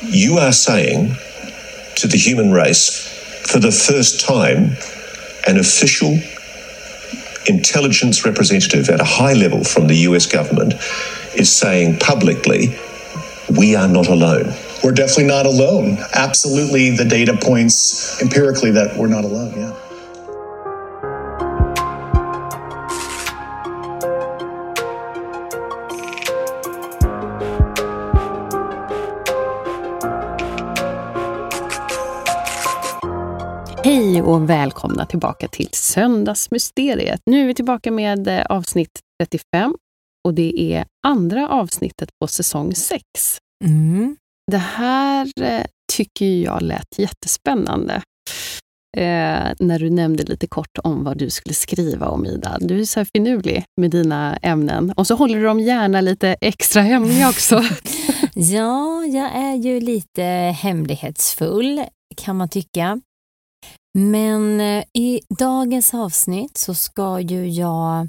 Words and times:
You 0.00 0.38
are 0.38 0.52
saying 0.52 1.14
to 1.96 2.08
the 2.08 2.16
human 2.16 2.50
race, 2.50 3.06
for 3.46 3.58
the 3.58 3.70
first 3.70 4.20
time, 4.20 4.76
an 5.46 5.58
official 5.58 6.18
intelligence 7.46 8.24
representative 8.24 8.88
at 8.88 9.00
a 9.00 9.04
high 9.04 9.34
level 9.34 9.62
from 9.64 9.86
the 9.86 9.94
US 10.08 10.26
government 10.26 10.74
is 11.36 11.50
saying 11.50 11.98
publicly, 11.98 12.76
we 13.56 13.76
are 13.76 13.88
not 13.88 14.08
alone. 14.08 14.52
We're 14.82 14.92
definitely 14.92 15.26
not 15.26 15.46
alone. 15.46 15.98
Absolutely, 16.14 16.96
the 16.96 17.04
data 17.04 17.36
points 17.40 18.20
empirically 18.20 18.72
that 18.72 18.96
we're 18.96 19.08
not 19.08 19.24
alone. 19.24 19.52
Yeah. 19.56 19.91
Hej 33.92 34.22
och 34.22 34.50
välkomna 34.50 35.06
tillbaka 35.06 35.48
till 35.48 35.68
Söndagsmysteriet. 35.72 37.20
Nu 37.26 37.42
är 37.42 37.46
vi 37.46 37.54
tillbaka 37.54 37.90
med 37.90 38.28
eh, 38.28 38.46
avsnitt 38.46 39.00
35 39.22 39.74
och 40.24 40.34
det 40.34 40.74
är 40.74 40.84
andra 41.06 41.48
avsnittet 41.48 42.08
på 42.20 42.26
säsong 42.26 42.74
6. 42.74 43.02
Mm. 43.64 44.16
Det 44.50 44.58
här 44.58 45.42
eh, 45.42 45.64
tycker 45.92 46.26
jag 46.26 46.62
lät 46.62 46.98
jättespännande. 46.98 47.94
Eh, 48.96 49.52
när 49.58 49.78
du 49.78 49.90
nämnde 49.90 50.22
lite 50.22 50.46
kort 50.46 50.78
om 50.84 51.04
vad 51.04 51.18
du 51.18 51.30
skulle 51.30 51.54
skriva 51.54 52.08
om, 52.08 52.26
Ida. 52.26 52.56
Du 52.60 52.80
är 52.80 52.84
så 52.84 53.00
här 53.00 53.06
finurlig 53.14 53.64
med 53.80 53.90
dina 53.90 54.36
ämnen. 54.36 54.92
Och 54.96 55.06
så 55.06 55.14
håller 55.14 55.38
du 55.38 55.44
dem 55.44 55.60
gärna 55.60 56.00
lite 56.00 56.36
extra 56.40 56.82
hemliga 56.82 57.28
också. 57.28 57.64
Ja, 58.34 59.04
jag 59.04 59.34
är 59.34 59.54
ju 59.54 59.80
lite 59.80 60.22
hemlighetsfull 60.62 61.84
kan 62.16 62.36
man 62.36 62.48
tycka. 62.48 63.00
Men 63.98 64.60
eh, 64.60 64.84
i 64.92 65.20
dagens 65.38 65.94
avsnitt 65.94 66.58
så 66.58 66.74
ska 66.74 67.20
ju 67.20 67.48
jag 67.48 68.08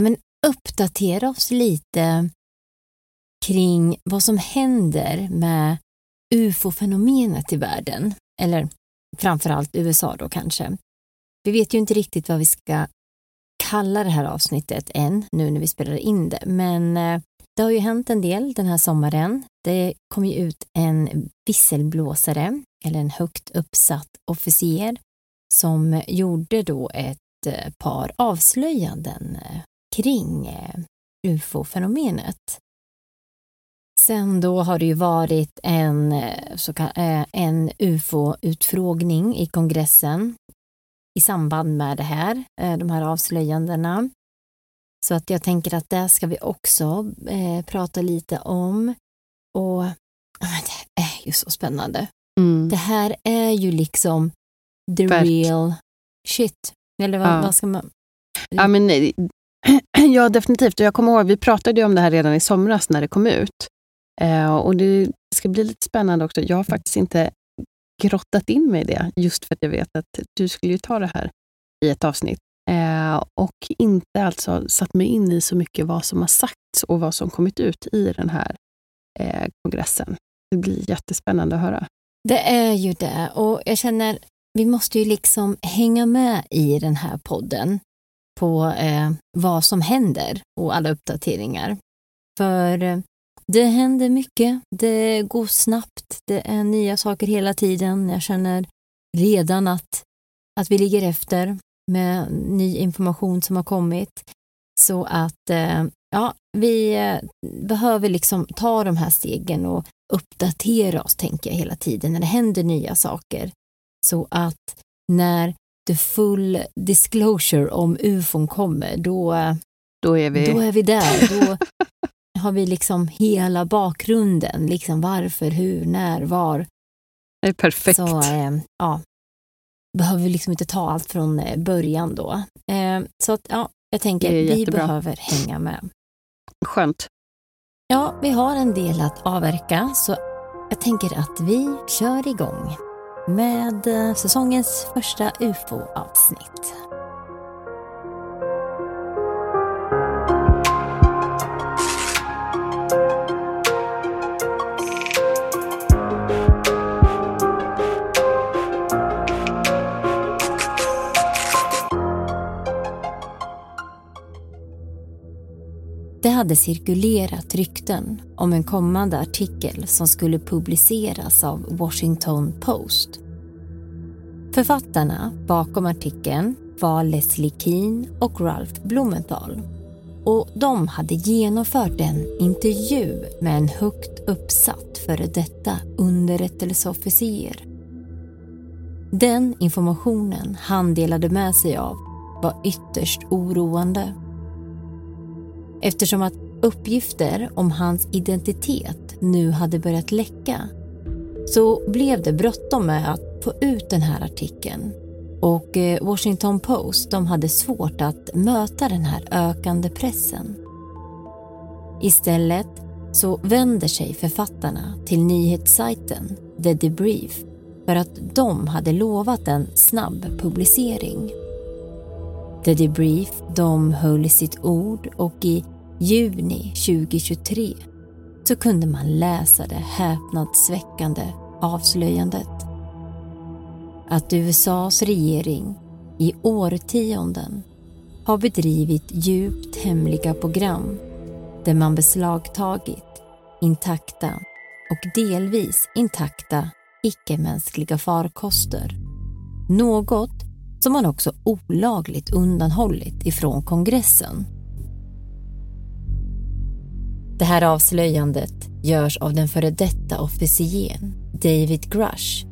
men, 0.00 0.16
uppdatera 0.46 1.28
oss 1.30 1.50
lite 1.50 2.30
kring 3.46 3.96
vad 4.04 4.22
som 4.22 4.38
händer 4.38 5.28
med 5.28 5.76
ufo-fenomenet 6.34 7.52
i 7.52 7.56
världen. 7.56 8.14
Eller 8.42 8.68
framförallt 9.18 9.76
USA 9.76 10.16
då 10.16 10.28
kanske. 10.28 10.76
Vi 11.44 11.52
vet 11.52 11.74
ju 11.74 11.78
inte 11.78 11.94
riktigt 11.94 12.28
vad 12.28 12.38
vi 12.38 12.46
ska 12.46 12.86
kalla 13.64 14.04
det 14.04 14.10
här 14.10 14.24
avsnittet 14.24 14.90
än, 14.94 15.24
nu 15.32 15.50
när 15.50 15.60
vi 15.60 15.68
spelar 15.68 15.94
in 15.94 16.28
det, 16.28 16.42
men 16.46 16.96
eh, 16.96 17.20
det 17.56 17.62
har 17.62 17.70
ju 17.70 17.78
hänt 17.78 18.10
en 18.10 18.20
del 18.20 18.52
den 18.52 18.66
här 18.66 18.78
sommaren. 18.78 19.44
Det 19.64 19.94
kom 20.14 20.24
ju 20.24 20.34
ut 20.34 20.64
en 20.78 21.28
visselblåsare, 21.46 22.62
eller 22.84 23.00
en 23.00 23.10
högt 23.10 23.50
uppsatt 23.50 24.08
officer, 24.30 24.96
som 25.54 26.02
gjorde 26.08 26.62
då 26.62 26.90
ett 26.94 27.46
eh, 27.46 27.72
par 27.78 28.12
avslöjanden 28.18 29.36
eh, 29.36 29.60
kring 29.96 30.46
eh, 30.46 30.80
ufo-fenomenet. 31.28 32.58
Sen 34.00 34.40
då 34.40 34.62
har 34.62 34.78
det 34.78 34.86
ju 34.86 34.94
varit 34.94 35.60
en, 35.62 36.22
så 36.56 36.72
en 37.32 37.70
ufo-utfrågning 37.78 39.36
i 39.36 39.46
kongressen 39.46 40.34
i 41.18 41.20
samband 41.20 41.76
med 41.76 41.96
det 41.96 42.02
här, 42.02 42.44
de 42.78 42.90
här 42.90 43.02
avslöjandena. 43.02 44.08
Så 45.06 45.14
att 45.14 45.30
jag 45.30 45.42
tänker 45.42 45.74
att 45.74 45.90
det 45.90 46.08
ska 46.08 46.26
vi 46.26 46.38
också 46.40 47.12
eh, 47.28 47.64
prata 47.64 48.02
lite 48.02 48.38
om. 48.38 48.94
Och 49.58 49.82
det 50.40 51.02
är 51.02 51.26
ju 51.26 51.32
så 51.32 51.50
spännande. 51.50 52.06
Mm. 52.40 52.68
Det 52.68 52.76
här 52.76 53.16
är 53.24 53.50
ju 53.50 53.70
liksom 53.72 54.30
the 54.96 55.06
Verk. 55.06 55.26
real 55.26 55.74
shit. 56.28 56.72
Eller 57.02 57.18
vad, 57.18 57.28
Ja. 57.28 57.40
vad 57.42 57.54
ska 57.54 57.66
man... 57.66 57.90
Ja, 58.50 58.68
men, 58.68 58.86
nej, 58.86 59.14
ja, 60.14 60.28
definitivt. 60.28 60.80
Och 60.80 60.86
Jag 60.86 60.94
kommer 60.94 61.12
ihåg, 61.12 61.26
vi 61.26 61.36
pratade 61.36 61.80
ju 61.80 61.84
om 61.84 61.94
det 61.94 62.00
här 62.00 62.10
redan 62.10 62.34
i 62.34 62.40
somras 62.40 62.90
när 62.90 63.00
det 63.00 63.08
kom 63.08 63.26
ut. 63.26 63.66
Eh, 64.20 64.54
och 64.56 64.76
Det 64.76 65.08
ska 65.34 65.48
bli 65.48 65.64
lite 65.64 65.84
spännande 65.86 66.24
också. 66.24 66.40
Jag 66.40 66.56
har 66.56 66.64
faktiskt 66.64 66.96
inte 66.96 67.30
grottat 68.02 68.48
in 68.48 68.70
mig 68.70 68.80
i 68.80 68.84
det, 68.84 69.12
just 69.16 69.44
för 69.44 69.54
att 69.54 69.58
jag 69.62 69.70
vet 69.70 69.88
att 69.98 70.20
du 70.36 70.48
skulle 70.48 70.72
ju 70.72 70.78
ta 70.78 70.98
det 70.98 71.10
här 71.14 71.30
i 71.84 71.90
ett 71.90 72.04
avsnitt. 72.04 72.38
Eh, 72.70 73.24
och 73.40 73.56
inte 73.78 74.24
alltså 74.24 74.68
satt 74.68 74.94
mig 74.94 75.06
in 75.06 75.32
i 75.32 75.40
så 75.40 75.56
mycket 75.56 75.86
vad 75.86 76.04
som 76.04 76.20
har 76.20 76.26
sagts 76.26 76.82
och 76.88 77.00
vad 77.00 77.14
som 77.14 77.30
kommit 77.30 77.60
ut 77.60 77.86
i 77.92 78.12
den 78.12 78.30
här 78.30 78.56
eh, 79.20 79.48
kongressen. 79.62 80.16
Det 80.50 80.56
blir 80.56 80.90
jättespännande 80.90 81.56
att 81.56 81.62
höra. 81.62 81.86
Det 82.28 82.38
är 82.38 82.72
ju 82.72 82.92
det 82.92 83.30
och 83.34 83.62
jag 83.66 83.78
känner 83.78 84.18
vi 84.58 84.64
måste 84.66 84.98
ju 84.98 85.04
liksom 85.04 85.56
hänga 85.62 86.06
med 86.06 86.46
i 86.50 86.78
den 86.78 86.96
här 86.96 87.18
podden 87.24 87.80
på 88.40 88.66
eh, 88.78 89.12
vad 89.38 89.64
som 89.64 89.80
händer 89.80 90.42
och 90.60 90.76
alla 90.76 90.90
uppdateringar. 90.90 91.76
För 92.38 92.82
eh, 92.82 92.98
det 93.46 93.64
händer 93.64 94.08
mycket, 94.08 94.60
det 94.76 95.22
går 95.22 95.46
snabbt, 95.46 96.18
det 96.26 96.50
är 96.50 96.64
nya 96.64 96.96
saker 96.96 97.26
hela 97.26 97.54
tiden. 97.54 98.08
Jag 98.08 98.22
känner 98.22 98.66
redan 99.18 99.68
att, 99.68 100.02
att 100.60 100.70
vi 100.70 100.78
ligger 100.78 101.08
efter 101.08 101.58
med 101.90 102.32
ny 102.32 102.76
information 102.76 103.42
som 103.42 103.56
har 103.56 103.62
kommit. 103.62 104.30
Så 104.80 105.04
att 105.04 105.50
eh, 105.50 105.84
ja, 106.10 106.34
vi 106.58 106.94
eh, 106.94 107.18
behöver 107.62 108.08
liksom 108.08 108.46
ta 108.56 108.84
de 108.84 108.96
här 108.96 109.10
stegen 109.10 109.66
och 109.66 109.86
uppdatera 110.12 111.02
oss, 111.02 111.16
tänker 111.16 111.50
jag 111.50 111.56
hela 111.56 111.76
tiden, 111.76 112.12
när 112.12 112.20
det 112.20 112.26
händer 112.26 112.62
nya 112.62 112.94
saker. 112.94 113.50
Så 114.06 114.26
att 114.30 114.76
när 115.12 115.54
the 115.88 115.96
full 115.96 116.62
disclosure 116.80 117.70
om 117.70 117.96
ufon 118.00 118.48
kommer, 118.48 118.96
då, 118.96 119.34
Då 120.02 120.18
är 120.18 120.30
vi... 120.30 120.52
då 120.52 120.60
är 120.60 120.72
vi 120.72 120.82
där. 120.82 121.28
Då 122.34 122.42
har 122.42 122.52
vi 122.52 122.66
liksom 122.66 123.08
hela 123.08 123.64
bakgrunden, 123.64 124.66
liksom 124.66 125.00
varför, 125.00 125.50
hur, 125.50 125.86
när, 125.86 126.22
var. 126.22 126.66
det 127.42 127.48
är 127.48 127.52
perfekt. 127.52 127.96
Så 127.96 128.20
eh, 128.20 128.52
ja, 128.78 129.00
behöver 129.98 130.22
vi 130.22 130.28
liksom 130.28 130.50
inte 130.50 130.64
ta 130.64 130.90
allt 130.90 131.12
från 131.12 131.38
eh, 131.38 131.58
början 131.58 132.14
då. 132.14 132.42
Eh, 132.72 133.00
så 133.22 133.32
att 133.32 133.46
ja, 133.48 133.68
jag 133.90 134.00
tänker 134.00 134.28
är 134.28 134.32
vi 134.32 134.58
jättebra. 134.58 134.86
behöver 134.86 135.16
hänga 135.16 135.58
med. 135.58 135.88
Skönt. 136.66 137.06
Ja, 137.86 138.14
vi 138.22 138.30
har 138.30 138.56
en 138.56 138.74
del 138.74 139.00
att 139.00 139.26
avverka 139.26 139.88
så 139.94 140.16
jag 140.70 140.80
tänker 140.80 141.18
att 141.18 141.40
vi 141.40 141.76
kör 141.98 142.28
igång 142.28 142.76
med 143.28 143.86
eh, 143.86 144.14
säsongens 144.14 144.86
första 144.94 145.32
UFO-avsnitt. 145.40 146.89
Det 166.22 166.28
hade 166.28 166.56
cirkulerat 166.56 167.54
rykten 167.54 168.22
om 168.36 168.52
en 168.52 168.64
kommande 168.64 169.18
artikel 169.18 169.86
som 169.86 170.08
skulle 170.08 170.38
publiceras 170.38 171.44
av 171.44 171.66
Washington 171.68 172.52
Post. 172.60 173.08
Författarna 174.54 175.32
bakom 175.46 175.86
artikeln 175.86 176.56
var 176.80 177.04
Leslie 177.04 177.52
Keane 177.58 178.06
och 178.18 178.40
Ralph 178.40 178.80
Blumenthal. 178.82 179.62
Och 180.24 180.48
de 180.54 180.88
hade 180.88 181.14
genomfört 181.14 182.00
en 182.00 182.40
intervju 182.40 183.24
med 183.40 183.56
en 183.56 183.68
högt 183.68 184.28
uppsatt 184.28 184.98
före 185.06 185.26
detta 185.26 185.72
underrättelseofficer. 185.98 187.64
Den 189.12 189.54
informationen 189.60 190.56
han 190.60 190.94
delade 190.94 191.28
med 191.28 191.54
sig 191.54 191.76
av 191.76 191.96
var 192.42 192.60
ytterst 192.64 193.20
oroande 193.30 194.14
eftersom 195.82 196.22
att 196.22 196.34
uppgifter 196.62 197.50
om 197.54 197.70
hans 197.70 198.08
identitet 198.12 199.16
nu 199.20 199.50
hade 199.50 199.78
börjat 199.78 200.12
läcka 200.12 200.68
så 201.46 201.82
blev 201.88 202.22
det 202.22 202.32
bråttom 202.32 202.86
med 202.86 203.12
att 203.12 203.44
få 203.44 203.52
ut 203.60 203.90
den 203.90 204.02
här 204.02 204.24
artikeln 204.24 204.92
och 205.40 205.76
eh, 205.76 206.04
Washington 206.04 206.60
Post 206.60 207.10
de 207.10 207.26
hade 207.26 207.48
svårt 207.48 208.00
att 208.00 208.34
möta 208.34 208.88
den 208.88 209.04
här 209.04 209.28
ökande 209.30 209.90
pressen. 209.90 210.56
Istället 212.02 212.68
så 213.12 213.40
vänder 213.42 213.88
sig 213.88 214.14
författarna 214.14 214.94
till 215.06 215.20
nyhetssajten 215.20 216.36
The 216.62 216.74
Debrief 216.74 217.44
för 217.86 217.96
att 217.96 218.34
de 218.34 218.66
hade 218.66 218.92
lovat 218.92 219.48
en 219.48 219.66
snabb 219.74 220.26
publicering. 220.38 221.30
The 222.64 222.74
Debrief 222.74 223.30
de 223.56 223.92
höll 223.92 224.30
sitt 224.30 224.64
ord 224.64 225.08
och 225.16 225.44
i 225.44 225.64
juni 225.98 226.72
2023 226.74 227.74
så 228.44 228.56
kunde 228.56 228.86
man 228.86 229.18
läsa 229.18 229.66
det 229.66 229.74
häpnadsväckande 229.74 231.22
avslöjandet. 231.60 232.48
Att 234.08 234.32
USAs 234.32 235.02
regering 235.02 235.74
i 236.18 236.34
årtionden 236.42 237.62
har 238.24 238.38
bedrivit 238.38 239.04
djupt 239.08 239.76
hemliga 239.76 240.34
program 240.34 240.98
där 241.64 241.74
man 241.74 241.94
beslagtagit 241.94 243.22
intakta 243.60 244.30
och 244.90 245.10
delvis 245.14 245.88
intakta 245.94 246.70
icke-mänskliga 247.02 247.98
farkoster. 247.98 248.94
Något 249.68 250.49
som 250.80 250.92
man 250.92 251.06
också 251.06 251.32
olagligt 251.44 252.30
undanhållit 252.30 253.26
ifrån 253.26 253.62
kongressen. 253.62 254.46
Det 257.38 257.44
här 257.44 257.62
avslöjandet 257.62 258.68
görs 258.82 259.16
av 259.16 259.34
den 259.34 259.48
före 259.48 259.70
detta 259.70 260.20
officeren 260.20 261.14
David 261.32 261.90
Grush 261.92 262.46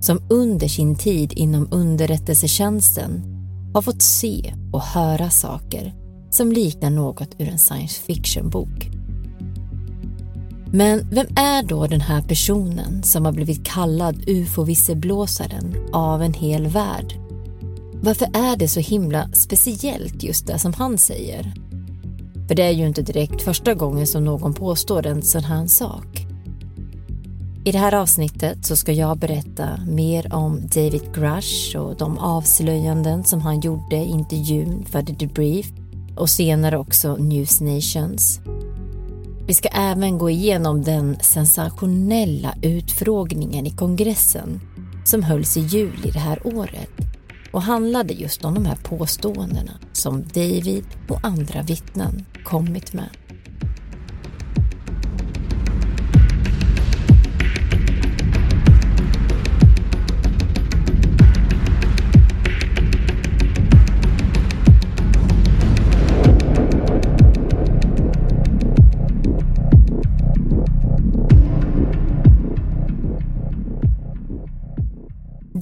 som 0.00 0.20
under 0.30 0.68
sin 0.68 0.96
tid 0.96 1.32
inom 1.32 1.68
underrättelsetjänsten 1.70 3.22
har 3.74 3.82
fått 3.82 4.02
se 4.02 4.54
och 4.72 4.82
höra 4.82 5.30
saker 5.30 5.94
som 6.30 6.52
liknar 6.52 6.90
något 6.90 7.34
ur 7.38 7.48
en 7.48 7.58
science 7.58 8.00
fiction-bok. 8.02 8.90
Men 10.72 11.10
vem 11.10 11.26
är 11.36 11.62
då 11.62 11.86
den 11.86 12.00
här 12.00 12.22
personen 12.22 13.02
som 13.02 13.24
har 13.24 13.32
blivit 13.32 13.64
kallad 13.64 14.28
ufo-visselblåsaren 14.28 15.76
av 15.92 16.22
en 16.22 16.34
hel 16.34 16.66
värld? 16.66 17.14
Varför 18.04 18.28
är 18.32 18.56
det 18.56 18.68
så 18.68 18.80
himla 18.80 19.28
speciellt 19.32 20.22
just 20.22 20.46
det 20.46 20.58
som 20.58 20.72
han 20.72 20.98
säger? 20.98 21.54
För 22.48 22.54
det 22.54 22.62
är 22.62 22.70
ju 22.70 22.86
inte 22.86 23.02
direkt 23.02 23.42
första 23.42 23.74
gången 23.74 24.06
som 24.06 24.24
någon 24.24 24.54
påstår 24.54 25.06
en 25.06 25.22
sån 25.22 25.44
här 25.44 25.66
sak. 25.66 26.26
I 27.64 27.72
det 27.72 27.78
här 27.78 27.94
avsnittet 27.94 28.66
så 28.66 28.76
ska 28.76 28.92
jag 28.92 29.18
berätta 29.18 29.68
mer 29.86 30.34
om 30.34 30.60
David 30.74 31.14
Grush 31.14 31.76
och 31.76 31.96
de 31.96 32.18
avslöjanden 32.18 33.24
som 33.24 33.40
han 33.40 33.60
gjorde 33.60 33.96
i 33.96 34.08
intervjun 34.08 34.84
för 34.90 35.02
The 35.02 35.12
Debrief 35.12 35.66
och 36.16 36.30
senare 36.30 36.78
också 36.78 37.16
News 37.16 37.60
Nations. 37.60 38.40
Vi 39.46 39.54
ska 39.54 39.68
även 39.68 40.18
gå 40.18 40.30
igenom 40.30 40.82
den 40.82 41.16
sensationella 41.20 42.54
utfrågningen 42.62 43.66
i 43.66 43.70
kongressen 43.70 44.60
som 45.04 45.22
hölls 45.22 45.56
i 45.56 45.60
juli 45.60 46.10
det 46.12 46.18
här 46.18 46.46
året 46.56 46.90
och 47.52 47.62
handlade 47.62 48.14
just 48.14 48.44
om 48.44 48.54
de 48.54 48.66
här 48.66 48.76
påståendena 48.76 49.72
som 49.92 50.22
David 50.22 50.84
och 51.08 51.18
andra 51.22 51.62
vittnen 51.62 52.24
kommit 52.44 52.92
med. 52.92 53.08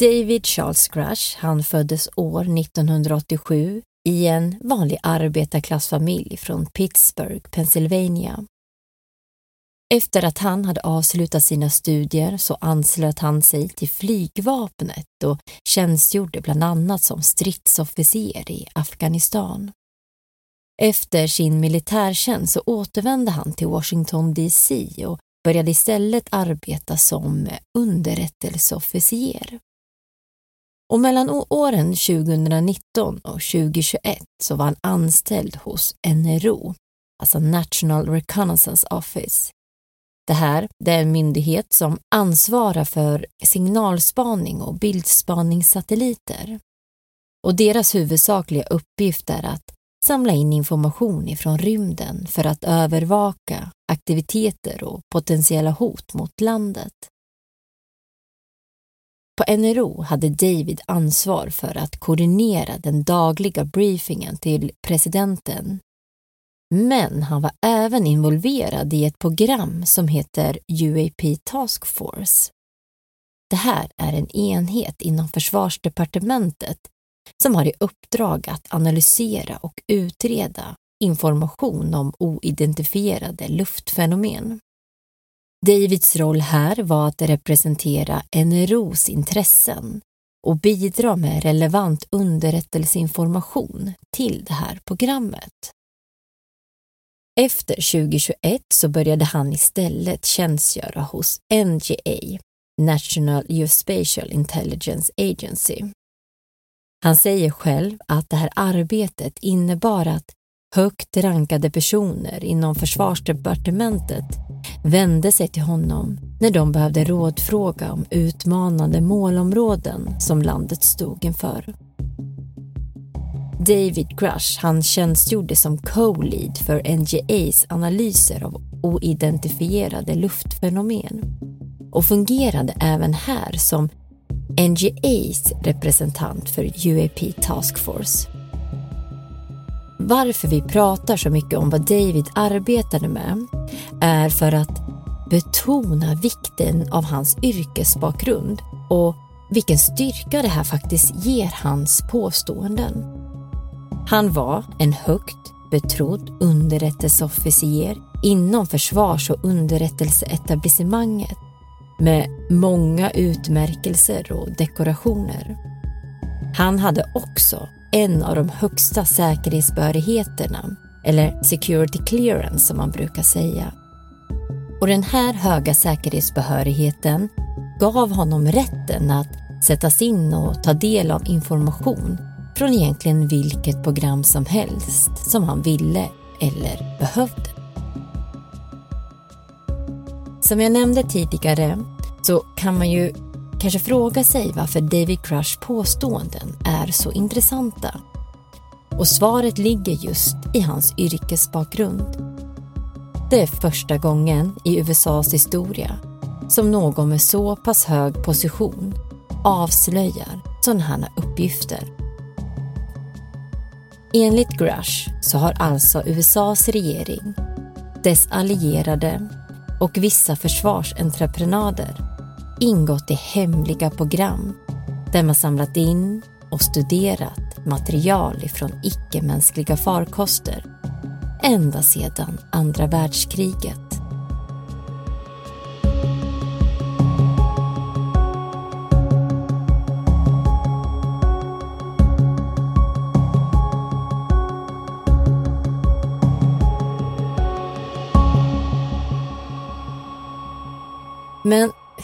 David 0.00 0.46
Charles 0.46 0.88
Grush, 0.88 1.36
han 1.38 1.62
föddes 1.62 2.08
år 2.16 2.58
1987 2.58 3.82
i 4.08 4.26
en 4.26 4.56
vanlig 4.64 4.98
arbetarklassfamilj 5.02 6.36
från 6.36 6.66
Pittsburgh, 6.66 7.50
Pennsylvania. 7.50 8.44
Efter 9.94 10.24
att 10.24 10.38
han 10.38 10.64
hade 10.64 10.80
avslutat 10.80 11.44
sina 11.44 11.70
studier 11.70 12.36
så 12.36 12.54
anslöt 12.60 13.18
han 13.18 13.42
sig 13.42 13.68
till 13.68 13.88
flygvapnet 13.88 15.06
och 15.24 15.38
tjänstgjorde 15.68 16.40
bland 16.40 16.64
annat 16.64 17.02
som 17.02 17.22
stridsofficer 17.22 18.50
i 18.50 18.66
Afghanistan. 18.74 19.72
Efter 20.82 21.26
sin 21.26 21.60
militärtjänst 21.60 22.52
så 22.52 22.62
återvände 22.66 23.30
han 23.30 23.52
till 23.52 23.68
Washington 23.68 24.34
DC 24.34 24.86
och 25.06 25.18
började 25.44 25.70
istället 25.70 26.28
arbeta 26.30 26.96
som 26.96 27.48
underrättelseofficer. 27.78 29.60
Och 30.90 31.00
mellan 31.00 31.44
åren 31.48 31.86
2019 31.86 33.18
och 33.18 33.40
2021 33.40 34.24
så 34.42 34.56
var 34.56 34.64
han 34.64 34.76
anställd 34.80 35.56
hos 35.56 35.94
NRO, 36.06 36.74
alltså 37.22 37.38
National 37.38 38.08
Reconnaissance 38.08 38.86
Office. 38.90 39.52
Det 40.26 40.32
här 40.32 40.68
det 40.84 40.92
är 40.92 41.02
en 41.02 41.12
myndighet 41.12 41.72
som 41.72 41.98
ansvarar 42.14 42.84
för 42.84 43.26
signalspaning 43.44 44.62
och 44.62 44.74
bildspaningssatelliter. 44.74 46.60
Och 47.46 47.54
deras 47.54 47.94
huvudsakliga 47.94 48.64
uppgift 48.64 49.30
är 49.30 49.46
att 49.46 49.72
samla 50.06 50.32
in 50.32 50.52
information 50.52 51.28
ifrån 51.28 51.58
rymden 51.58 52.26
för 52.26 52.46
att 52.46 52.64
övervaka 52.64 53.70
aktiviteter 53.92 54.84
och 54.84 55.00
potentiella 55.12 55.70
hot 55.70 56.14
mot 56.14 56.40
landet. 56.40 57.09
På 59.40 59.56
NRO 59.56 60.02
hade 60.02 60.28
David 60.28 60.80
ansvar 60.86 61.48
för 61.48 61.76
att 61.76 62.00
koordinera 62.00 62.78
den 62.78 63.02
dagliga 63.02 63.64
briefingen 63.64 64.36
till 64.36 64.72
presidenten. 64.86 65.80
Men 66.74 67.22
han 67.22 67.42
var 67.42 67.52
även 67.66 68.06
involverad 68.06 68.92
i 68.92 69.04
ett 69.04 69.18
program 69.18 69.86
som 69.86 70.08
heter 70.08 70.58
UAP 70.68 71.44
Task 71.44 71.86
Force. 71.86 72.52
Det 73.50 73.56
här 73.56 73.90
är 73.96 74.12
en 74.12 74.36
enhet 74.36 75.02
inom 75.02 75.28
försvarsdepartementet 75.28 76.78
som 77.42 77.54
har 77.54 77.64
i 77.64 77.72
uppdrag 77.80 78.48
att 78.48 78.74
analysera 78.74 79.56
och 79.56 79.82
utreda 79.86 80.76
information 81.04 81.94
om 81.94 82.12
oidentifierade 82.18 83.48
luftfenomen. 83.48 84.60
Davids 85.66 86.16
roll 86.16 86.40
här 86.40 86.82
var 86.82 87.08
att 87.08 87.22
representera 87.22 88.22
NROs 88.36 89.08
intressen 89.08 90.00
och 90.46 90.56
bidra 90.56 91.16
med 91.16 91.42
relevant 91.42 92.06
underrättelseinformation 92.10 93.92
till 94.16 94.44
det 94.44 94.52
här 94.52 94.80
programmet. 94.84 95.70
Efter 97.40 97.74
2021 97.74 98.62
så 98.74 98.88
började 98.88 99.24
han 99.24 99.52
istället 99.52 100.26
tjänstgöra 100.26 101.00
hos 101.00 101.40
NGA, 101.52 102.38
National 102.80 103.44
Geospatial 103.48 104.30
Intelligence 104.30 105.12
Agency. 105.16 105.82
Han 107.04 107.16
säger 107.16 107.50
själv 107.50 107.98
att 108.08 108.30
det 108.30 108.36
här 108.36 108.50
arbetet 108.56 109.38
innebar 109.40 110.06
att 110.06 110.34
högt 110.74 111.16
rankade 111.16 111.70
personer 111.70 112.44
inom 112.44 112.74
försvarsdepartementet 112.74 114.24
vände 114.84 115.32
sig 115.32 115.48
till 115.48 115.62
honom 115.62 116.18
när 116.40 116.50
de 116.50 116.72
behövde 116.72 117.04
rådfråga 117.04 117.92
om 117.92 118.04
utmanande 118.10 119.00
målområden 119.00 120.20
som 120.20 120.42
landet 120.42 120.84
stod 120.84 121.24
inför. 121.24 121.74
David 123.58 124.18
Grush 124.18 124.60
han 124.60 124.82
tjänstgjorde 124.82 125.56
som 125.56 125.78
co-lead 125.78 126.58
för 126.58 126.96
NGAs 126.96 127.66
analyser 127.68 128.44
av 128.44 128.62
oidentifierade 128.82 130.14
luftfenomen 130.14 131.38
och 131.92 132.04
fungerade 132.04 132.74
även 132.80 133.14
här 133.14 133.52
som 133.52 133.88
NGAs 134.68 135.52
representant 135.62 136.50
för 136.50 136.86
UAP 136.86 137.42
Task 137.42 137.78
Force. 137.78 138.39
Varför 140.02 140.48
vi 140.48 140.62
pratar 140.62 141.16
så 141.16 141.30
mycket 141.30 141.58
om 141.58 141.70
vad 141.70 141.80
David 141.80 142.26
arbetade 142.34 143.08
med 143.08 143.46
är 144.00 144.28
för 144.28 144.54
att 144.54 144.82
betona 145.30 146.14
vikten 146.14 146.92
av 146.92 147.04
hans 147.04 147.36
yrkesbakgrund 147.42 148.62
och 148.90 149.14
vilken 149.50 149.78
styrka 149.78 150.42
det 150.42 150.48
här 150.48 150.64
faktiskt 150.64 151.26
ger 151.26 151.54
hans 151.62 152.02
påståenden. 152.10 153.04
Han 154.08 154.32
var 154.32 154.64
en 154.78 154.92
högt 154.92 155.52
betrodd 155.70 156.30
underrättelseofficer 156.40 157.96
inom 158.22 158.66
försvars 158.66 159.30
och 159.30 159.44
underrättelseetablissemanget 159.44 161.38
med 161.98 162.26
många 162.50 163.10
utmärkelser 163.10 164.32
och 164.32 164.48
dekorationer. 164.58 165.56
Han 166.56 166.78
hade 166.78 167.04
också 167.14 167.68
en 167.92 168.22
av 168.22 168.34
de 168.34 168.48
högsta 168.48 169.04
säkerhetsbehörigheterna, 169.04 170.76
eller 171.04 171.42
security 171.42 171.98
clearance 171.98 172.66
som 172.66 172.76
man 172.76 172.90
brukar 172.90 173.22
säga. 173.22 173.72
Och 174.80 174.86
den 174.86 175.02
här 175.02 175.32
höga 175.32 175.74
säkerhetsbehörigheten 175.74 177.28
gav 177.80 178.10
honom 178.10 178.46
rätten 178.46 179.10
att 179.10 179.28
sättas 179.64 180.02
in 180.02 180.34
och 180.34 180.62
ta 180.62 180.72
del 180.72 181.10
av 181.10 181.22
information 181.26 182.18
från 182.56 182.72
egentligen 182.72 183.28
vilket 183.28 183.82
program 183.82 184.24
som 184.24 184.46
helst 184.46 185.30
som 185.30 185.44
han 185.44 185.62
ville 185.62 186.08
eller 186.40 186.98
behövde. 186.98 187.50
Som 190.40 190.60
jag 190.60 190.72
nämnde 190.72 191.02
tidigare 191.02 191.78
så 192.22 192.38
kan 192.56 192.78
man 192.78 192.90
ju 192.90 193.12
kanske 193.60 193.78
fråga 193.78 194.24
sig 194.24 194.52
varför 194.54 194.80
David 194.80 195.22
Crush 195.22 195.60
påståenden 195.60 196.56
är 196.64 196.86
så 196.92 197.12
intressanta. 197.12 198.00
Och 198.98 199.08
svaret 199.08 199.58
ligger 199.58 199.92
just 199.92 200.36
i 200.54 200.60
hans 200.60 200.94
yrkesbakgrund. 200.98 202.36
Det 203.30 203.42
är 203.42 203.46
första 203.46 203.96
gången 203.96 204.56
i 204.64 204.80
USAs 204.80 205.34
historia 205.34 205.96
som 206.48 206.70
någon 206.70 207.08
med 207.08 207.22
så 207.22 207.56
pass 207.56 207.84
hög 207.84 208.24
position 208.24 208.94
avslöjar 209.44 210.40
sådana 210.60 210.82
här 210.82 211.08
uppgifter. 211.16 211.88
Enligt 214.14 214.58
Grush 214.58 215.10
så 215.22 215.38
har 215.38 215.52
alltså 215.52 216.02
USAs 216.06 216.68
regering, 216.68 217.34
dess 218.02 218.28
allierade 218.30 219.28
och 219.80 219.98
vissa 219.98 220.36
försvarsentreprenader 220.36 222.09
ingått 222.60 223.10
i 223.10 223.14
hemliga 223.14 223.90
program 223.90 224.56
där 225.12 225.22
man 225.22 225.34
samlat 225.34 225.76
in 225.76 226.22
och 226.50 226.62
studerat 226.62 227.66
material 227.66 228.44
ifrån 228.44 228.70
icke-mänskliga 228.82 229.76
farkoster 229.76 230.64
ända 231.42 231.82
sedan 231.82 232.38
andra 232.52 232.86
världskriget. 232.86 233.99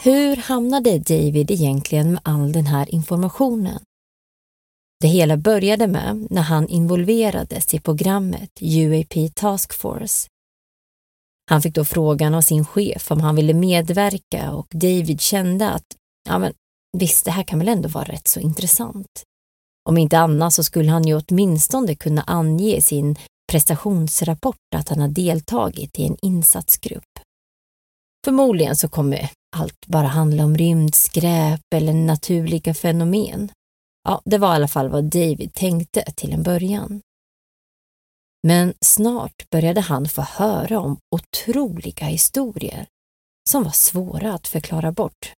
Hur 0.07 0.35
hamnade 0.35 0.99
David 0.99 1.51
egentligen 1.51 2.11
med 2.11 2.21
all 2.23 2.51
den 2.51 2.67
här 2.67 2.95
informationen? 2.95 3.79
Det 5.01 5.07
hela 5.07 5.37
började 5.37 5.87
med 5.87 6.27
när 6.29 6.41
han 6.41 6.67
involverades 6.67 7.73
i 7.73 7.79
programmet 7.79 8.49
UAP 8.61 9.35
Task 9.35 9.73
Force. 9.73 10.27
Han 11.49 11.61
fick 11.61 11.75
då 11.75 11.85
frågan 11.85 12.33
av 12.33 12.41
sin 12.41 12.65
chef 12.65 13.11
om 13.11 13.21
han 13.21 13.35
ville 13.35 13.53
medverka 13.53 14.51
och 14.51 14.67
David 14.71 15.21
kände 15.21 15.69
att, 15.69 15.85
ja 16.29 16.39
men 16.39 16.53
visst, 16.97 17.25
det 17.25 17.31
här 17.31 17.43
kan 17.43 17.59
väl 17.59 17.67
ändå 17.67 17.89
vara 17.89 18.05
rätt 18.05 18.27
så 18.27 18.39
intressant. 18.39 19.23
Om 19.89 19.97
inte 19.97 20.19
annat 20.19 20.53
så 20.53 20.63
skulle 20.63 20.91
han 20.91 21.07
ju 21.07 21.21
åtminstone 21.27 21.95
kunna 21.95 22.21
ange 22.21 22.75
i 22.75 22.81
sin 22.81 23.15
prestationsrapport 23.51 24.75
att 24.75 24.89
han 24.89 25.01
har 25.01 25.07
deltagit 25.07 25.99
i 25.99 26.05
en 26.05 26.17
insatsgrupp. 26.21 27.26
Förmodligen 28.25 28.75
så 28.75 28.89
kommer 28.89 29.29
allt 29.55 29.87
bara 29.87 30.07
handla 30.07 30.43
om 30.43 30.57
rymdskräp 30.57 31.73
eller 31.75 31.93
naturliga 31.93 32.73
fenomen. 32.73 33.51
Ja, 34.03 34.21
det 34.25 34.37
var 34.37 34.53
i 34.53 34.55
alla 34.55 34.67
fall 34.67 34.89
vad 34.89 35.03
David 35.03 35.53
tänkte 35.53 36.01
till 36.15 36.33
en 36.33 36.43
början. 36.43 37.01
Men 38.47 38.73
snart 38.81 39.49
började 39.51 39.81
han 39.81 40.09
få 40.09 40.21
höra 40.21 40.79
om 40.79 40.97
otroliga 41.15 42.05
historier 42.05 42.87
som 43.49 43.63
var 43.63 43.71
svåra 43.71 44.33
att 44.33 44.47
förklara 44.47 44.91
bort. 44.91 45.33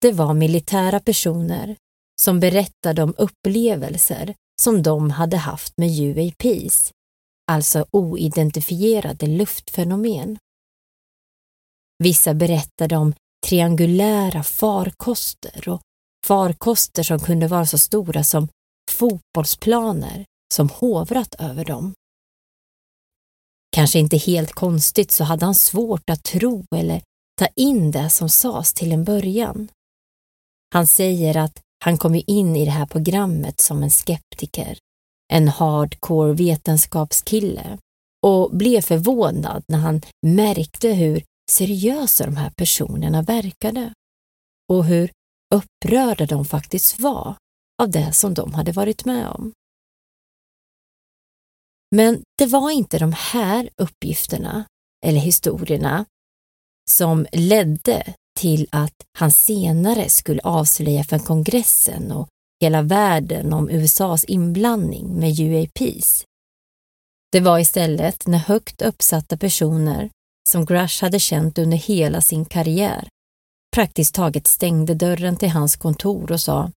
Det 0.00 0.12
var 0.12 0.34
militära 0.34 1.00
personer 1.00 1.76
som 2.20 2.40
berättade 2.40 3.02
om 3.02 3.14
upplevelser 3.18 4.34
som 4.62 4.82
de 4.82 5.10
hade 5.10 5.36
haft 5.36 5.72
med 5.76 5.90
UAPs, 5.90 6.92
alltså 7.50 7.86
oidentifierade 7.90 9.26
luftfenomen. 9.26 10.38
Vissa 11.98 12.34
berättade 12.34 12.96
om 12.96 13.14
triangulära 13.46 14.42
farkoster 14.42 15.68
och 15.68 15.80
farkoster 16.26 17.02
som 17.02 17.20
kunde 17.20 17.48
vara 17.48 17.66
så 17.66 17.78
stora 17.78 18.24
som 18.24 18.48
fotbollsplaner 18.90 20.24
som 20.54 20.68
hovrat 20.68 21.34
över 21.38 21.64
dem. 21.64 21.94
Kanske 23.76 23.98
inte 23.98 24.16
helt 24.16 24.52
konstigt 24.52 25.10
så 25.10 25.24
hade 25.24 25.44
han 25.44 25.54
svårt 25.54 26.10
att 26.10 26.22
tro 26.22 26.64
eller 26.74 27.02
ta 27.38 27.46
in 27.56 27.90
det 27.90 28.10
som 28.10 28.28
sades 28.28 28.74
till 28.74 28.92
en 28.92 29.04
början. 29.04 29.68
Han 30.74 30.86
säger 30.86 31.36
att 31.36 31.60
han 31.84 31.98
kom 31.98 32.22
in 32.26 32.56
i 32.56 32.64
det 32.64 32.70
här 32.70 32.86
programmet 32.86 33.60
som 33.60 33.82
en 33.82 33.90
skeptiker, 33.90 34.78
en 35.32 35.48
hardcore 35.48 36.32
vetenskapskille 36.32 37.78
och 38.26 38.56
blev 38.56 38.80
förvånad 38.80 39.64
när 39.68 39.78
han 39.78 40.02
märkte 40.26 40.88
hur 40.88 41.22
seriösa 41.50 42.26
de 42.26 42.36
här 42.36 42.50
personerna 42.50 43.22
verkade 43.22 43.92
och 44.72 44.84
hur 44.84 45.10
upprörda 45.54 46.26
de 46.26 46.44
faktiskt 46.44 47.00
var 47.00 47.36
av 47.82 47.90
det 47.90 48.12
som 48.12 48.34
de 48.34 48.54
hade 48.54 48.72
varit 48.72 49.04
med 49.04 49.28
om. 49.28 49.52
Men 51.96 52.22
det 52.38 52.46
var 52.46 52.70
inte 52.70 52.98
de 52.98 53.12
här 53.12 53.70
uppgifterna 53.76 54.64
eller 55.06 55.20
historierna 55.20 56.04
som 56.90 57.26
ledde 57.32 58.14
till 58.38 58.68
att 58.72 58.94
han 59.18 59.30
senare 59.30 60.08
skulle 60.08 60.40
avslöja 60.42 61.04
för 61.04 61.18
kongressen 61.18 62.12
och 62.12 62.28
hela 62.60 62.82
världen 62.82 63.52
om 63.52 63.70
USAs 63.70 64.24
inblandning 64.24 65.20
med 65.20 65.40
UAPs. 65.40 66.24
Det 67.32 67.40
var 67.40 67.58
istället 67.58 68.26
när 68.26 68.38
högt 68.38 68.82
uppsatta 68.82 69.36
personer 69.36 70.10
som 70.46 70.64
Grush 70.66 71.02
hade 71.02 71.18
känt 71.18 71.58
under 71.58 71.76
hela 71.76 72.20
sin 72.20 72.44
karriär, 72.44 73.08
praktiskt 73.74 74.14
taget 74.14 74.46
stängde 74.46 74.94
dörren 74.94 75.36
till 75.36 75.50
hans 75.50 75.76
kontor 75.76 76.32
och 76.32 76.40
sa 76.40 76.70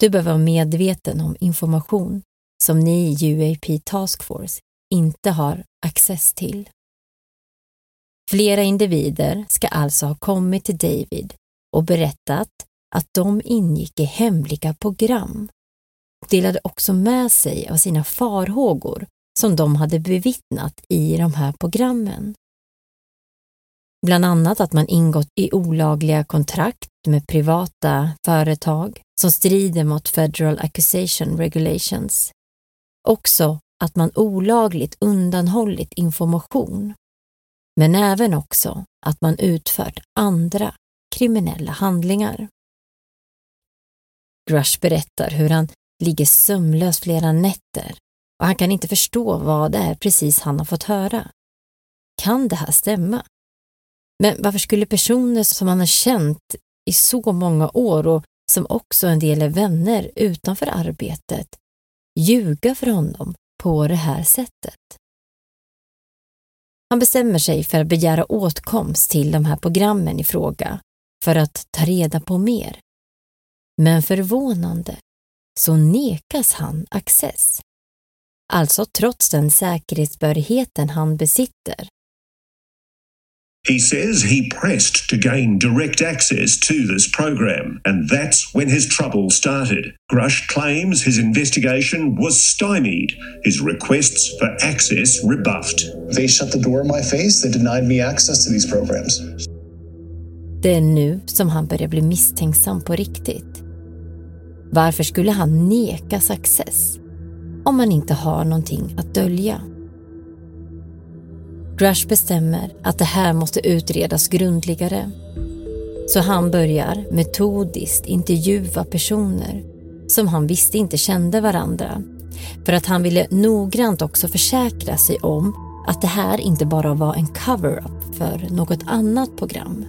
Du 0.00 0.08
behöver 0.10 0.30
vara 0.30 0.44
medveten 0.44 1.20
om 1.20 1.36
information 1.40 2.22
som 2.62 2.80
ni 2.80 3.16
i 3.20 3.32
UAP 3.32 3.84
Task 3.84 4.22
Force 4.22 4.60
inte 4.94 5.30
har 5.30 5.64
access 5.86 6.34
till. 6.34 6.68
Flera 8.30 8.62
individer 8.62 9.44
ska 9.48 9.68
alltså 9.68 10.06
ha 10.06 10.14
kommit 10.14 10.64
till 10.64 10.78
David 10.78 11.34
och 11.76 11.84
berättat 11.84 12.50
att 12.94 13.06
de 13.12 13.42
ingick 13.44 14.00
i 14.00 14.04
hemliga 14.04 14.74
program 14.74 15.48
och 16.22 16.28
delade 16.30 16.60
också 16.64 16.92
med 16.92 17.32
sig 17.32 17.68
av 17.68 17.76
sina 17.76 18.04
farhågor 18.04 19.06
som 19.40 19.56
de 19.56 19.76
hade 19.76 20.00
bevittnat 20.00 20.80
i 20.88 21.16
de 21.16 21.34
här 21.34 21.52
programmen. 21.52 22.34
Bland 24.06 24.24
annat 24.24 24.60
att 24.60 24.72
man 24.72 24.88
ingått 24.88 25.28
i 25.40 25.52
olagliga 25.52 26.24
kontrakt 26.24 26.90
med 27.06 27.26
privata 27.26 28.10
företag 28.24 29.02
som 29.20 29.30
strider 29.30 29.84
mot 29.84 30.08
Federal 30.08 30.58
Accusation 30.58 31.36
Regulations. 31.36 32.32
Också 33.08 33.60
att 33.84 33.96
man 33.96 34.10
olagligt 34.14 34.96
undanhållit 35.00 35.92
information. 35.92 36.94
Men 37.76 37.94
även 37.94 38.34
också 38.34 38.84
att 39.06 39.20
man 39.20 39.38
utfört 39.38 40.00
andra 40.18 40.74
kriminella 41.16 41.72
handlingar. 41.72 42.48
Grush 44.50 44.80
berättar 44.80 45.30
hur 45.30 45.50
han 45.50 45.68
ligger 46.04 46.26
sömnlös 46.26 47.00
flera 47.00 47.32
nätter 47.32 47.98
och 48.38 48.46
han 48.46 48.56
kan 48.56 48.72
inte 48.72 48.88
förstå 48.88 49.38
vad 49.38 49.72
det 49.72 49.78
är 49.78 49.94
precis 49.94 50.40
han 50.40 50.58
har 50.58 50.64
fått 50.64 50.82
höra. 50.82 51.30
Kan 52.22 52.48
det 52.48 52.56
här 52.56 52.72
stämma? 52.72 53.24
Men 54.22 54.42
varför 54.42 54.58
skulle 54.58 54.86
personer 54.86 55.42
som 55.42 55.68
han 55.68 55.78
har 55.78 55.86
känt 55.86 56.54
i 56.90 56.92
så 56.92 57.32
många 57.32 57.70
år 57.74 58.06
och 58.06 58.24
som 58.52 58.66
också 58.68 59.06
en 59.06 59.18
del 59.18 59.42
är 59.42 59.48
vänner 59.48 60.10
utanför 60.16 60.66
arbetet 60.66 61.48
ljuga 62.18 62.74
för 62.74 62.86
honom 62.86 63.34
på 63.62 63.88
det 63.88 63.94
här 63.94 64.22
sättet? 64.22 64.98
Han 66.90 66.98
bestämmer 66.98 67.38
sig 67.38 67.64
för 67.64 67.80
att 67.80 67.86
begära 67.86 68.24
åtkomst 68.24 69.10
till 69.10 69.30
de 69.30 69.44
här 69.44 69.56
programmen 69.56 70.20
i 70.20 70.24
fråga 70.24 70.80
för 71.24 71.36
att 71.36 71.66
ta 71.70 71.84
reda 71.84 72.20
på 72.20 72.38
mer. 72.38 72.80
Men 73.82 74.02
förvånande 74.02 74.96
så 75.60 75.76
nekas 75.76 76.52
han 76.52 76.86
access. 76.90 77.60
Alltså 78.52 78.86
trots 78.86 79.30
den 79.30 79.50
säkerhetsbehörigheten 79.50 80.90
han 80.90 81.16
besitter. 81.16 81.88
He 83.68 83.78
says 83.78 84.22
he 84.22 84.48
pressed 84.48 85.10
to 85.10 85.18
gain 85.18 85.58
direct 85.58 86.00
access 86.00 86.56
to 86.68 86.86
this 86.86 87.06
program, 87.06 87.82
and 87.84 88.08
that's 88.08 88.54
when 88.54 88.68
his 88.68 88.86
trouble 88.88 89.28
started. 89.28 89.94
Grush 90.10 90.48
claims 90.48 91.02
his 91.02 91.18
investigation 91.18 92.16
was 92.16 92.40
stymied, 92.40 93.10
his 93.44 93.60
requests 93.60 94.34
for 94.38 94.56
access 94.62 95.22
rebuffed. 95.22 95.80
They 96.16 96.26
shut 96.26 96.50
the 96.50 96.58
door 96.58 96.80
in 96.80 96.88
my 96.88 97.02
face. 97.02 97.42
They 97.42 97.50
denied 97.50 97.84
me 97.84 98.00
access 98.00 98.46
to 98.46 98.50
these 98.50 98.66
programs. 98.66 99.20
Det 100.62 100.74
är 100.74 100.80
nu 100.80 101.20
som 101.26 101.48
han 101.48 101.66
börjar 101.66 101.88
bli 101.88 102.02
misstänksam 102.02 102.84
på 102.84 102.94
riktigt. 102.94 103.62
Varför 104.72 105.04
skulle 105.04 105.30
han 105.30 105.68
nekas 105.68 106.30
access 106.30 106.98
om 107.64 107.76
man 107.76 107.92
inte 107.92 108.14
har 108.14 108.44
någonting 108.44 108.94
att 108.98 109.14
dölja? 109.14 109.60
Grush 111.78 112.08
bestämmer 112.08 112.72
att 112.82 112.98
det 112.98 113.04
här 113.04 113.32
måste 113.32 113.68
utredas 113.68 114.28
grundligare. 114.28 115.10
Så 116.08 116.20
han 116.20 116.50
börjar 116.50 117.04
metodiskt 117.10 118.06
intervjua 118.06 118.84
personer 118.84 119.62
som 120.06 120.28
han 120.28 120.46
visste 120.46 120.78
inte 120.78 120.96
kände 120.96 121.40
varandra 121.40 122.02
för 122.64 122.72
att 122.72 122.86
han 122.86 123.02
ville 123.02 123.26
noggrant 123.30 124.02
också 124.02 124.28
försäkra 124.28 124.96
sig 124.96 125.16
om 125.18 125.54
att 125.86 126.00
det 126.00 126.06
här 126.06 126.40
inte 126.40 126.66
bara 126.66 126.94
var 126.94 127.14
en 127.14 127.26
cover-up 127.26 128.14
för 128.14 128.46
något 128.50 128.82
annat 128.86 129.36
program. 129.36 129.84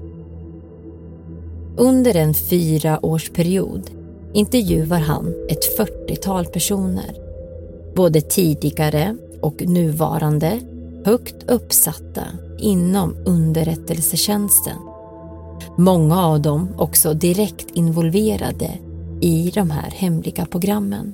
Under 1.77 2.15
en 2.15 2.33
fyraårsperiod 2.33 3.91
intervjuar 4.33 4.99
han 4.99 5.33
ett 5.49 5.77
40-tal 5.79 6.45
personer. 6.45 7.15
Både 7.95 8.21
tidigare 8.21 9.17
och 9.41 9.61
nuvarande 9.61 10.59
högt 11.05 11.51
uppsatta 11.51 12.27
inom 12.59 13.17
underrättelsetjänsten. 13.25 14.77
Många 15.77 16.25
av 16.25 16.41
dem 16.41 16.75
också 16.77 17.13
direkt 17.13 17.65
involverade 17.73 18.71
i 19.21 19.51
de 19.53 19.71
här 19.71 19.91
hemliga 19.91 20.45
programmen. 20.45 21.13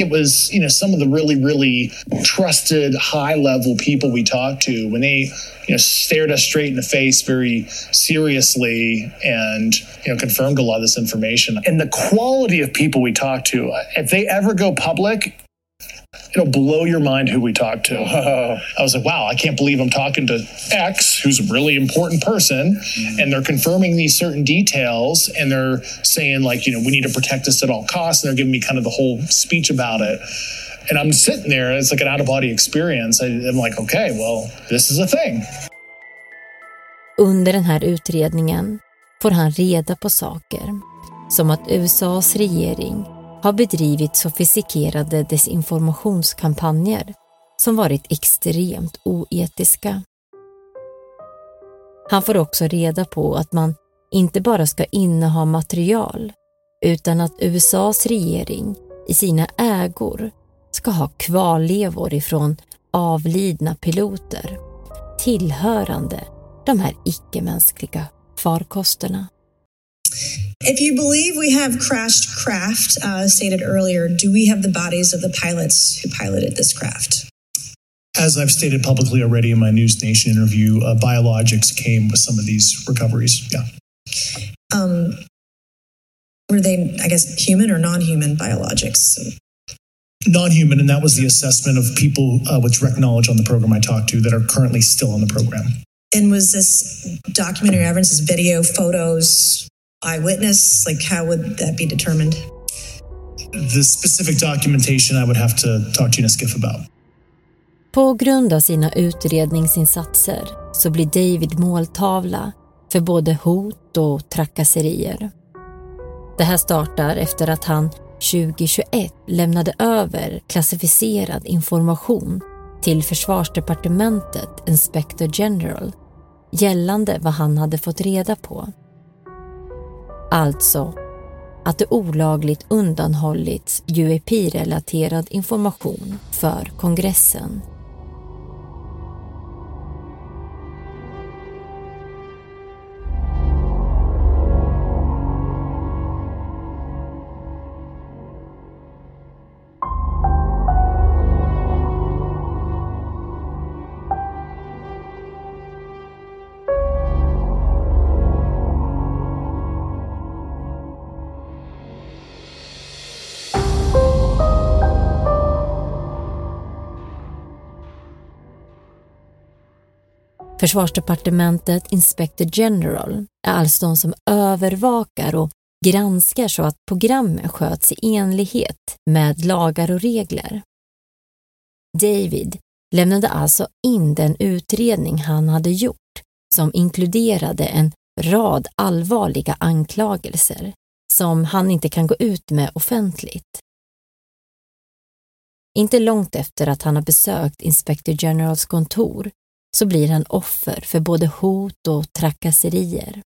It 0.00 0.10
was, 0.10 0.52
you 0.52 0.60
know, 0.60 0.68
some 0.68 0.94
of 0.94 1.00
the 1.00 1.08
really, 1.08 1.34
really 1.34 1.90
trusted, 2.36 2.94
high-level 2.94 3.76
people 3.78 4.12
we 4.12 4.22
talked 4.22 4.62
to 4.62 4.88
when 4.92 5.00
they, 5.00 5.30
you 5.66 5.74
know, 5.74 5.78
stared 5.78 6.30
us 6.30 6.40
straight 6.42 6.68
in 6.68 6.76
the 6.76 6.82
face 6.82 7.26
very 7.26 7.66
seriously 7.92 9.10
and, 9.24 9.74
you 10.04 10.12
know, 10.12 10.20
confirmed 10.20 10.58
a 10.58 10.62
lot 10.62 10.76
of 10.76 10.82
this 10.82 10.98
information. 10.98 11.60
And 11.66 11.80
the 11.80 11.88
quality 11.88 12.62
of 12.62 12.72
people 12.72 13.02
we 13.02 13.12
talked 13.12 13.46
to, 13.48 13.72
if 13.96 14.10
they 14.10 14.26
ever 14.28 14.54
go 14.54 14.72
public, 14.72 15.32
it'll 16.34 16.50
blow 16.50 16.84
your 16.84 17.00
mind 17.00 17.28
who 17.28 17.40
we 17.40 17.52
talk 17.52 17.84
to. 17.84 17.98
I 18.78 18.82
was 18.82 18.94
like, 18.94 19.04
wow, 19.04 19.26
I 19.26 19.34
can't 19.34 19.56
believe 19.56 19.80
I'm 19.80 19.90
talking 19.90 20.26
to 20.26 20.46
X, 20.70 21.18
who's 21.18 21.40
a 21.40 21.52
really 21.52 21.76
important 21.76 22.22
person, 22.22 22.76
mm-hmm. 22.76 23.20
and 23.20 23.32
they're 23.32 23.42
confirming 23.42 23.96
these 23.96 24.16
certain 24.16 24.44
details, 24.44 25.30
and 25.38 25.50
they're 25.50 25.82
saying 26.04 26.42
like, 26.42 26.66
you 26.66 26.72
know, 26.72 26.80
we 26.80 26.90
need 26.90 27.04
to 27.04 27.12
protect 27.12 27.44
this 27.46 27.62
at 27.62 27.70
all 27.70 27.86
costs, 27.86 28.22
and 28.22 28.28
they're 28.28 28.36
giving 28.36 28.52
me 28.52 28.60
kind 28.60 28.78
of 28.78 28.84
the 28.84 28.90
whole 28.90 29.20
speech 29.28 29.70
about 29.70 30.00
it. 30.00 30.20
And 30.90 30.98
I'm 30.98 31.12
sitting 31.12 31.50
there, 31.50 31.72
it's 31.76 31.90
like 31.90 32.00
an 32.00 32.08
out 32.08 32.20
of 32.20 32.26
body 32.26 32.50
experience. 32.50 33.22
I, 33.22 33.26
I'm 33.26 33.56
like, 33.56 33.78
okay, 33.78 34.16
well, 34.18 34.50
this 34.70 34.90
is 34.90 34.98
a 34.98 35.06
thing. 35.06 35.42
Under 37.18 37.52
den 37.52 37.64
här 37.64 37.84
utredningen 37.84 38.78
får 39.22 39.30
han 39.30 39.50
reda 39.50 39.96
på 39.96 40.10
saker 40.10 40.80
som 41.30 41.50
att 41.50 41.60
USAs 41.68 42.36
regering 42.36 43.17
har 43.42 43.52
bedrivit 43.52 44.16
sofistikerade 44.16 45.22
desinformationskampanjer 45.22 47.14
som 47.56 47.76
varit 47.76 48.12
extremt 48.12 49.00
oetiska. 49.04 50.02
Han 52.10 52.22
får 52.22 52.36
också 52.36 52.64
reda 52.64 53.04
på 53.04 53.34
att 53.34 53.52
man 53.52 53.74
inte 54.10 54.40
bara 54.40 54.66
ska 54.66 54.84
inneha 54.84 55.44
material 55.44 56.32
utan 56.84 57.20
att 57.20 57.32
USAs 57.38 58.06
regering 58.06 58.76
i 59.08 59.14
sina 59.14 59.46
ägor 59.58 60.30
ska 60.70 60.90
ha 60.90 61.08
kvarlevor 61.16 62.14
ifrån 62.14 62.56
avlidna 62.90 63.74
piloter 63.74 64.58
tillhörande 65.18 66.24
de 66.66 66.80
här 66.80 66.94
icke-mänskliga 67.04 68.04
farkosterna. 68.38 69.26
If 70.60 70.80
you 70.80 70.94
believe 70.94 71.36
we 71.36 71.52
have 71.52 71.78
crashed 71.78 72.28
craft, 72.36 72.98
uh, 73.02 73.28
stated 73.28 73.62
earlier, 73.62 74.08
do 74.08 74.32
we 74.32 74.46
have 74.46 74.62
the 74.62 74.68
bodies 74.68 75.14
of 75.14 75.20
the 75.20 75.34
pilots 75.40 76.00
who 76.00 76.10
piloted 76.10 76.56
this 76.56 76.76
craft? 76.76 77.30
As 78.18 78.36
I've 78.36 78.50
stated 78.50 78.82
publicly 78.82 79.22
already 79.22 79.52
in 79.52 79.58
my 79.58 79.70
News 79.70 80.02
Nation 80.02 80.32
interview, 80.32 80.80
uh, 80.82 80.96
biologics 80.96 81.74
came 81.74 82.08
with 82.08 82.18
some 82.18 82.38
of 82.38 82.46
these 82.46 82.84
recoveries. 82.88 83.48
Yeah. 83.52 83.64
Um, 84.74 85.12
were 86.50 86.60
they, 86.60 86.96
I 87.02 87.08
guess, 87.08 87.44
human 87.46 87.70
or 87.70 87.78
non 87.78 88.00
human 88.00 88.36
biologics? 88.36 89.38
Non 90.26 90.50
human, 90.50 90.80
and 90.80 90.90
that 90.90 91.02
was 91.02 91.16
the 91.16 91.26
assessment 91.26 91.78
of 91.78 91.84
people 91.96 92.40
uh, 92.50 92.58
with 92.60 92.78
direct 92.78 92.98
knowledge 92.98 93.28
on 93.28 93.36
the 93.36 93.44
program 93.44 93.72
I 93.72 93.80
talked 93.80 94.08
to 94.10 94.20
that 94.22 94.34
are 94.34 94.40
currently 94.40 94.80
still 94.80 95.12
on 95.12 95.20
the 95.20 95.26
program. 95.26 95.64
And 96.12 96.30
was 96.30 96.52
this 96.52 97.18
documentary 97.32 97.84
evidence, 97.84 98.10
this 98.10 98.20
video, 98.20 98.62
photos, 98.62 99.68
eyewitness? 100.04 100.86
Like, 100.88 101.02
how 101.14 101.26
would 101.26 101.58
that 101.58 101.76
be 101.76 101.86
determined? 101.86 102.34
The 103.52 103.84
specific 103.84 104.38
documentation 104.38 105.16
I 105.16 105.24
would 105.24 105.36
have 105.36 105.56
to 105.56 105.92
talk 105.92 106.12
to 106.12 106.18
you 106.18 106.22
in 106.22 106.24
a 106.24 106.28
skiff 106.28 106.56
about. 106.56 106.86
På 107.92 108.14
grund 108.14 108.52
av 108.52 108.60
sina 108.60 108.92
utredningsinsatser 108.92 110.48
så 110.72 110.90
blir 110.90 111.06
David 111.06 111.58
måltavla 111.58 112.52
för 112.92 113.00
både 113.00 113.38
hot 113.42 113.96
och 113.96 114.30
trakasserier. 114.30 115.30
Det 116.38 116.44
här 116.44 116.56
startar 116.56 117.16
efter 117.16 117.50
att 117.50 117.64
han 117.64 117.90
2021 118.32 119.12
lämnade 119.28 119.74
över 119.78 120.40
klassificerad 120.48 121.46
information 121.46 122.40
till 122.82 123.02
försvarsdepartementet 123.02 124.48
Inspector 124.66 125.30
General 125.32 125.92
gällande 126.52 127.18
vad 127.20 127.32
han 127.32 127.58
hade 127.58 127.78
fått 127.78 128.00
reda 128.00 128.36
på. 128.36 128.72
Alltså 130.30 130.94
att 131.64 131.78
det 131.78 131.86
olagligt 131.90 132.66
undanhållits 132.68 133.82
UEP-relaterad 133.86 135.26
information 135.30 136.18
för 136.30 136.72
kongressen. 136.76 137.62
Försvarsdepartementet 170.60 171.92
Inspector 171.92 172.46
General 172.52 173.26
är 173.46 173.52
alltså 173.52 173.86
de 173.86 173.96
som 173.96 174.14
övervakar 174.30 175.34
och 175.34 175.50
granskar 175.86 176.48
så 176.48 176.62
att 176.62 176.76
programmen 176.88 177.48
sköts 177.48 177.92
i 177.92 178.16
enlighet 178.16 178.96
med 179.10 179.44
lagar 179.44 179.90
och 179.90 180.00
regler. 180.00 180.62
David 181.98 182.58
lämnade 182.94 183.28
alltså 183.28 183.68
in 183.86 184.14
den 184.14 184.36
utredning 184.38 185.18
han 185.18 185.48
hade 185.48 185.70
gjort 185.70 186.22
som 186.54 186.70
inkluderade 186.74 187.64
en 187.64 187.92
rad 188.20 188.66
allvarliga 188.76 189.56
anklagelser 189.60 190.72
som 191.12 191.44
han 191.44 191.70
inte 191.70 191.88
kan 191.88 192.06
gå 192.06 192.14
ut 192.18 192.50
med 192.50 192.70
offentligt. 192.74 193.60
Inte 195.78 195.98
långt 195.98 196.34
efter 196.34 196.66
att 196.66 196.82
han 196.82 196.96
har 196.96 197.02
besökt 197.02 197.62
Inspector 197.62 198.14
Generals 198.18 198.66
kontor 198.66 199.30
så 199.76 199.86
blir 199.86 200.08
han 200.08 200.24
offer 200.28 200.80
för 200.80 201.00
både 201.00 201.26
hot 201.26 201.86
och 201.88 202.12
trakasserier. 202.12 203.22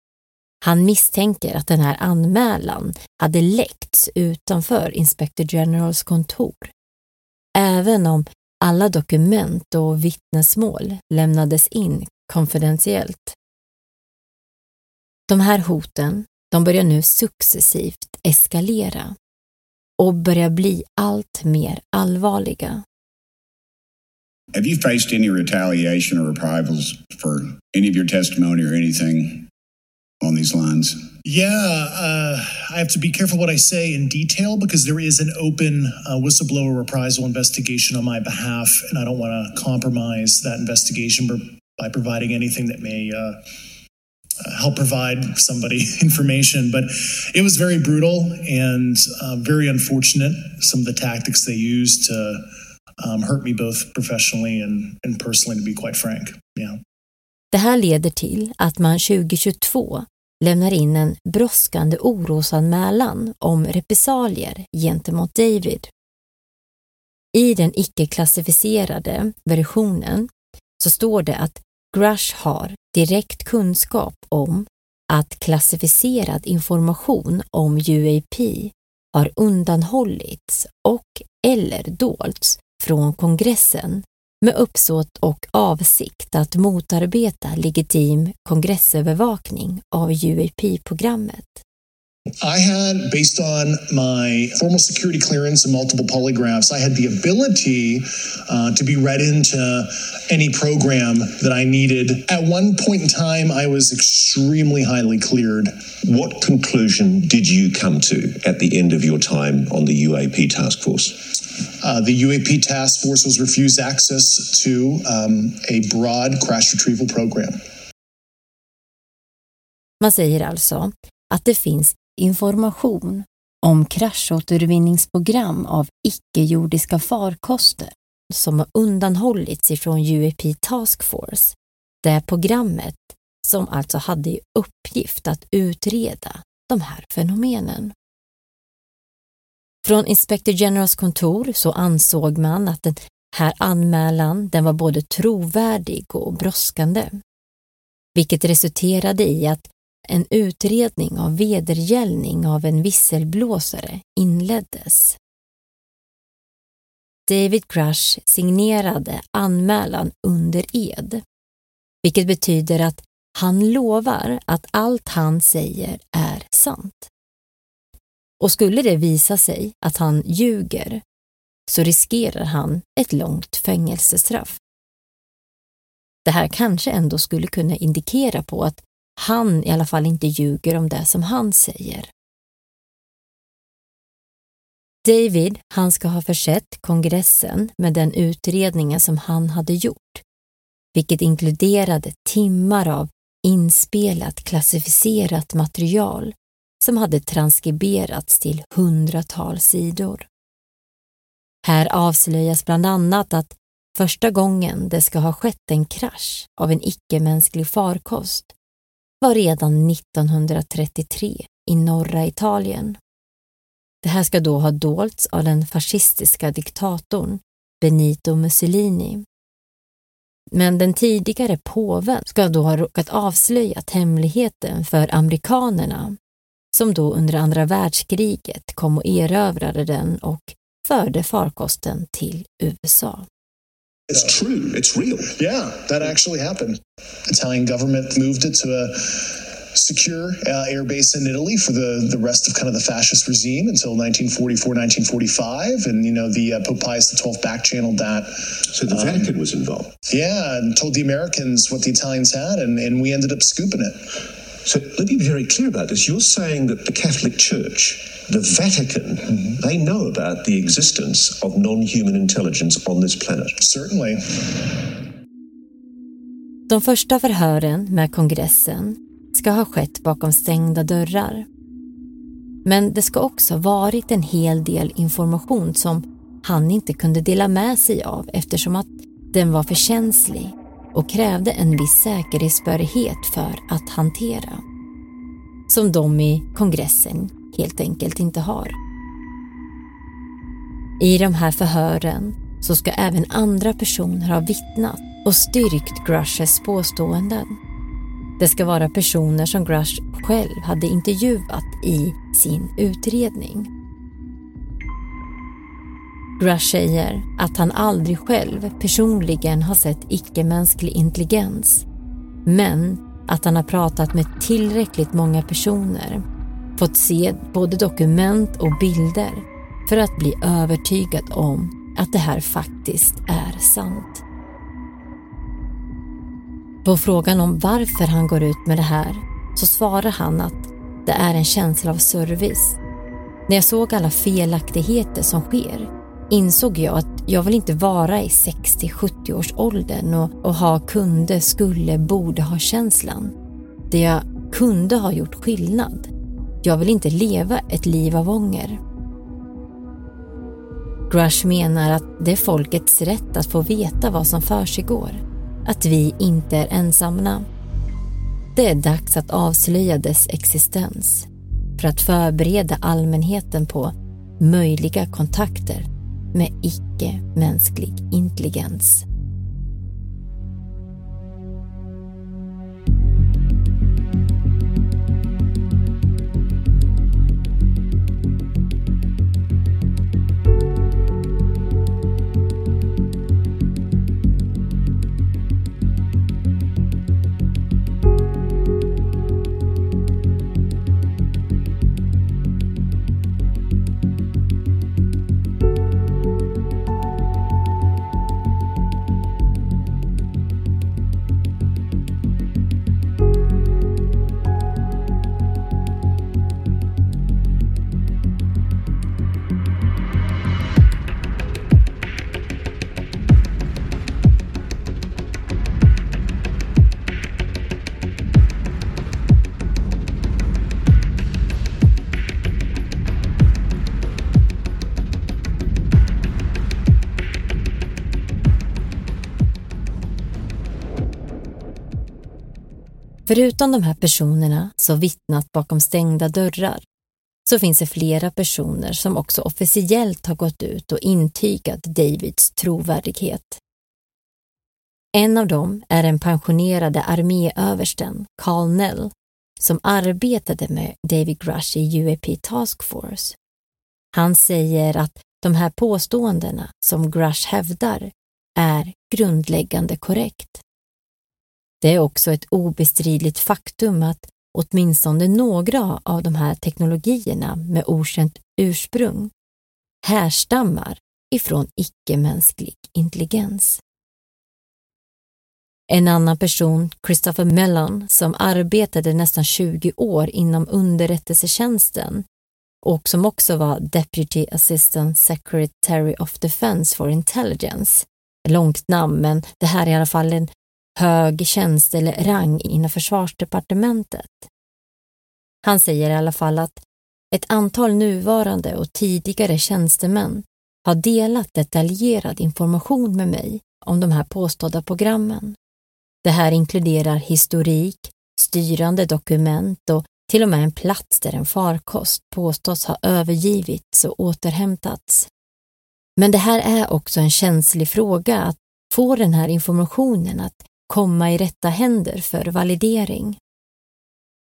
Han 0.65 0.85
misstänker 0.85 1.55
att 1.55 1.67
den 1.67 1.81
här 1.81 1.97
anmälan 2.01 2.95
hade 3.23 3.41
läckts 3.41 4.11
utanför 4.15 4.91
Inspector 4.91 5.47
Generals 5.55 6.03
kontor. 6.03 6.55
Även 7.59 8.07
om 8.07 8.25
alla 8.65 8.89
dokument 8.89 9.75
och 9.75 10.05
vittnesmål 10.05 10.97
lämnades 11.15 11.67
in 11.67 12.07
konfidentiellt. 12.33 13.35
De 15.29 15.41
här 15.41 15.59
hoten 15.59 16.25
de 16.51 16.65
börjar 16.65 16.85
nu 16.85 17.03
successivt 17.03 18.17
eskalera 18.23 19.17
och 20.03 20.15
börjar 20.15 20.51
bli 20.51 20.85
allt 21.01 21.45
mer 21.45 21.81
allvarliga. 21.97 22.83
Have 24.55 24.67
you 24.67 24.77
faced 24.77 25.12
any 25.12 25.31
retaliation 25.31 26.19
or 26.19 26.29
reprisals 26.29 26.95
for 27.19 27.41
any 27.75 27.88
of 27.88 27.97
your 27.97 28.05
testimony 28.05 28.62
or 28.65 28.75
anything 28.75 29.49
on 30.23 30.35
these 30.35 30.55
lines? 30.55 30.95
Yeah, 31.25 31.47
uh, 31.49 32.45
I 32.75 32.79
have 32.79 32.88
to 32.88 32.99
be 32.99 33.11
careful 33.11 33.38
what 33.38 33.49
I 33.49 33.57
say 33.57 33.95
in 33.95 34.09
detail 34.09 34.59
because 34.59 34.85
there 34.85 34.99
is 34.99 35.21
an 35.21 35.33
open 35.38 35.91
uh, 36.07 36.17
whistleblower 36.17 36.77
reprisal 36.77 37.25
investigation 37.25 37.97
on 37.97 38.05
my 38.05 38.19
behalf, 38.19 38.69
and 38.91 38.99
I 38.99 39.05
don't 39.05 39.19
want 39.19 39.57
to 39.57 39.62
compromise 39.62 40.43
that 40.43 40.59
investigation 40.59 41.61
by 41.79 41.88
providing 41.88 42.33
anything 42.33 42.67
that 42.67 42.81
may 42.81 43.11
uh, 43.15 43.41
uh, 44.45 44.59
help 44.59 44.77
provide 44.77 45.38
somebody 45.38 45.87
information. 46.03 46.71
But 46.73 46.85
it 47.35 47.43
was 47.43 47.57
very 47.57 47.79
brutal 47.79 48.33
and 48.49 48.97
uh, 49.23 49.37
very 49.37 49.69
unfortunate. 49.69 50.33
Some 50.59 50.81
of 50.81 50.87
the 50.87 50.93
tactics 50.93 51.47
they 51.47 51.55
used 51.55 52.09
to 52.09 52.43
um, 53.07 53.23
hurt 53.23 53.45
me 53.45 53.55
both 53.55 53.95
professionally 53.95 54.63
and, 54.63 54.99
and 55.07 55.19
personally, 55.19 55.61
to 55.61 55.65
be 55.65 55.75
quite 55.75 55.97
frank. 55.97 56.29
Yeah. 56.61 56.79
Det 57.53 57.59
här 57.59 57.77
leder 57.77 58.11
till 58.11 58.53
att 58.59 58.79
man 58.79 58.99
2022 58.99 60.05
lämnar 60.45 60.73
in 60.73 60.97
en 60.97 61.17
brådskande 61.33 61.97
orosanmälan 62.01 63.35
om 63.39 63.67
repressalier 63.67 64.65
gentemot 64.77 65.35
David. 65.35 65.89
I 67.37 67.55
den 67.55 67.73
icke-klassificerade 67.75 69.33
versionen 69.45 70.29
så 70.85 70.91
står 70.91 71.23
det 71.23 71.37
att 71.37 71.61
Grush 71.97 72.37
har 72.37 72.75
direkt 72.95 73.45
kunskap 73.45 74.15
om 74.29 74.67
att 75.13 75.39
klassificerad 75.39 76.47
information 76.47 77.43
om 77.51 77.77
UAP 77.77 78.71
har 79.13 79.31
undanhållits 79.37 80.67
och 80.89 81.07
eller 81.47 81.83
dolts 81.91 82.59
från 82.83 83.12
kongressen 83.12 84.03
med 84.45 84.55
uppsåt 84.55 85.18
och 85.21 85.47
avsikt 85.51 86.35
att 86.35 86.57
motarbeta 86.57 87.49
legitim 87.57 88.33
kongressövervakning 88.49 89.83
av 89.95 90.11
UAP-programmet. 90.11 91.47
I 92.41 92.59
had, 92.59 93.11
based 93.11 93.41
on 93.41 93.77
my 93.93 94.49
formal 94.61 94.79
security 94.79 95.19
clearance 95.19 95.65
and 95.65 95.73
multiple 95.73 96.05
polygraphs, 96.07 96.73
I 96.73 96.79
had 96.79 96.95
the 96.95 97.07
ability 97.07 98.01
uh, 98.49 98.75
to 98.77 98.85
be 98.85 98.95
read 98.95 99.21
into 99.21 99.87
any 100.31 100.49
program 100.51 101.19
that 101.43 101.53
I 101.53 101.65
needed. 101.65 102.25
At 102.31 102.45
one 102.45 102.77
point 102.79 103.03
in 103.03 103.09
time, 103.09 103.51
I 103.51 103.67
was 103.67 103.93
extremely 103.93 104.85
highly 104.85 105.19
cleared. 105.19 105.69
What 106.05 106.41
conclusion 106.43 107.27
did 107.27 107.49
you 107.49 107.73
come 107.73 108.01
to 108.01 108.41
at 108.47 108.61
the 108.61 108.79
end 108.79 108.93
of 108.93 109.05
your 109.05 109.19
time 109.19 109.67
on 109.73 109.85
the 109.85 110.05
UAP 110.05 110.49
task 110.51 110.81
force? 110.81 111.11
Uh, 111.85 112.01
the 112.01 112.23
UAP 112.23 112.63
task 112.63 113.03
force 113.03 113.25
was 113.25 113.41
refused 113.41 113.81
access 113.81 114.63
to 114.63 115.01
um, 115.11 115.53
a 115.69 115.83
broad 115.91 116.41
crash 116.41 116.73
retrieval 116.73 117.09
program. 117.09 117.53
Man 120.01 120.13
säger 120.13 120.41
alltså 120.41 120.93
att 121.35 121.45
det 121.45 121.55
finns 121.55 121.95
information 122.20 123.25
om 123.66 123.87
kraschåtervinningsprogram 123.87 125.66
av 125.66 125.88
icke-jordiska 126.09 126.98
farkoster 126.98 127.92
som 128.35 128.59
har 128.59 128.68
undanhållits 128.75 129.70
ifrån 129.70 129.98
UAP 129.98 130.42
Task 130.61 131.03
Force, 131.03 131.55
det 132.03 132.22
programmet 132.27 132.94
som 133.46 133.68
alltså 133.68 133.98
hade 133.98 134.31
i 134.31 134.40
uppgift 134.59 135.29
att 135.29 135.44
utreda 135.51 136.42
de 136.68 136.81
här 136.81 137.05
fenomenen. 137.11 137.92
Från 139.87 140.07
Inspector 140.07 140.55
Generals 140.55 140.94
kontor 140.94 141.53
så 141.55 141.72
ansåg 141.72 142.38
man 142.38 142.68
att 142.68 142.83
den 142.83 142.94
här 143.37 143.53
anmälan 143.59 144.48
den 144.48 144.64
var 144.64 144.72
både 144.72 145.03
trovärdig 145.03 146.14
och 146.14 146.33
brådskande, 146.33 147.11
vilket 148.14 148.44
resulterade 148.44 149.31
i 149.31 149.46
att 149.46 149.68
en 150.09 150.27
utredning 150.31 151.19
av 151.19 151.37
vedergällning 151.37 152.47
av 152.47 152.65
en 152.65 152.83
visselblåsare 152.83 154.01
inleddes. 154.21 155.17
David 157.29 157.69
Crush 157.69 158.19
signerade 158.27 159.23
anmälan 159.31 160.12
under 160.27 160.65
ed, 160.73 161.23
vilket 162.03 162.27
betyder 162.27 162.81
att 162.81 163.03
han 163.38 163.73
lovar 163.73 164.41
att 164.45 164.67
allt 164.71 165.09
han 165.09 165.41
säger 165.41 166.01
är 166.17 166.47
sant. 166.51 167.09
Och 168.43 168.53
skulle 168.53 168.83
det 168.83 168.97
visa 168.97 169.37
sig 169.37 169.73
att 169.87 169.97
han 169.97 170.23
ljuger 170.27 171.03
så 171.71 171.83
riskerar 171.83 172.45
han 172.45 172.83
ett 173.01 173.12
långt 173.12 173.57
fängelsestraff. 173.57 174.57
Det 176.25 176.31
här 176.31 176.49
kanske 176.49 176.91
ändå 176.91 177.19
skulle 177.19 177.47
kunna 177.47 177.77
indikera 177.77 178.43
på 178.43 178.65
att 178.65 178.83
han 179.29 179.65
i 179.65 179.71
alla 179.71 179.87
fall 179.87 180.07
inte 180.07 180.27
ljuger 180.27 180.77
om 180.77 180.89
det 180.89 181.05
som 181.05 181.23
han 181.23 181.53
säger. 181.53 182.11
David, 185.09 185.59
han 185.75 185.93
ska 185.93 186.09
ha 186.09 186.23
försett 186.23 186.81
kongressen 186.81 187.71
med 187.79 187.95
den 187.95 188.13
utredningen 188.13 189.01
som 189.01 189.19
han 189.19 189.51
hade 189.51 189.73
gjort, 189.73 190.23
vilket 190.95 191.21
inkluderade 191.21 192.13
timmar 192.29 192.89
av 192.89 193.09
inspelat 193.47 194.45
klassificerat 194.45 195.55
material 195.55 196.35
som 196.85 196.97
hade 196.97 197.21
transkriberats 197.21 198.39
till 198.39 198.63
hundratals 198.75 199.65
sidor. 199.65 200.27
Här 201.67 201.93
avslöjas 201.93 202.65
bland 202.65 202.87
annat 202.87 203.35
att 203.35 203.57
första 203.99 204.31
gången 204.31 204.89
det 204.89 205.03
ska 205.03 205.19
ha 205.19 205.33
skett 205.33 205.71
en 205.71 205.85
krasch 205.85 206.47
av 206.61 206.71
en 206.71 206.83
icke-mänsklig 206.83 207.67
farkost 207.67 208.45
var 209.23 209.35
redan 209.35 209.91
1933 209.91 211.47
i 211.71 211.75
norra 211.77 212.27
Italien. 212.27 212.99
Det 214.03 214.09
här 214.09 214.23
ska 214.23 214.41
då 214.41 214.59
ha 214.59 214.71
dolts 214.71 215.27
av 215.27 215.45
den 215.45 215.67
fascistiska 215.67 216.51
diktatorn 216.51 217.39
Benito 217.81 218.35
Mussolini. 218.35 219.25
Men 220.51 220.79
den 220.79 220.95
tidigare 220.95 221.59
påven 221.65 222.23
ska 222.27 222.49
då 222.49 222.63
ha 222.63 222.77
råkat 222.77 223.09
avslöjat 223.09 223.91
hemligheten 223.91 224.85
för 224.85 225.15
amerikanerna 225.15 226.17
som 226.77 226.95
då 226.95 227.15
under 227.15 227.35
andra 227.35 227.65
världskriget 227.65 228.75
kom 228.75 228.99
och 228.99 229.07
erövrade 229.07 229.85
den 229.85 230.19
och 230.19 230.43
förde 230.87 231.23
farkosten 231.23 232.07
till 232.11 232.47
USA. 232.63 233.27
It's 234.12 234.38
true. 234.38 234.70
It's 234.75 234.94
real. 234.94 235.16
Yeah, 235.40 235.72
that 235.88 236.03
actually 236.03 236.38
happened. 236.38 236.81
Italian 237.29 237.64
government 237.64 238.12
moved 238.18 238.44
it 238.44 238.55
to 238.61 238.68
a 238.68 238.92
secure 239.75 240.33
uh, 240.46 240.64
air 240.68 240.85
base 240.85 241.16
in 241.16 241.27
Italy 241.27 241.57
for 241.57 241.72
the, 241.72 242.09
the 242.11 242.18
rest 242.18 242.46
of 242.46 242.55
kind 242.55 242.68
of 242.68 242.75
the 242.75 242.81
fascist 242.81 243.27
regime 243.27 243.68
until 243.68 243.96
1944, 243.96 244.77
1945. 245.09 245.87
And, 245.87 246.05
you 246.05 246.12
know, 246.12 246.31
the 246.31 246.55
uh, 246.55 246.61
Pope 246.66 246.81
Pius 246.81 247.09
XII 247.09 247.33
back 247.42 247.64
channeled 247.64 247.96
that. 247.98 248.25
So 248.77 248.85
the 248.85 248.96
um, 248.96 249.07
Vatican 249.07 249.38
was 249.38 249.55
involved. 249.55 249.96
Yeah, 250.12 250.59
and 250.59 250.77
told 250.77 250.92
the 250.94 251.03
Americans 251.03 251.70
what 251.70 251.83
the 251.83 251.90
Italians 251.90 252.35
had, 252.35 252.59
and, 252.59 252.79
and 252.79 253.01
we 253.01 253.12
ended 253.12 253.33
up 253.33 253.42
scooping 253.42 253.81
it. 253.81 253.94
So 254.64 254.79
let 254.98 255.09
me 255.09 255.16
be 255.16 255.25
very 255.25 255.46
clear 255.46 255.68
about 255.68 255.88
this. 255.88 256.09
You're 256.09 256.20
saying 256.20 256.68
that 256.68 256.87
the 256.87 256.92
Catholic 256.92 257.38
Church, 257.38 257.96
the 258.29 258.40
Vatican, 258.40 259.16
mm-hmm. 259.16 259.68
they 259.68 259.77
know 259.79 260.09
about 260.09 260.44
the 260.44 260.59
existence 260.59 261.44
of 261.44 261.57
non 261.57 261.83
human 261.83 262.16
intelligence 262.16 262.87
on 262.87 263.01
this 263.01 263.16
planet. 263.16 263.51
Certainly. 263.61 264.16
De 266.68 266.81
första 266.81 267.20
förhören 267.20 267.94
med 267.94 268.12
kongressen 268.12 268.96
ska 269.35 269.51
ha 269.51 269.64
skett 269.64 270.03
bakom 270.03 270.33
stängda 270.33 270.83
dörrar. 270.85 271.44
Men 272.64 272.92
det 272.92 273.03
ska 273.03 273.20
också 273.20 273.57
varit 273.57 274.11
en 274.11 274.22
hel 274.22 274.64
del 274.64 274.92
information 274.96 275.75
som 275.75 276.03
han 276.42 276.70
inte 276.70 276.92
kunde 276.92 277.20
dela 277.20 277.48
med 277.48 277.79
sig 277.79 278.03
av 278.03 278.31
eftersom 278.33 278.77
att 278.77 278.87
den 279.33 279.53
var 279.53 279.62
för 279.62 279.75
känslig 279.75 280.51
och 280.95 281.11
krävde 281.11 281.51
en 281.51 281.71
viss 281.71 281.93
säkerhetsbörighet 281.93 283.27
för 283.35 283.61
att 283.69 283.89
hantera. 283.89 284.59
Som 285.69 285.93
de 285.93 286.21
i 286.21 286.43
kongressen 286.55 287.31
helt 287.59 287.81
enkelt 287.81 288.21
inte 288.21 288.41
har. 288.41 288.69
I 291.01 291.19
de 291.19 291.35
här 291.35 291.51
förhören 291.51 292.35
så 292.61 292.77
ska 292.77 292.91
även 292.91 293.25
andra 293.29 293.73
personer 293.73 294.29
ha 294.29 294.41
vittnat 294.41 295.01
och 295.27 295.35
styrkt 295.35 296.07
Grushes 296.07 296.61
påståenden. 296.61 297.47
Det 298.41 298.49
ska 298.49 298.65
vara 298.65 298.89
personer 298.89 299.47
som 299.47 299.65
Grush 299.65 300.03
själv 300.23 300.63
hade 300.65 300.87
intervjuat 300.87 301.85
i 301.85 302.15
sin 302.35 302.75
utredning. 302.79 303.82
Grush 306.40 306.71
säger 306.71 307.23
att 307.38 307.57
han 307.57 307.73
aldrig 307.73 308.18
själv 308.18 308.71
personligen 308.81 309.62
har 309.62 309.75
sett 309.75 310.07
icke-mänsklig 310.09 310.92
intelligens, 310.92 311.87
men 312.45 312.99
att 313.29 313.45
han 313.45 313.57
har 313.57 313.62
pratat 313.62 314.14
med 314.14 314.27
tillräckligt 314.40 315.12
många 315.12 315.42
personer, 315.42 316.23
fått 316.77 316.97
se 316.97 317.35
både 317.53 317.77
dokument 317.77 318.57
och 318.57 318.79
bilder 318.81 319.33
för 319.88 319.97
att 319.97 320.16
bli 320.18 320.35
övertygad 320.45 321.25
om 321.31 321.71
att 321.99 322.12
det 322.12 322.18
här 322.18 322.40
faktiskt 322.40 323.14
är 323.29 323.59
sant. 323.59 324.25
På 326.85 326.97
frågan 326.97 327.40
om 327.40 327.59
varför 327.59 328.07
han 328.07 328.27
går 328.27 328.42
ut 328.42 328.66
med 328.66 328.79
det 328.79 328.83
här 328.83 329.16
så 329.55 329.66
svarar 329.66 330.11
han 330.11 330.40
att 330.40 330.68
det 331.07 331.12
är 331.12 331.35
en 331.35 331.45
känsla 331.45 331.90
av 331.90 331.97
service. 331.97 332.77
När 333.49 333.57
jag 333.57 333.64
såg 333.64 333.95
alla 333.95 334.11
felaktigheter 334.11 335.23
som 335.23 335.40
sker 335.40 336.02
insåg 336.33 336.79
jag 336.79 336.99
att 336.99 337.23
jag 337.27 337.42
vill 337.42 337.55
inte 337.55 337.75
vara 337.75 338.23
i 338.23 338.29
60-70 338.29 339.33
års 339.33 339.53
åldern 339.57 340.14
och, 340.14 340.31
och 340.45 340.55
ha 340.55 340.81
kunde, 340.81 341.40
skulle, 341.40 341.99
borde 341.99 342.42
ha 342.42 342.59
känslan. 342.59 343.31
Det 343.90 344.01
jag 344.01 344.23
kunde 344.53 344.97
ha 344.97 345.12
gjort 345.12 345.35
skillnad. 345.35 346.09
Jag 346.62 346.77
vill 346.77 346.90
inte 346.90 347.11
leva 347.11 347.59
ett 347.59 347.87
liv 347.87 348.16
av 348.16 348.31
ånger. 348.31 348.81
Grush 351.12 351.47
menar 351.47 351.90
att 351.90 352.25
det 352.25 352.33
är 352.33 352.37
folkets 352.37 353.03
rätt 353.03 353.37
att 353.37 353.47
få 353.47 353.61
veta 353.61 354.11
vad 354.11 354.27
som 354.27 354.42
försiggår. 354.42 355.11
Att 355.66 355.87
vi 355.87 356.14
inte 356.18 356.57
är 356.57 356.66
ensamma. 356.71 357.45
Det 358.57 358.71
är 358.71 358.75
dags 358.75 359.16
att 359.16 359.31
avslöja 359.31 359.99
dess 359.99 360.29
existens 360.31 361.27
för 361.81 361.88
att 361.88 362.01
förbereda 362.01 362.77
allmänheten 362.81 363.66
på 363.66 363.92
möjliga 364.40 365.07
kontakter 365.07 365.92
med 366.35 366.51
icke-mänsklig 366.62 367.95
intelligens. 368.12 369.12
Förutom 433.35 433.73
de 433.73 433.83
här 433.83 433.95
personerna 433.95 434.71
som 434.77 435.01
vittnat 435.01 435.53
bakom 435.53 435.81
stängda 435.81 436.29
dörrar 436.29 436.85
så 437.49 437.59
finns 437.59 437.79
det 437.79 437.87
flera 437.87 438.31
personer 438.31 438.92
som 438.92 439.16
också 439.16 439.42
officiellt 439.42 440.27
har 440.27 440.35
gått 440.35 440.62
ut 440.62 440.92
och 440.92 440.99
intygat 440.99 441.83
Davids 441.83 442.51
trovärdighet. 442.51 443.59
En 445.16 445.38
av 445.38 445.47
dem 445.47 445.83
är 445.88 446.03
den 446.03 446.18
pensionerade 446.18 447.03
arméöversten 447.03 448.27
Carl 448.42 448.68
Nell 448.68 449.11
som 449.61 449.81
arbetade 449.83 450.66
med 450.68 450.95
David 451.09 451.38
Grush 451.38 451.77
i 451.77 452.03
UAP 452.03 452.42
Task 452.42 452.83
Force. 452.83 453.35
Han 454.16 454.35
säger 454.35 454.97
att 454.97 455.21
de 455.42 455.55
här 455.55 455.71
påståendena 455.71 456.71
som 456.87 457.11
Grush 457.11 457.49
hävdar 457.49 458.11
är 458.59 458.92
grundläggande 459.14 459.97
korrekt. 459.97 460.61
Det 461.83 461.95
är 461.95 461.99
också 461.99 462.33
ett 462.33 462.45
obestridligt 462.51 463.38
faktum 463.38 464.03
att 464.03 464.27
åtminstone 464.59 465.29
några 465.29 466.01
av 466.03 466.23
de 466.23 466.35
här 466.35 466.55
teknologierna 466.55 467.57
med 467.57 467.85
okänt 467.87 468.38
ursprung 468.61 469.31
härstammar 470.07 470.99
ifrån 471.35 471.66
icke-mänsklig 471.77 472.75
intelligens. 472.92 473.81
En 475.92 476.09
annan 476.09 476.38
person, 476.38 476.90
Christopher 477.07 477.45
Mellon, 477.45 478.09
som 478.09 478.35
arbetade 478.38 479.12
nästan 479.12 479.45
20 479.45 479.92
år 479.97 480.31
inom 480.31 480.68
underrättelsetjänsten 480.71 482.25
och 482.87 483.09
som 483.09 483.27
också 483.27 483.57
var 483.57 483.81
Deputy 483.81 484.47
Assistant 484.53 485.18
Secretary 485.18 486.14
of 486.18 486.38
Defense 486.38 486.97
for 486.97 487.11
Intelligence. 487.11 488.07
Långt 488.49 488.88
namn, 488.88 489.21
men 489.21 489.42
det 489.59 489.66
här 489.66 489.87
är 489.87 489.90
i 489.90 489.95
alla 489.95 490.07
fall 490.07 490.33
en 490.33 490.49
hög 490.99 491.47
tjänst 491.47 491.95
eller 491.95 492.25
rang 492.25 492.61
inom 492.61 492.91
försvarsdepartementet. 492.91 494.31
Han 495.67 495.81
säger 495.81 496.11
i 496.11 496.15
alla 496.15 496.33
fall 496.33 496.59
att 496.59 496.83
ett 497.35 497.45
antal 497.49 497.95
nuvarande 497.95 498.77
och 498.77 498.93
tidigare 498.93 499.59
tjänstemän 499.59 500.43
har 500.87 500.95
delat 500.95 501.55
detaljerad 501.55 502.41
information 502.41 503.17
med 503.17 503.29
mig 503.29 503.61
om 503.85 504.01
de 504.01 504.13
här 504.13 504.25
påstådda 504.25 504.83
programmen. 504.83 505.55
Det 506.25 506.31
här 506.31 506.53
inkluderar 506.53 507.17
historik, 507.17 507.99
styrande 508.41 509.05
dokument 509.07 509.91
och 509.91 510.05
till 510.31 510.43
och 510.43 510.49
med 510.49 510.65
en 510.65 510.73
plats 510.73 511.21
där 511.21 511.35
en 511.35 511.47
farkost 511.47 512.23
påstås 512.35 512.85
ha 512.85 512.97
övergivits 513.03 514.05
och 514.05 514.21
återhämtats. 514.21 515.29
Men 516.21 516.31
det 516.31 516.39
här 516.39 516.61
är 516.61 516.93
också 516.93 517.21
en 517.21 517.31
känslig 517.31 517.89
fråga 517.89 518.43
att 518.43 518.57
få 518.95 519.17
den 519.17 519.35
här 519.35 519.49
informationen 519.49 520.41
att 520.41 520.65
komma 520.93 521.33
i 521.33 521.39
rätta 521.39 521.69
händer 521.69 522.19
för 522.19 522.45
validering. 522.45 523.39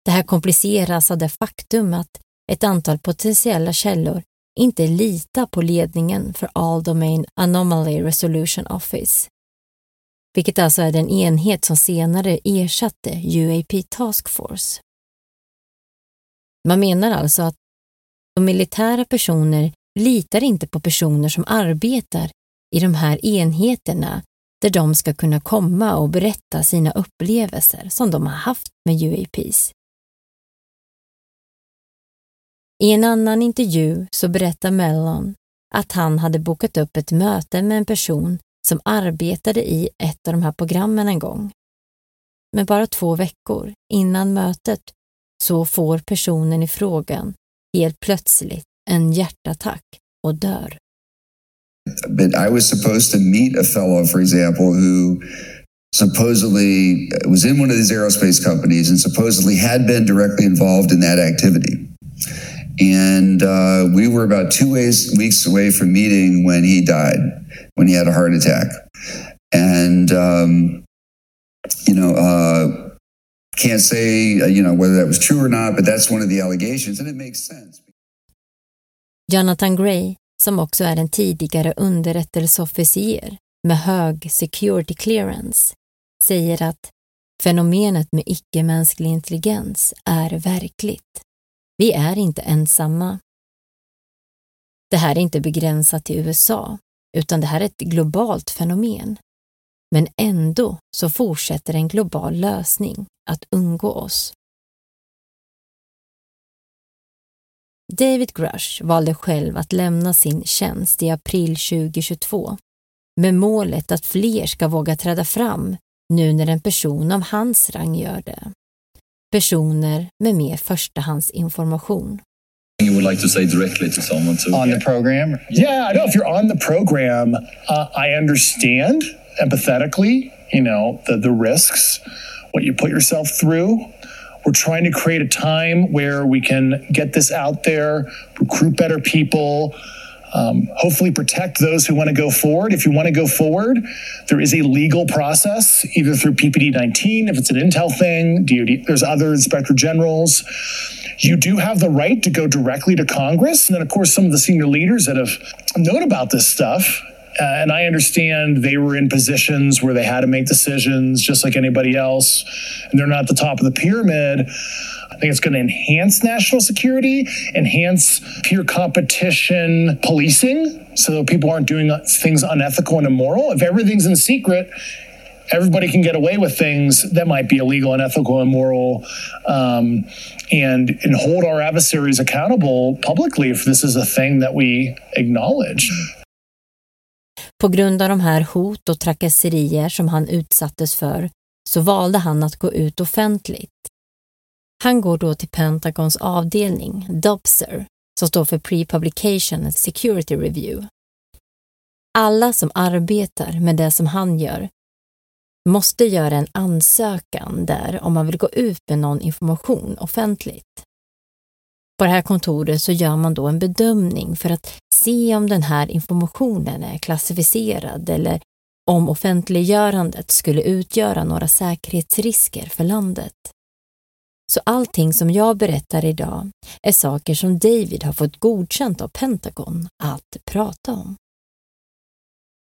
Det 0.05 0.11
här 0.11 0.23
kompliceras 0.23 1.11
av 1.11 1.19
det 1.19 1.29
faktum 1.29 1.95
att 1.95 2.21
ett 2.53 2.65
antal 2.65 2.99
potentiella 2.99 3.73
källor 3.73 4.23
inte 4.61 4.87
litar 4.87 5.47
på 5.47 5.63
ledningen 5.63 6.35
för 6.35 6.51
All 6.53 6.83
Domain 6.83 7.25
Anomaly 7.35 8.03
Resolution 8.03 8.67
Office, 8.67 9.29
vilket 10.35 10.59
alltså 10.59 10.83
är 10.83 10.93
den 10.93 11.09
enhet 11.09 11.65
som 11.65 11.77
senare 11.77 12.39
ersatte 12.45 13.11
UAP 13.25 13.85
Task 13.89 14.29
Force. 14.29 14.81
Man 16.69 16.81
menar 16.81 17.11
alltså 17.11 17.43
att 17.43 17.57
de 18.35 18.45
militära 18.45 19.05
personer 19.05 19.73
litar 19.99 20.43
inte 20.45 20.67
på 20.67 20.81
personer 20.81 21.29
som 21.29 21.45
arbetar 21.47 22.31
i 22.77 22.81
de 22.81 22.95
här 22.95 23.27
enheterna 23.27 24.23
där 24.61 24.71
de 24.71 24.95
ska 24.95 25.15
kunna 25.15 25.41
komma 25.41 25.97
och 25.97 26.09
berätta 26.09 26.63
sina 26.63 26.91
upplevelser 26.91 27.89
som 27.89 28.11
de 28.11 28.27
har 28.27 28.35
haft 28.35 28.73
med 28.85 29.03
UAPs. 29.03 29.73
I 32.83 32.93
en 32.93 33.05
annan 33.05 33.43
intervju 33.43 34.07
så 34.11 34.29
berättar 34.29 34.71
Mellon 34.71 35.35
att 35.75 35.93
han 35.93 36.19
hade 36.19 36.39
bokat 36.39 36.77
upp 36.77 36.97
ett 36.97 37.13
möte 37.13 37.63
med 37.63 37.79
en 37.79 37.85
person 37.85 38.39
som 38.69 38.81
arbetade 38.85 39.71
i 39.71 39.89
ett 39.99 40.29
av 40.29 40.35
de 40.35 40.43
här 40.43 40.53
programmen 40.53 41.09
en 41.09 41.19
gång. 41.19 41.53
Men 42.57 42.67
bara 42.67 42.87
två 42.87 43.17
veckor 43.17 43.73
innan 43.93 44.35
mötet 44.35 44.83
så 45.43 45.65
får 45.65 45.99
personen 45.99 46.63
i 46.63 46.69
frågan 46.69 47.35
helt 47.77 48.01
plötsligt 48.01 48.65
en 48.91 49.13
hjärtattack 49.13 49.85
och 50.27 50.35
dör. 50.35 50.79
But 52.11 52.35
I 52.35 52.49
was 52.49 52.69
supposed 52.69 53.13
to 53.13 53.19
meet 53.19 53.57
a 53.57 53.65
fellow, 53.65 54.05
for 54.05 54.21
example, 54.21 54.73
who 54.73 55.23
supposedly 55.93 57.11
was 57.27 57.45
in 57.45 57.59
one 57.59 57.71
of 57.71 57.77
these 57.77 57.91
aerospace 57.91 58.43
companies 58.45 58.89
and 58.91 58.99
supposedly 58.99 59.57
had 59.57 59.87
been 59.87 60.07
directly 60.07 60.47
involved 60.47 60.93
in 60.93 61.01
that 61.01 61.19
activity. 61.19 61.89
And 62.79 63.43
uh, 63.43 63.89
we 63.95 64.09
were 64.09 64.25
about 64.25 64.53
two 64.53 64.73
ways, 64.73 65.15
weeks 65.19 65.47
away 65.47 65.71
from 65.71 65.93
meeting 65.93 66.45
when 66.45 66.65
he 66.65 66.85
died, 66.85 67.19
when 67.75 67.89
he 67.89 67.95
had 67.95 68.07
a 68.07 68.13
heart 68.13 68.33
attack. 68.33 68.69
And, 69.53 70.11
um, 70.13 70.85
you 71.87 71.95
know, 71.95 72.15
uh, 72.15 72.91
can't 73.57 73.81
say, 73.81 74.41
uh, 74.41 74.47
you 74.47 74.63
know, 74.63 74.73
whether 74.75 74.97
that 74.97 75.07
was 75.07 75.19
true 75.19 75.45
or 75.45 75.49
not, 75.49 75.75
but 75.75 75.85
that's 75.85 76.11
one 76.11 76.23
of 76.23 76.29
the 76.29 76.41
allegations, 76.41 77.01
and 77.01 77.09
it 77.09 77.15
makes 77.15 77.41
sense. 77.41 77.83
Jonathan 79.31 79.75
Gray, 79.75 80.17
som 80.41 80.59
också 80.59 80.85
är 80.85 80.97
en 80.97 81.09
tidigare 81.09 81.75
underrättelseofficer 81.77 83.39
med 83.69 83.79
hög 83.79 84.33
security 84.33 84.95
clearance, 84.95 85.75
säger 86.25 86.63
att 86.63 86.91
fenomenet 87.43 88.09
med 88.13 88.25
icke-mänsklig 88.27 89.11
intelligens 89.11 89.95
är 90.05 90.31
verkligt. 90.31 91.23
Vi 91.77 91.93
är 91.93 92.19
inte 92.19 92.43
ensamma. 92.43 93.19
Det 94.91 94.97
här 94.97 95.17
är 95.17 95.21
inte 95.21 95.41
begränsat 95.41 96.05
till 96.05 96.19
USA, 96.19 96.79
utan 97.17 97.41
det 97.41 97.47
här 97.47 97.61
är 97.61 97.65
ett 97.65 97.77
globalt 97.77 98.51
fenomen. 98.51 99.19
Men 99.95 100.09
ändå 100.17 100.79
så 100.97 101.11
fortsätter 101.11 101.75
en 101.75 101.89
global 101.89 102.35
lösning 102.35 103.07
att 103.31 103.45
undgå 103.51 103.93
oss. 103.93 104.33
David 107.93 108.35
Grush 108.35 108.83
valde 108.83 109.15
själv 109.15 109.57
att 109.57 109.73
lämna 109.73 110.15
sin 110.15 110.45
tjänst 110.45 111.03
i 111.03 111.11
april 111.11 111.57
2022 111.57 112.57
med 113.21 113.35
målet 113.35 113.93
att 113.93 114.07
fler 114.07 114.47
ska 114.47 114.69
våga 114.69 114.97
träda 114.97 115.25
fram 115.25 115.77
nu 116.15 116.33
när 116.33 116.47
en 116.47 116.61
person 116.61 117.13
av 117.13 117.23
hans 117.23 117.71
rang 117.71 117.95
gör 117.95 118.23
det. 118.25 118.53
Personer 119.33 120.07
med 120.25 120.35
mer 120.35 120.57
förstahandsinformation. 120.57 122.19
You 122.83 122.95
would 122.95 123.11
like 123.11 123.23
to 123.23 123.29
say 123.29 123.45
directly 123.45 123.91
to 123.91 124.03
someone 124.03 124.37
to 124.37 124.51
on 124.51 124.71
the 124.71 124.81
program. 124.81 125.39
Yeah, 125.51 125.91
I 125.91 125.93
know 125.93 126.05
if 126.09 126.15
you're 126.15 126.41
on 126.41 126.49
the 126.49 126.67
program, 126.67 127.35
uh, 127.69 128.07
I 128.07 128.15
understand 128.19 129.03
empathetically, 129.43 130.33
you 130.53 130.63
know, 130.63 131.01
the, 131.07 131.17
the 131.17 131.31
risks, 131.31 132.01
what 132.53 132.65
you 132.65 132.75
put 132.75 132.91
yourself 132.91 133.29
through. 133.41 133.79
We're 134.45 134.53
trying 134.53 134.85
to 134.85 134.91
create 134.91 135.23
a 135.23 135.29
time 135.29 135.93
where 135.93 136.25
we 136.27 136.41
can 136.41 136.87
get 136.93 137.13
this 137.13 137.31
out 137.31 137.65
there, 137.65 138.07
recruit 138.39 138.77
better 138.77 138.99
people, 138.99 139.75
um, 140.33 140.69
hopefully 140.77 141.11
protect 141.11 141.59
those 141.59 141.87
who 141.87 141.95
want 141.95 142.09
to 142.09 142.15
go 142.15 142.31
forward. 142.31 142.73
If 142.73 142.87
you 142.87 142.93
want 142.93 143.07
to 143.07 143.13
go 143.13 143.27
forward, 143.27 143.79
there 144.29 144.41
is 144.41 144.55
a 144.55 144.63
legal 144.63 145.07
process, 145.07 145.85
either 145.97 146.15
through 146.15 146.35
PPD 146.35 146.73
19, 146.73 147.29
if 147.29 147.37
it's 147.37 147.51
an 147.51 147.57
Intel 147.57 147.97
thing, 147.97 148.45
DoD, 148.45 148.87
there's 148.87 149.03
other 149.03 149.33
inspector 149.33 149.75
generals. 149.75 150.45
You 151.19 151.37
do 151.37 151.57
have 151.57 151.81
the 151.81 151.91
right 151.91 152.23
to 152.23 152.31
go 152.31 152.47
directly 152.47 152.95
to 152.97 153.05
Congress. 153.05 153.69
And 153.69 153.75
then, 153.75 153.83
of 153.83 153.89
course, 153.89 154.15
some 154.15 154.25
of 154.25 154.33
the 154.33 154.39
senior 154.39 154.67
leaders 154.67 155.07
that 155.07 155.17
have 155.17 155.39
known 155.77 156.03
about 156.03 156.31
this 156.31 156.47
stuff 156.47 157.03
uh, 157.39 157.45
and 157.45 157.71
I 157.71 157.85
understand 157.85 158.65
they 158.65 158.77
were 158.77 158.97
in 158.97 159.09
positions 159.09 159.83
where 159.83 159.95
they 159.95 160.05
had 160.05 160.23
to 160.23 160.27
make 160.27 160.47
decisions 160.47 161.23
just 161.23 161.45
like 161.45 161.57
anybody 161.57 161.97
else, 161.97 162.45
and 162.91 162.99
they're 162.99 163.07
not 163.07 163.21
at 163.21 163.29
the 163.29 163.35
top 163.35 163.59
of 163.61 163.65
the 163.65 163.71
pyramid. 163.71 164.41
I 164.41 165.17
think 165.17 165.31
it's 165.31 165.41
going 165.41 165.55
to 165.55 165.61
enhance 165.61 166.25
national 166.25 166.61
security, 166.61 167.27
enhance 167.55 168.21
peer 168.43 168.65
competition 168.65 169.99
policing, 170.03 170.97
so 170.97 171.25
people 171.25 171.51
aren't 171.51 171.67
doing 171.67 171.91
things 172.07 172.43
unethical 172.43 172.99
and 172.99 173.07
immoral. 173.07 173.53
If 173.53 173.63
everything's 173.63 174.07
in 174.07 174.17
secret, 174.17 174.71
everybody 175.53 175.91
can 175.91 176.01
get 176.01 176.17
away 176.17 176.37
with 176.39 176.57
things 176.59 177.11
that 177.13 177.27
might 177.27 177.49
be 177.49 177.59
illegal, 177.59 177.93
unethical, 177.95 178.41
and 178.41 178.49
immoral, 178.49 179.05
um, 179.47 180.05
and 180.51 180.99
and 181.03 181.15
hold 181.17 181.45
our 181.45 181.61
adversaries 181.61 182.19
accountable 182.19 182.99
publicly 183.03 183.51
if 183.51 183.65
this 183.65 183.85
is 183.85 183.97
a 183.97 184.05
thing 184.05 184.41
that 184.41 184.55
we 184.55 184.97
acknowledge. 185.17 185.91
På 187.61 187.69
grund 187.69 188.03
av 188.03 188.09
de 188.09 188.21
här 188.21 188.41
hot 188.53 188.89
och 188.89 189.01
trakasserier 189.01 189.89
som 189.89 190.09
han 190.09 190.29
utsattes 190.29 190.95
för 190.95 191.31
så 191.69 191.81
valde 191.81 192.19
han 192.19 192.43
att 192.43 192.57
gå 192.57 192.73
ut 192.73 193.01
offentligt. 193.01 193.71
Han 194.83 195.01
går 195.01 195.19
då 195.19 195.35
till 195.35 195.49
Pentagons 195.49 196.17
avdelning, 196.17 197.07
Dobser, 197.23 197.87
som 198.19 198.29
står 198.29 198.45
för 198.45 198.59
Pre-Publication 198.59 199.71
Security 199.71 200.37
Review. 200.37 200.89
Alla 202.19 202.53
som 202.53 202.71
arbetar 202.75 203.61
med 203.61 203.77
det 203.77 203.91
som 203.91 204.07
han 204.07 204.39
gör 204.39 204.69
måste 205.69 206.05
göra 206.05 206.37
en 206.37 206.49
ansökan 206.53 207.67
där 207.67 208.01
om 208.03 208.13
man 208.13 208.27
vill 208.27 208.39
gå 208.39 208.49
ut 208.49 208.83
med 208.89 208.99
någon 208.99 209.21
information 209.21 209.99
offentligt. 209.99 210.85
På 212.01 212.05
det 212.05 212.11
här 212.11 212.23
kontoret 212.23 212.83
så 212.83 212.93
gör 212.93 213.17
man 213.17 213.35
då 213.35 213.49
en 213.49 213.59
bedömning 213.59 214.37
för 214.37 214.51
att 214.51 214.81
se 214.95 215.37
om 215.37 215.49
den 215.49 215.63
här 215.63 215.91
informationen 215.91 216.85
är 216.85 216.99
klassificerad 216.99 218.11
eller 218.11 218.41
om 218.91 219.09
offentliggörandet 219.09 220.31
skulle 220.31 220.63
utgöra 220.63 221.25
några 221.25 221.49
säkerhetsrisker 221.49 222.67
för 222.67 222.85
landet. 222.85 223.35
Så 224.53 224.61
allting 224.67 225.13
som 225.13 225.31
jag 225.31 225.57
berättar 225.57 226.05
idag 226.05 226.51
är 226.83 226.93
saker 226.93 227.35
som 227.35 227.59
David 227.59 228.05
har 228.05 228.13
fått 228.13 228.37
godkänt 228.37 229.01
av 229.01 229.09
Pentagon 229.09 229.89
att 230.03 230.37
prata 230.45 230.93
om. 230.93 231.17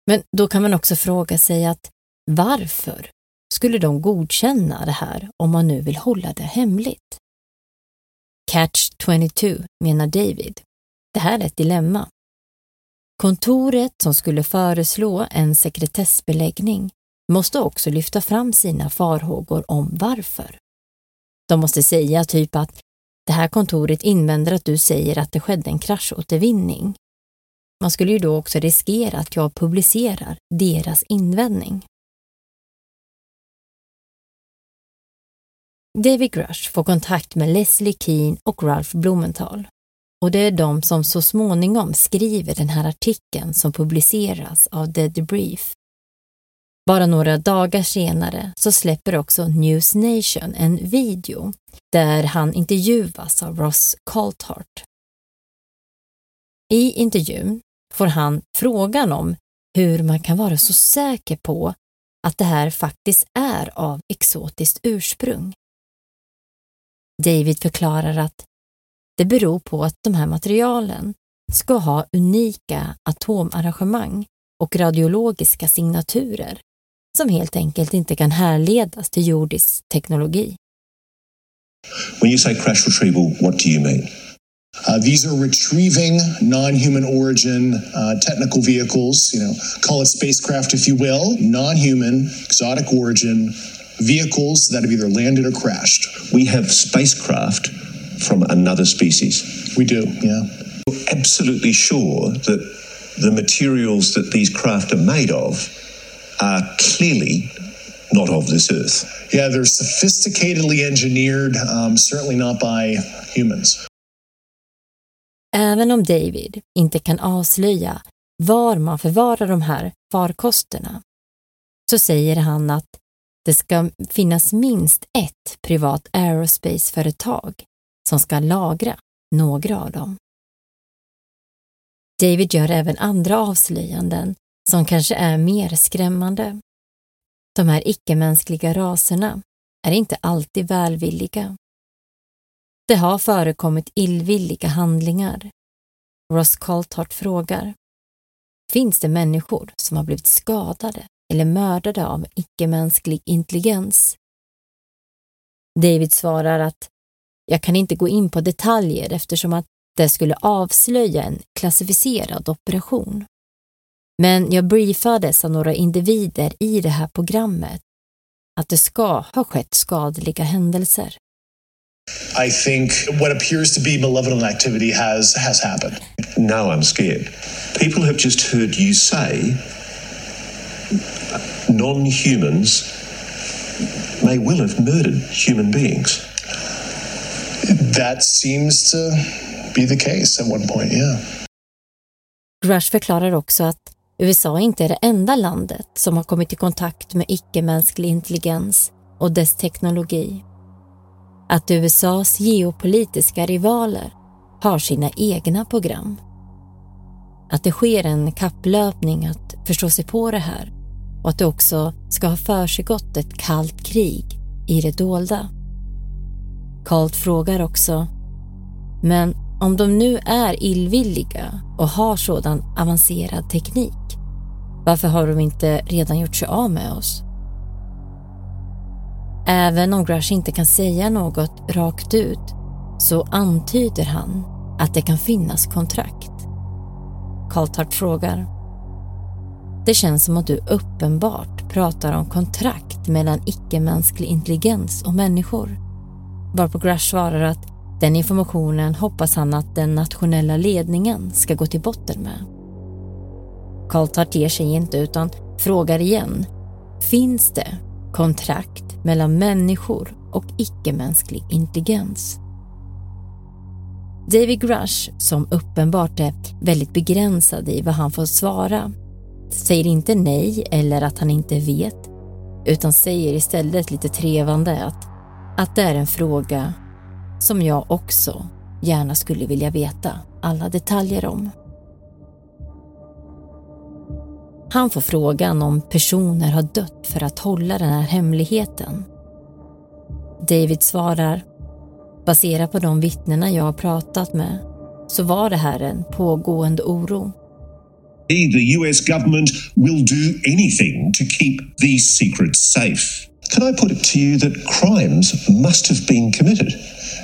Men 0.07 0.21
då 0.37 0.47
kan 0.47 0.61
man 0.61 0.73
också 0.73 0.95
fråga 0.95 1.37
sig 1.37 1.65
att 1.65 1.89
varför 2.31 3.09
skulle 3.53 3.77
de 3.77 4.01
godkänna 4.01 4.85
det 4.85 4.91
här 4.91 5.29
om 5.43 5.51
man 5.51 5.67
nu 5.67 5.81
vill 5.81 5.97
hålla 5.97 6.33
det 6.33 6.43
hemligt? 6.43 7.19
Catch 8.51 8.89
22, 8.99 9.57
menar 9.83 10.07
David. 10.07 10.61
Det 11.13 11.19
här 11.19 11.39
är 11.39 11.45
ett 11.45 11.57
dilemma. 11.57 12.09
Kontoret 13.17 13.91
som 14.03 14.13
skulle 14.13 14.43
föreslå 14.43 15.27
en 15.31 15.55
sekretessbeläggning 15.55 16.91
måste 17.31 17.59
också 17.59 17.89
lyfta 17.89 18.21
fram 18.21 18.53
sina 18.53 18.89
farhågor 18.89 19.71
om 19.71 19.89
varför. 19.99 20.57
De 21.47 21.59
måste 21.59 21.83
säga 21.83 22.25
typ 22.25 22.55
att 22.55 22.81
det 23.27 23.33
här 23.33 23.47
kontoret 23.47 24.03
invänder 24.03 24.51
att 24.51 24.65
du 24.65 24.77
säger 24.77 25.17
att 25.17 25.31
det 25.31 25.39
skedde 25.39 25.69
en 25.69 25.79
kraschåtervinning. 25.79 26.95
Man 27.81 27.91
skulle 27.91 28.11
ju 28.11 28.19
då 28.19 28.35
också 28.35 28.59
riskera 28.59 29.17
att 29.17 29.35
jag 29.35 29.55
publicerar 29.55 30.37
deras 30.49 31.03
invändning. 31.03 31.85
David 36.03 36.31
Grush 36.31 36.71
får 36.71 36.83
kontakt 36.83 37.35
med 37.35 37.49
Leslie 37.49 37.93
Keane 37.99 38.37
och 38.43 38.63
Ralph 38.63 38.97
Blumenthal. 38.97 39.67
Och 40.21 40.31
det 40.31 40.39
är 40.39 40.51
de 40.51 40.81
som 40.81 41.03
så 41.03 41.21
småningom 41.21 41.93
skriver 41.93 42.55
den 42.55 42.69
här 42.69 42.89
artikeln 42.89 43.53
som 43.53 43.73
publiceras 43.73 44.67
av 44.67 44.93
The 44.93 45.07
Debrief. 45.07 45.73
Bara 46.85 47.05
några 47.05 47.37
dagar 47.37 47.83
senare 47.83 48.53
så 48.55 48.71
släpper 48.71 49.15
också 49.15 49.47
News 49.47 49.95
Nation 49.95 50.55
en 50.55 50.75
video 50.75 51.53
där 51.91 52.23
han 52.23 52.53
intervjuas 52.53 53.43
av 53.43 53.59
Ross 53.59 53.95
Coulthart. 54.11 54.83
I 56.73 56.91
intervjun 56.91 57.61
får 57.93 58.07
han 58.07 58.41
frågan 58.57 59.11
om 59.11 59.35
hur 59.77 60.03
man 60.03 60.19
kan 60.19 60.37
vara 60.37 60.57
så 60.57 60.73
säker 60.73 61.37
på 61.43 61.73
att 62.27 62.37
det 62.37 62.45
här 62.45 62.69
faktiskt 62.69 63.25
är 63.39 63.79
av 63.79 63.99
exotiskt 64.13 64.79
ursprung. 64.83 65.53
David 67.23 67.61
förklarar 67.61 68.17
att 68.17 68.45
det 69.17 69.25
beror 69.25 69.59
på 69.59 69.83
att 69.83 69.95
de 70.03 70.13
här 70.13 70.25
materialen 70.25 71.13
ska 71.53 71.73
ha 71.73 72.05
unika 72.13 72.95
atomarrangemang 73.09 74.25
och 74.63 74.75
radiologiska 74.75 75.67
signaturer 75.67 76.59
som 77.17 77.29
helt 77.29 77.55
enkelt 77.55 77.93
inte 77.93 78.15
kan 78.15 78.31
härledas 78.31 79.09
till 79.09 79.27
jordisk 79.27 79.81
teknologi. 79.93 80.55
When 82.21 82.31
you 82.31 82.37
say 82.37 82.55
crash 82.55 82.87
retrieval, 82.87 83.35
what 83.41 83.59
do 83.59 83.69
you 83.69 83.81
mean? 83.81 84.07
Uh, 84.87 84.99
these 85.01 85.25
are 85.27 85.35
retrieving 85.35 86.19
non-human 86.41 87.05
origin 87.05 87.73
uh, 87.73 88.19
technical 88.19 88.61
vehicles, 88.61 89.33
you 89.33 89.39
know, 89.39 89.53
call 89.81 90.01
it 90.01 90.07
spacecraft 90.07 90.73
if 90.73 90.87
you 90.87 90.97
will, 90.97 91.37
non-human, 91.39 92.29
exotic 92.45 92.91
origin 92.93 93.53
vehicles 93.99 94.69
that 94.69 94.83
have 94.83 94.91
either 94.91 95.09
landed 95.09 95.45
or 95.45 95.51
crashed. 95.51 96.33
We 96.33 96.45
have 96.45 96.71
spacecraft 96.71 97.67
from 98.27 98.43
another 98.43 98.85
species. 98.85 99.73
We 99.77 99.85
do, 99.85 100.03
yeah. 100.21 100.41
We're 100.87 101.05
absolutely 101.11 101.73
sure 101.73 102.31
that 102.31 102.61
the 103.17 103.31
materials 103.31 104.13
that 104.13 104.31
these 104.31 104.49
craft 104.49 104.93
are 104.93 105.05
made 105.15 105.31
of 105.31 105.69
are 106.41 106.61
clearly 106.77 107.49
not 108.11 108.29
of 108.29 108.47
this 108.47 108.71
earth. 108.71 109.05
Yeah, 109.33 109.49
they're 109.49 109.65
sophisticatedly 109.65 110.85
engineered, 110.87 111.55
um, 111.57 111.97
certainly 111.97 112.35
not 112.35 112.59
by 112.59 112.95
humans. 113.35 113.87
Även 115.55 115.91
om 115.91 116.03
David 116.03 116.61
inte 116.79 116.99
kan 116.99 117.19
avslöja 117.19 118.01
var 118.43 118.77
man 118.77 118.99
förvarar 118.99 119.47
de 119.47 119.61
här 119.61 119.91
farkosterna 120.11 121.01
så 121.89 121.99
säger 121.99 122.35
han 122.35 122.69
att 122.69 122.89
det 123.45 123.53
ska 123.53 123.89
finnas 124.09 124.53
minst 124.53 125.05
ett 125.17 125.61
privat 125.61 126.07
aerospace-företag 126.13 127.63
som 128.09 128.19
ska 128.19 128.39
lagra 128.39 128.99
några 129.35 129.81
av 129.81 129.91
dem. 129.91 130.17
David 132.21 132.53
gör 132.53 132.71
även 132.71 132.97
andra 132.97 133.39
avslöjanden 133.39 134.35
som 134.69 134.85
kanske 134.85 135.15
är 135.15 135.37
mer 135.37 135.69
skrämmande. 135.69 136.59
De 137.55 137.69
här 137.69 137.87
icke-mänskliga 137.87 138.73
raserna 138.73 139.41
är 139.87 139.91
inte 139.91 140.17
alltid 140.21 140.67
välvilliga. 140.67 141.57
Det 142.87 142.95
har 142.95 143.17
förekommit 143.17 143.89
illvilliga 143.95 144.67
handlingar. 144.67 145.49
Ross 146.33 146.55
Coltart 146.55 147.13
frågar. 147.13 147.73
Finns 148.71 148.99
det 148.99 149.07
människor 149.07 149.73
som 149.77 149.97
har 149.97 150.03
blivit 150.03 150.27
skadade 150.27 151.07
eller 151.33 151.45
mördade 151.45 152.07
av 152.07 152.25
icke-mänsklig 152.35 153.21
intelligens? 153.25 154.17
David 155.79 156.13
svarar 156.13 156.59
att 156.59 156.89
jag 157.45 157.61
kan 157.61 157.75
inte 157.75 157.95
gå 157.95 158.07
in 158.07 158.29
på 158.29 158.41
detaljer 158.41 159.13
eftersom 159.13 159.53
att 159.53 159.65
det 159.97 160.09
skulle 160.09 160.35
avslöja 160.41 161.23
en 161.23 161.39
klassificerad 161.59 162.49
operation. 162.49 163.25
Men 164.21 164.51
jag 164.51 164.65
briefades 164.65 165.45
av 165.45 165.51
några 165.51 165.73
individer 165.73 166.53
i 166.59 166.81
det 166.81 166.89
här 166.89 167.07
programmet 167.07 167.81
att 168.59 168.69
det 168.69 168.77
ska 168.77 169.25
ha 169.33 169.43
skett 169.43 169.73
skadliga 169.73 170.43
händelser. 170.43 171.17
I 172.47 172.51
think 172.51 172.91
what 173.19 173.31
appears 173.31 173.75
to 173.75 173.81
be 173.81 173.97
malevolent 174.01 174.43
activity 174.43 174.91
has 174.91 175.35
has 175.35 175.63
happened. 175.63 175.97
No, 176.37 176.71
I'm 176.71 176.83
scared. 176.83 177.27
People 177.79 178.03
have 178.03 178.17
just 178.19 178.53
heard 178.53 178.75
you 178.75 178.93
say 178.93 179.57
non 181.69 182.05
humans 182.05 182.83
may 184.23 184.37
well 184.37 184.59
have 184.59 184.79
murdered 184.79 185.21
human 185.31 185.71
beings. 185.71 186.21
That 187.97 188.23
seems 188.23 188.91
to 188.91 188.97
be 189.75 189.85
the 189.85 189.97
case 189.97 190.41
at 190.41 190.47
one 190.47 190.67
point, 190.67 190.93
yeah. 190.93 191.17
Grush 192.65 192.91
förklarar 192.91 193.31
också 193.31 193.63
att 193.63 193.95
USA 194.17 194.59
inte 194.59 194.83
är 194.83 194.89
det 194.89 194.97
enda 195.01 195.35
landet 195.35 195.87
som 195.93 196.17
har 196.17 196.23
kommit 196.23 196.53
i 196.53 196.55
kontakt 196.55 197.13
med 197.13 197.25
icke-mänsklig 197.27 198.09
intelligens 198.09 198.91
och 199.19 199.31
dess 199.31 199.55
teknologi. 199.55 200.43
Att 201.49 201.71
USAs 201.71 202.39
geopolitiska 202.39 203.45
rivaler 203.45 204.13
har 204.61 204.79
sina 204.79 205.09
egna 205.17 205.65
program. 205.65 206.21
Att 207.51 207.63
det 207.63 207.71
sker 207.71 208.05
en 208.05 208.31
kapplöpning 208.31 209.25
att 209.25 209.55
förstå 209.67 209.89
sig 209.89 210.05
på 210.05 210.31
det 210.31 210.37
här 210.37 210.74
och 211.25 211.29
att 211.29 211.37
det 211.37 211.45
också 211.45 211.93
ska 212.09 212.27
ha 212.27 212.35
försiggått 212.35 213.17
ett 213.17 213.37
kallt 213.37 213.83
krig 213.83 214.39
i 214.67 214.81
det 214.81 214.97
dolda. 214.97 215.49
Kalt 216.85 217.15
frågar 217.15 217.61
också, 217.61 218.07
men 219.03 219.35
om 219.61 219.77
de 219.77 219.97
nu 219.97 220.17
är 220.25 220.63
illvilliga 220.63 221.61
och 221.77 221.87
har 221.87 222.15
sådan 222.15 222.63
avancerad 222.77 223.49
teknik, 223.49 224.17
varför 224.85 225.07
har 225.07 225.27
de 225.27 225.39
inte 225.39 225.77
redan 225.77 226.19
gjort 226.19 226.35
sig 226.35 226.47
av 226.47 226.71
med 226.71 226.93
oss? 226.93 227.23
Även 229.47 229.93
om 229.93 230.05
Grush 230.05 230.33
inte 230.33 230.51
kan 230.51 230.65
säga 230.65 231.09
något 231.09 231.63
rakt 231.69 232.13
ut 232.13 232.55
så 232.97 233.27
antyder 233.31 234.05
han 234.05 234.45
att 234.79 234.93
det 234.93 235.01
kan 235.01 235.17
finnas 235.17 235.65
kontrakt. 235.65 236.31
Carltart 237.49 237.93
frågar. 237.93 238.54
Det 239.85 239.93
känns 239.93 240.25
som 240.25 240.37
att 240.37 240.47
du 240.47 240.59
uppenbart 240.69 241.69
pratar 241.69 242.13
om 242.17 242.25
kontrakt 242.25 243.07
mellan 243.07 243.41
icke-mänsklig 243.45 244.27
intelligens 244.27 245.03
och 245.03 245.13
människor. 245.13 245.79
Varpå 246.53 246.77
Grush 246.77 247.09
svarar 247.09 247.41
att 247.41 247.67
den 248.01 248.15
informationen 248.15 248.95
hoppas 248.95 249.35
han 249.35 249.53
att 249.53 249.75
den 249.75 249.95
nationella 249.95 250.57
ledningen 250.57 251.31
ska 251.31 251.55
gå 251.55 251.65
till 251.65 251.81
botten 251.81 252.21
med. 252.21 252.39
Carl 253.89 254.25
ger 254.31 254.49
sig 254.49 254.65
inte 254.65 254.97
utan 254.97 255.29
frågar 255.57 255.99
igen. 255.99 256.45
Finns 257.01 257.51
det 257.53 257.77
kontrakt 258.13 259.03
mellan 259.03 259.37
människor 259.37 260.17
och 260.31 260.45
icke-mänsklig 260.57 261.43
intelligens? 261.49 262.39
David 264.31 264.61
Grush, 264.61 265.11
som 265.17 265.47
uppenbart 265.51 266.19
är 266.19 266.33
väldigt 266.61 266.93
begränsad 266.93 267.69
i 267.69 267.81
vad 267.81 267.93
han 267.93 268.11
får 268.11 268.25
svara, 268.25 268.91
säger 269.49 269.87
inte 269.87 270.15
nej 270.15 270.67
eller 270.71 271.01
att 271.01 271.19
han 271.19 271.29
inte 271.29 271.59
vet, 271.59 272.09
utan 272.65 272.93
säger 272.93 273.33
istället 273.33 273.91
lite 273.91 274.09
trevande 274.09 274.85
att, 274.85 275.07
att 275.57 275.75
det 275.75 275.81
är 275.81 275.95
en 275.95 276.07
fråga 276.07 276.73
som 277.39 277.61
jag 277.61 277.85
också 277.87 278.45
gärna 278.81 279.15
skulle 279.15 279.45
vilja 279.45 279.69
veta 279.69 280.11
alla 280.41 280.69
detaljer 280.69 281.25
om. 281.25 281.49
Han 284.69 284.89
får 284.89 285.01
frågan 285.01 285.61
om 285.61 285.81
personer 285.81 286.51
har 286.51 286.61
dött 286.61 287.07
för 287.07 287.23
att 287.23 287.39
hålla 287.39 287.77
den 287.77 287.89
här 287.89 288.01
hemligheten. 288.01 289.05
David 290.47 290.83
svarar, 290.83 291.43
baserat 292.25 292.71
på 292.71 292.79
de 292.79 292.99
vittnena 292.99 293.49
jag 293.49 293.63
har 293.63 293.73
pratat 293.73 294.33
med, 294.33 294.59
så 295.07 295.23
var 295.23 295.49
det 295.49 295.55
här 295.55 295.79
en 295.79 296.03
pågående 296.03 296.83
oro. 296.83 297.31
The 298.27 298.65
US 298.79 299.01
government 299.01 299.51
will 299.75 300.03
do 300.03 300.39
anything 300.45 301.11
to 301.13 301.25
keep 301.25 301.77
these 301.77 302.05
secrets 302.05 302.59
safe. 302.59 303.27
Can 303.51 303.63
I 303.63 303.71
put 303.77 303.91
it 303.91 304.03
to 304.03 304.19
you 304.19 304.37
that 304.39 304.65
crimes 304.65 305.47
must 305.49 305.87
have 305.87 306.07
been 306.07 306.31
committed? 306.31 306.73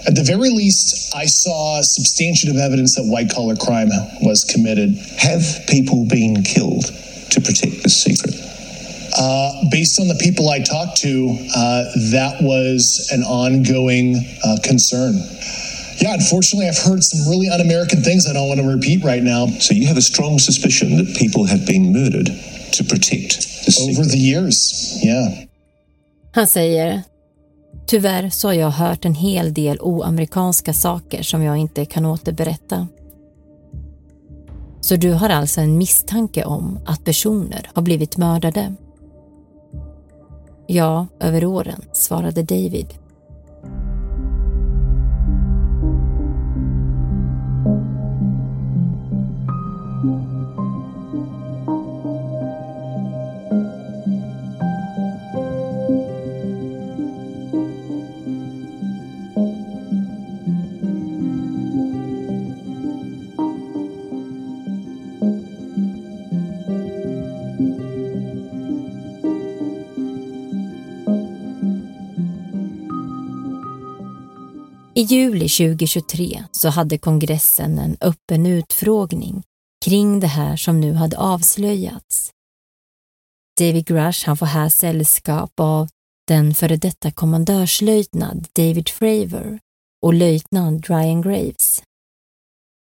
At 0.08 0.16
the 0.16 0.24
very 0.24 0.50
least, 0.50 1.16
I 1.16 1.26
saw 1.26 1.82
substantiative 1.82 2.60
evidence 2.60 2.96
that 2.96 3.04
white 3.04 3.32
collar 3.32 3.56
crime 3.56 3.90
was 4.22 4.44
committed. 4.44 4.96
Have 5.18 5.44
people 5.68 6.06
been 6.06 6.44
killed 6.44 6.86
to 7.32 7.42
protect 7.42 7.84
this 7.84 8.02
secret? 8.02 8.36
Uh, 9.18 9.70
based 9.70 10.00
on 10.00 10.08
the 10.08 10.16
people 10.16 10.50
I 10.50 10.60
talked 10.60 10.98
to, 10.98 11.38
uh, 11.56 11.84
that 12.12 12.38
was 12.42 13.10
an 13.12 13.24
ongoing 13.24 14.16
uh, 14.44 14.58
concern. 14.64 15.16
Yeah, 16.02 16.16
unfortunately, 16.16 16.68
I've 16.68 16.84
heard 16.90 17.04
some 17.04 17.30
really 17.30 17.48
un 17.50 17.62
American 17.62 18.04
things 18.04 18.28
I 18.28 18.34
don't 18.34 18.48
want 18.48 18.60
to 18.60 18.68
repeat 18.68 19.04
right 19.04 19.24
now. 19.24 19.48
So 19.60 19.74
you 19.74 19.88
have 19.88 19.98
a 19.98 20.02
strong 20.02 20.40
suspicion 20.40 20.98
that 20.98 21.16
people 21.16 21.46
have 21.46 21.66
been 21.66 21.94
murdered 21.94 22.30
to 22.72 22.84
protect 22.84 23.32
the 23.66 23.72
secret? 23.72 23.98
Over 23.98 24.10
the 24.10 24.18
years, 24.18 25.00
yeah. 25.04 25.32
Han 26.34 26.48
säger, 26.48 27.02
tyvärr 27.88 28.30
så 28.30 28.48
har 28.48 28.54
jag 28.54 28.72
hört 28.72 29.06
en 29.06 29.16
hel 29.16 29.54
del 29.54 29.80
oamerikanska 29.82 30.74
saker 30.74 31.24
som 31.24 31.44
jag 31.44 31.58
inte 31.58 31.86
kan 31.86 32.06
återberätta. 32.06 32.88
Så 34.82 34.96
du 34.96 35.12
har 35.12 35.30
alltså 35.30 35.62
en 35.62 35.78
misstanke 35.78 36.44
om 36.44 36.80
att 36.86 37.04
personer 37.04 37.70
har 37.74 37.82
blivit 37.82 38.18
mördade? 38.18 38.74
Ja, 40.68 41.08
över 41.20 41.46
åren, 41.46 41.82
svarade 41.94 42.44
David. 42.44 42.88
Juli 75.12 75.50
2023 75.50 76.44
så 76.52 76.70
hade 76.70 76.98
kongressen 76.98 77.80
en 77.80 77.98
öppen 78.02 78.46
utfrågning 78.46 79.44
kring 79.86 80.20
det 80.20 80.28
här 80.28 80.56
som 80.56 80.80
nu 80.80 80.94
hade 80.94 81.18
avslöjats. 81.18 82.32
David 83.60 83.86
Grush 83.86 84.28
han 84.28 84.38
får 84.38 84.46
här 84.46 84.70
sällskap 84.70 85.60
av 85.60 85.90
den 86.28 86.54
före 86.54 86.78
detta 86.78 87.12
kommandörslöjtnant 87.12 88.56
David 88.56 88.90
Fravor 88.90 89.60
och 90.06 90.14
löjtnant 90.14 90.90
Ryan 90.90 91.22
Graves. 91.22 91.84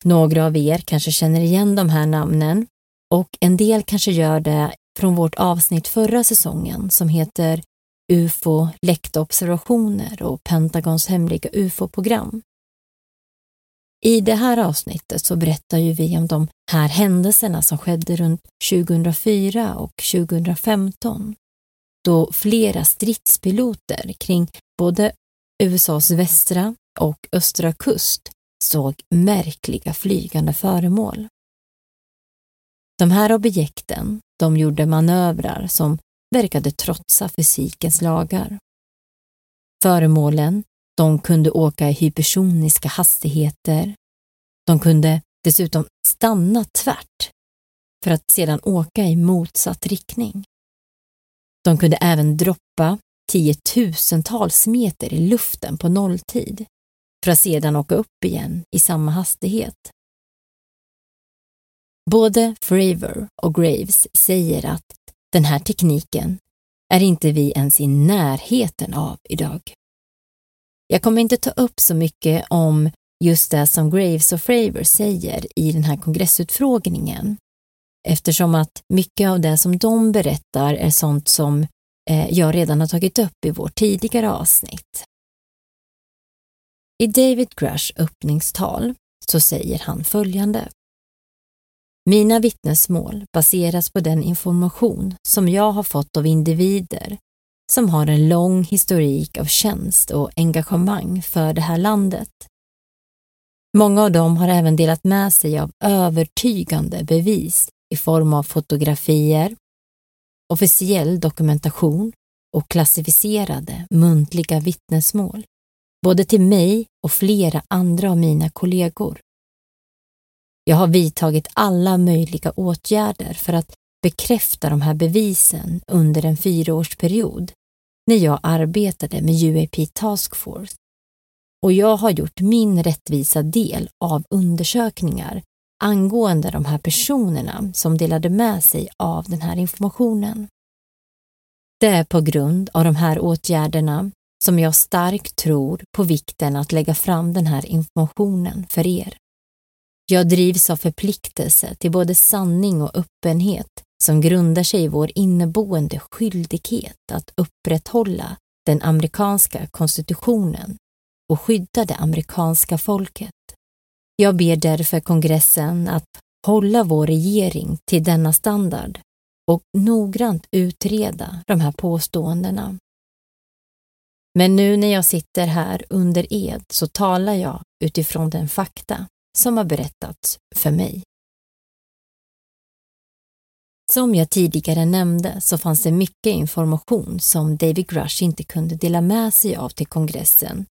Några 0.05 0.45
av 0.45 0.57
er 0.57 0.77
kanske 0.77 1.11
känner 1.11 1.41
igen 1.41 1.75
de 1.75 1.89
här 1.89 2.05
namnen 2.05 2.67
och 3.13 3.29
en 3.39 3.57
del 3.57 3.83
kanske 3.83 4.11
gör 4.11 4.39
det 4.39 4.75
från 4.99 5.15
vårt 5.15 5.35
avsnitt 5.35 5.87
förra 5.87 6.23
säsongen 6.23 6.89
som 6.89 7.09
heter 7.09 7.61
ufo-läktobservationer 8.13 10.23
och 10.23 10.43
Pentagons 10.43 11.07
hemliga 11.07 11.49
ufo-program. 11.53 12.41
I 14.05 14.21
det 14.21 14.35
här 14.35 14.57
avsnittet 14.57 15.25
så 15.25 15.35
berättar 15.35 15.77
ju 15.77 15.93
vi 15.93 16.17
om 16.17 16.27
de 16.27 16.47
här 16.71 16.87
händelserna 16.87 17.61
som 17.61 17.77
skedde 17.77 18.15
runt 18.15 18.41
2004 18.69 19.75
och 19.75 19.91
2015 20.11 21.35
då 22.07 22.31
flera 22.31 22.85
stridspiloter 22.85 24.13
kring 24.13 24.47
både 24.77 25.11
USAs 25.63 26.11
västra 26.11 26.75
och 26.99 27.27
östra 27.31 27.73
kust 27.73 28.31
såg 28.63 29.01
märkliga 29.09 29.93
flygande 29.93 30.53
föremål. 30.53 31.27
De 32.99 33.11
här 33.11 33.33
objekten, 33.33 34.19
de 34.39 34.57
gjorde 34.57 34.85
manövrar 34.85 35.67
som 35.67 35.97
verkade 36.35 36.71
trotsa 36.71 37.29
fysikens 37.29 38.01
lagar. 38.01 38.59
Föremålen, 39.83 40.63
de 40.97 41.19
kunde 41.19 41.51
åka 41.51 41.89
i 41.89 41.93
hypersoniska 41.93 42.89
hastigheter. 42.89 43.95
De 44.65 44.79
kunde 44.79 45.21
dessutom 45.43 45.85
stanna 46.07 46.63
tvärt 46.63 47.31
för 48.03 48.11
att 48.11 48.31
sedan 48.31 48.59
åka 48.63 49.03
i 49.03 49.15
motsatt 49.15 49.87
riktning. 49.87 50.43
De 51.63 51.77
kunde 51.77 51.97
även 51.97 52.37
droppa 52.37 52.97
tiotusentals 53.31 54.67
meter 54.67 55.13
i 55.13 55.29
luften 55.29 55.77
på 55.77 55.89
nolltid 55.89 56.65
för 57.25 57.31
att 57.31 57.39
sedan 57.39 57.75
åka 57.75 57.95
upp 57.95 58.25
igen 58.25 58.63
i 58.75 58.79
samma 58.79 59.11
hastighet. 59.11 59.91
Både 62.11 62.55
Fravor 62.61 63.27
och 63.41 63.55
Graves 63.55 64.07
säger 64.13 64.65
att 64.65 65.06
den 65.31 65.45
här 65.45 65.59
tekniken 65.59 66.39
är 66.93 66.99
inte 66.99 67.31
vi 67.31 67.51
ens 67.51 67.81
i 67.81 67.87
närheten 67.87 68.93
av 68.93 69.17
idag. 69.29 69.61
Jag 70.87 71.01
kommer 71.01 71.21
inte 71.21 71.37
ta 71.37 71.49
upp 71.49 71.79
så 71.79 71.95
mycket 71.95 72.45
om 72.49 72.89
just 73.23 73.51
det 73.51 73.67
som 73.67 73.89
Graves 73.89 74.33
och 74.33 74.41
Fravor 74.41 74.83
säger 74.83 75.59
i 75.59 75.71
den 75.71 75.83
här 75.83 75.97
kongressutfrågningen 75.97 77.37
eftersom 78.07 78.55
att 78.55 78.81
mycket 78.93 79.29
av 79.29 79.39
det 79.39 79.57
som 79.57 79.77
de 79.77 80.11
berättar 80.11 80.73
är 80.73 80.89
sånt 80.89 81.27
som 81.27 81.67
eh, 82.09 82.29
jag 82.29 82.55
redan 82.55 82.79
har 82.79 82.87
tagit 82.87 83.19
upp 83.19 83.45
i 83.45 83.51
vårt 83.51 83.75
tidigare 83.75 84.31
avsnitt. 84.31 85.03
I 87.03 87.07
David 87.07 87.49
Grush 87.55 87.91
öppningstal 87.95 88.93
så 89.31 89.39
säger 89.39 89.79
han 89.79 90.03
följande. 90.03 90.69
Mina 92.09 92.39
vittnesmål 92.39 93.25
baseras 93.33 93.89
på 93.89 93.99
den 93.99 94.23
information 94.23 95.15
som 95.27 95.49
jag 95.49 95.71
har 95.71 95.83
fått 95.83 96.17
av 96.17 96.25
individer 96.25 97.17
som 97.71 97.89
har 97.89 98.07
en 98.07 98.29
lång 98.29 98.63
historik 98.63 99.37
av 99.37 99.45
tjänst 99.45 100.11
och 100.11 100.29
engagemang 100.35 101.21
för 101.21 101.53
det 101.53 101.61
här 101.61 101.77
landet. 101.77 102.29
Många 103.77 104.03
av 104.03 104.11
dem 104.11 104.37
har 104.37 104.47
även 104.49 104.75
delat 104.75 105.03
med 105.03 105.33
sig 105.33 105.59
av 105.59 105.71
övertygande 105.83 107.03
bevis 107.03 107.69
i 107.93 107.97
form 107.97 108.33
av 108.33 108.43
fotografier, 108.43 109.55
officiell 110.53 111.19
dokumentation 111.19 112.13
och 112.57 112.69
klassificerade 112.69 113.87
muntliga 113.89 114.59
vittnesmål, 114.59 115.45
både 116.03 116.25
till 116.25 116.41
mig 116.41 116.85
och 117.03 117.11
flera 117.11 117.61
andra 117.67 118.11
av 118.11 118.17
mina 118.17 118.49
kollegor. 118.49 119.19
Jag 120.69 120.75
har 120.75 120.87
vidtagit 120.87 121.47
alla 121.53 121.97
möjliga 121.97 122.51
åtgärder 122.51 123.33
för 123.33 123.53
att 123.53 123.73
bekräfta 124.03 124.69
de 124.69 124.81
här 124.81 124.93
bevisen 124.93 125.81
under 125.87 126.25
en 126.25 126.37
fyraårsperiod 126.37 127.51
när 128.07 128.15
jag 128.15 128.39
arbetade 128.43 129.21
med 129.21 129.43
UAP 129.43 129.93
Task 129.93 130.35
Force. 130.35 130.75
Och 131.63 131.73
jag 131.73 131.97
har 131.97 132.11
gjort 132.11 132.41
min 132.41 132.83
rättvisa 132.83 133.43
del 133.43 133.89
av 134.05 134.23
undersökningar 134.29 135.43
angående 135.83 136.49
de 136.49 136.65
här 136.65 136.77
personerna 136.77 137.71
som 137.73 137.97
delade 137.97 138.29
med 138.29 138.63
sig 138.63 138.89
av 138.97 139.25
den 139.25 139.41
här 139.41 139.55
informationen. 139.55 140.47
Det 141.79 141.87
är 141.87 142.03
på 142.03 142.21
grund 142.21 142.69
av 142.73 142.83
de 142.83 142.95
här 142.95 143.19
åtgärderna 143.19 144.11
som 144.43 144.59
jag 144.59 144.75
starkt 144.75 145.35
tror 145.35 145.83
på 145.95 146.03
vikten 146.03 146.55
att 146.55 146.71
lägga 146.71 146.95
fram 146.95 147.33
den 147.33 147.47
här 147.47 147.65
informationen 147.65 148.65
för 148.69 148.87
er. 148.87 149.17
Jag 150.11 150.29
drivs 150.29 150.69
av 150.69 150.75
förpliktelse 150.75 151.75
till 151.75 151.91
både 151.91 152.15
sanning 152.15 152.81
och 152.81 152.95
öppenhet 152.95 153.83
som 154.03 154.21
grundar 154.21 154.63
sig 154.63 154.83
i 154.83 154.87
vår 154.87 155.11
inneboende 155.15 155.99
skyldighet 155.99 157.11
att 157.11 157.33
upprätthålla 157.35 158.37
den 158.65 158.81
amerikanska 158.81 159.67
konstitutionen 159.67 160.77
och 161.29 161.41
skydda 161.41 161.85
det 161.85 161.95
amerikanska 161.95 162.77
folket. 162.77 163.33
Jag 164.15 164.35
ber 164.35 164.55
därför 164.55 164.99
kongressen 164.99 165.87
att 165.87 166.19
hålla 166.47 166.83
vår 166.83 167.07
regering 167.07 167.77
till 167.85 168.03
denna 168.03 168.33
standard 168.33 168.99
och 169.51 169.61
noggrant 169.77 170.47
utreda 170.51 171.43
de 171.47 171.61
här 171.61 171.71
påståendena. 171.71 172.77
Men 174.37 174.55
nu 174.55 174.77
när 174.77 174.87
jag 174.87 175.05
sitter 175.05 175.47
här 175.47 175.83
under 175.89 176.33
ed 176.33 176.63
så 176.69 176.87
talar 176.87 177.33
jag 177.33 177.61
utifrån 177.83 178.29
den 178.29 178.49
fakta 178.49 179.07
som 179.37 179.57
har 179.57 179.63
berättats 179.63 180.39
för 180.55 180.71
mig. 180.71 181.03
Som 183.91 184.15
jag 184.15 184.29
tidigare 184.29 184.85
nämnde 184.85 185.41
så 185.41 185.57
fanns 185.57 185.83
det 185.83 185.91
mycket 185.91 186.31
information 186.31 187.19
som 187.19 187.57
David 187.57 187.87
Grush 187.87 188.23
inte 188.23 188.43
kunde 188.43 188.75
dela 188.75 189.01
med 189.01 189.33
sig 189.33 189.55
av 189.55 189.69
till 189.69 189.87
kongressen 189.87 190.65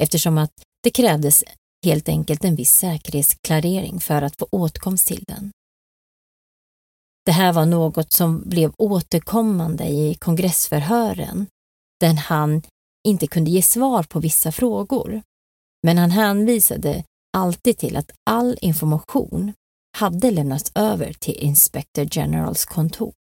eftersom 0.00 0.38
att 0.38 0.50
det 0.82 0.90
krävdes 0.90 1.44
helt 1.84 2.08
enkelt 2.08 2.44
en 2.44 2.56
viss 2.56 2.72
säkerhetsklarering 2.72 4.00
för 4.00 4.22
att 4.22 4.36
få 4.36 4.48
åtkomst 4.50 5.06
till 5.06 5.24
den. 5.26 5.50
Det 7.26 7.32
här 7.32 7.52
var 7.52 7.66
något 7.66 8.12
som 8.12 8.42
blev 8.48 8.72
återkommande 8.78 9.84
i 9.84 10.14
kongressförhören 10.14 11.46
där 12.00 12.14
han 12.14 12.62
inte 13.08 13.26
kunde 13.26 13.50
ge 13.50 13.62
svar 13.62 14.02
på 14.02 14.20
vissa 14.20 14.52
frågor. 14.52 15.22
Men 15.82 15.98
han 15.98 16.10
hänvisade 16.10 17.04
alltid 17.36 17.78
till 17.78 17.96
att 17.96 18.10
all 18.24 18.58
information 18.60 19.52
hade 19.98 20.30
lämnats 20.30 20.72
över 20.74 21.12
till 21.12 21.34
Inspector 21.34 22.08
Generals 22.10 22.64
kontor. 22.64 23.14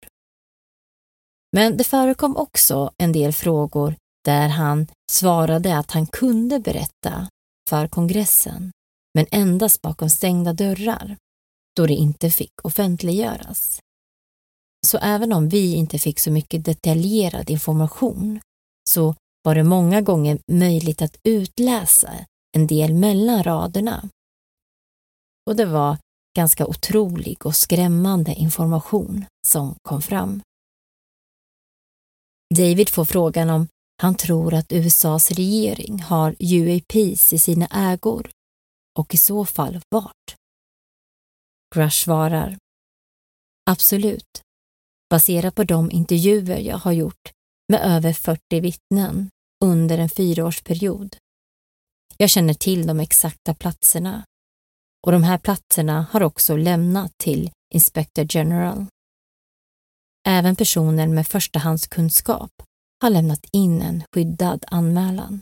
Men 1.55 1.77
det 1.77 1.83
förekom 1.83 2.37
också 2.37 2.91
en 2.97 3.11
del 3.11 3.33
frågor 3.33 3.95
där 4.25 4.47
han 4.47 4.87
svarade 5.11 5.77
att 5.77 5.91
han 5.91 6.07
kunde 6.07 6.59
berätta 6.59 7.29
för 7.69 7.87
kongressen, 7.87 8.71
men 9.13 9.25
endast 9.31 9.81
bakom 9.81 10.09
stängda 10.09 10.53
dörrar, 10.53 11.17
då 11.75 11.85
det 11.85 11.93
inte 11.93 12.31
fick 12.31 12.53
offentliggöras. 12.63 13.79
Så 14.87 14.97
även 14.97 15.33
om 15.33 15.49
vi 15.49 15.75
inte 15.75 15.99
fick 15.99 16.19
så 16.19 16.31
mycket 16.31 16.65
detaljerad 16.65 17.49
information 17.49 18.39
så 18.89 19.15
var 19.43 19.55
det 19.55 19.63
många 19.63 20.01
gånger 20.01 20.39
möjligt 20.51 21.01
att 21.01 21.17
utläsa 21.23 22.11
en 22.55 22.67
del 22.67 22.93
mellan 22.93 23.43
raderna. 23.43 24.09
Och 25.49 25.55
det 25.55 25.65
var 25.65 25.97
ganska 26.37 26.67
otrolig 26.67 27.45
och 27.45 27.55
skrämmande 27.55 28.33
information 28.33 29.25
som 29.47 29.75
kom 29.81 30.01
fram. 30.01 30.41
David 32.55 32.89
får 32.89 33.05
frågan 33.05 33.49
om 33.49 33.67
han 34.01 34.15
tror 34.15 34.53
att 34.53 34.71
USAs 34.71 35.31
regering 35.31 35.99
har 35.99 36.35
UAPs 36.39 37.33
i 37.33 37.39
sina 37.39 37.67
ägor 37.67 38.29
och 38.99 39.13
i 39.13 39.17
så 39.17 39.45
fall 39.45 39.81
vart? 39.89 40.35
Grush 41.75 42.03
svarar 42.03 42.57
Absolut. 43.69 44.41
Baserat 45.09 45.55
på 45.55 45.63
de 45.63 45.91
intervjuer 45.91 46.59
jag 46.59 46.77
har 46.77 46.91
gjort 46.91 47.31
med 47.71 47.81
över 47.81 48.13
40 48.13 48.59
vittnen 48.59 49.29
under 49.63 49.97
en 49.97 50.09
fyraårsperiod. 50.09 51.17
Jag 52.17 52.29
känner 52.29 52.53
till 52.53 52.87
de 52.87 52.99
exakta 52.99 53.53
platserna 53.53 54.23
och 55.05 55.11
de 55.11 55.23
här 55.23 55.37
platserna 55.37 56.07
har 56.11 56.23
också 56.23 56.55
lämnat 56.55 57.11
till 57.17 57.51
Inspector 57.73 58.25
General. 58.29 58.85
Även 60.27 60.55
personer 60.55 61.07
med 61.07 61.27
förstahandskunskap 61.27 62.51
har 63.01 63.09
lämnat 63.09 63.45
in 63.51 63.81
en 63.81 64.03
skyddad 64.13 64.65
anmälan. 64.67 65.41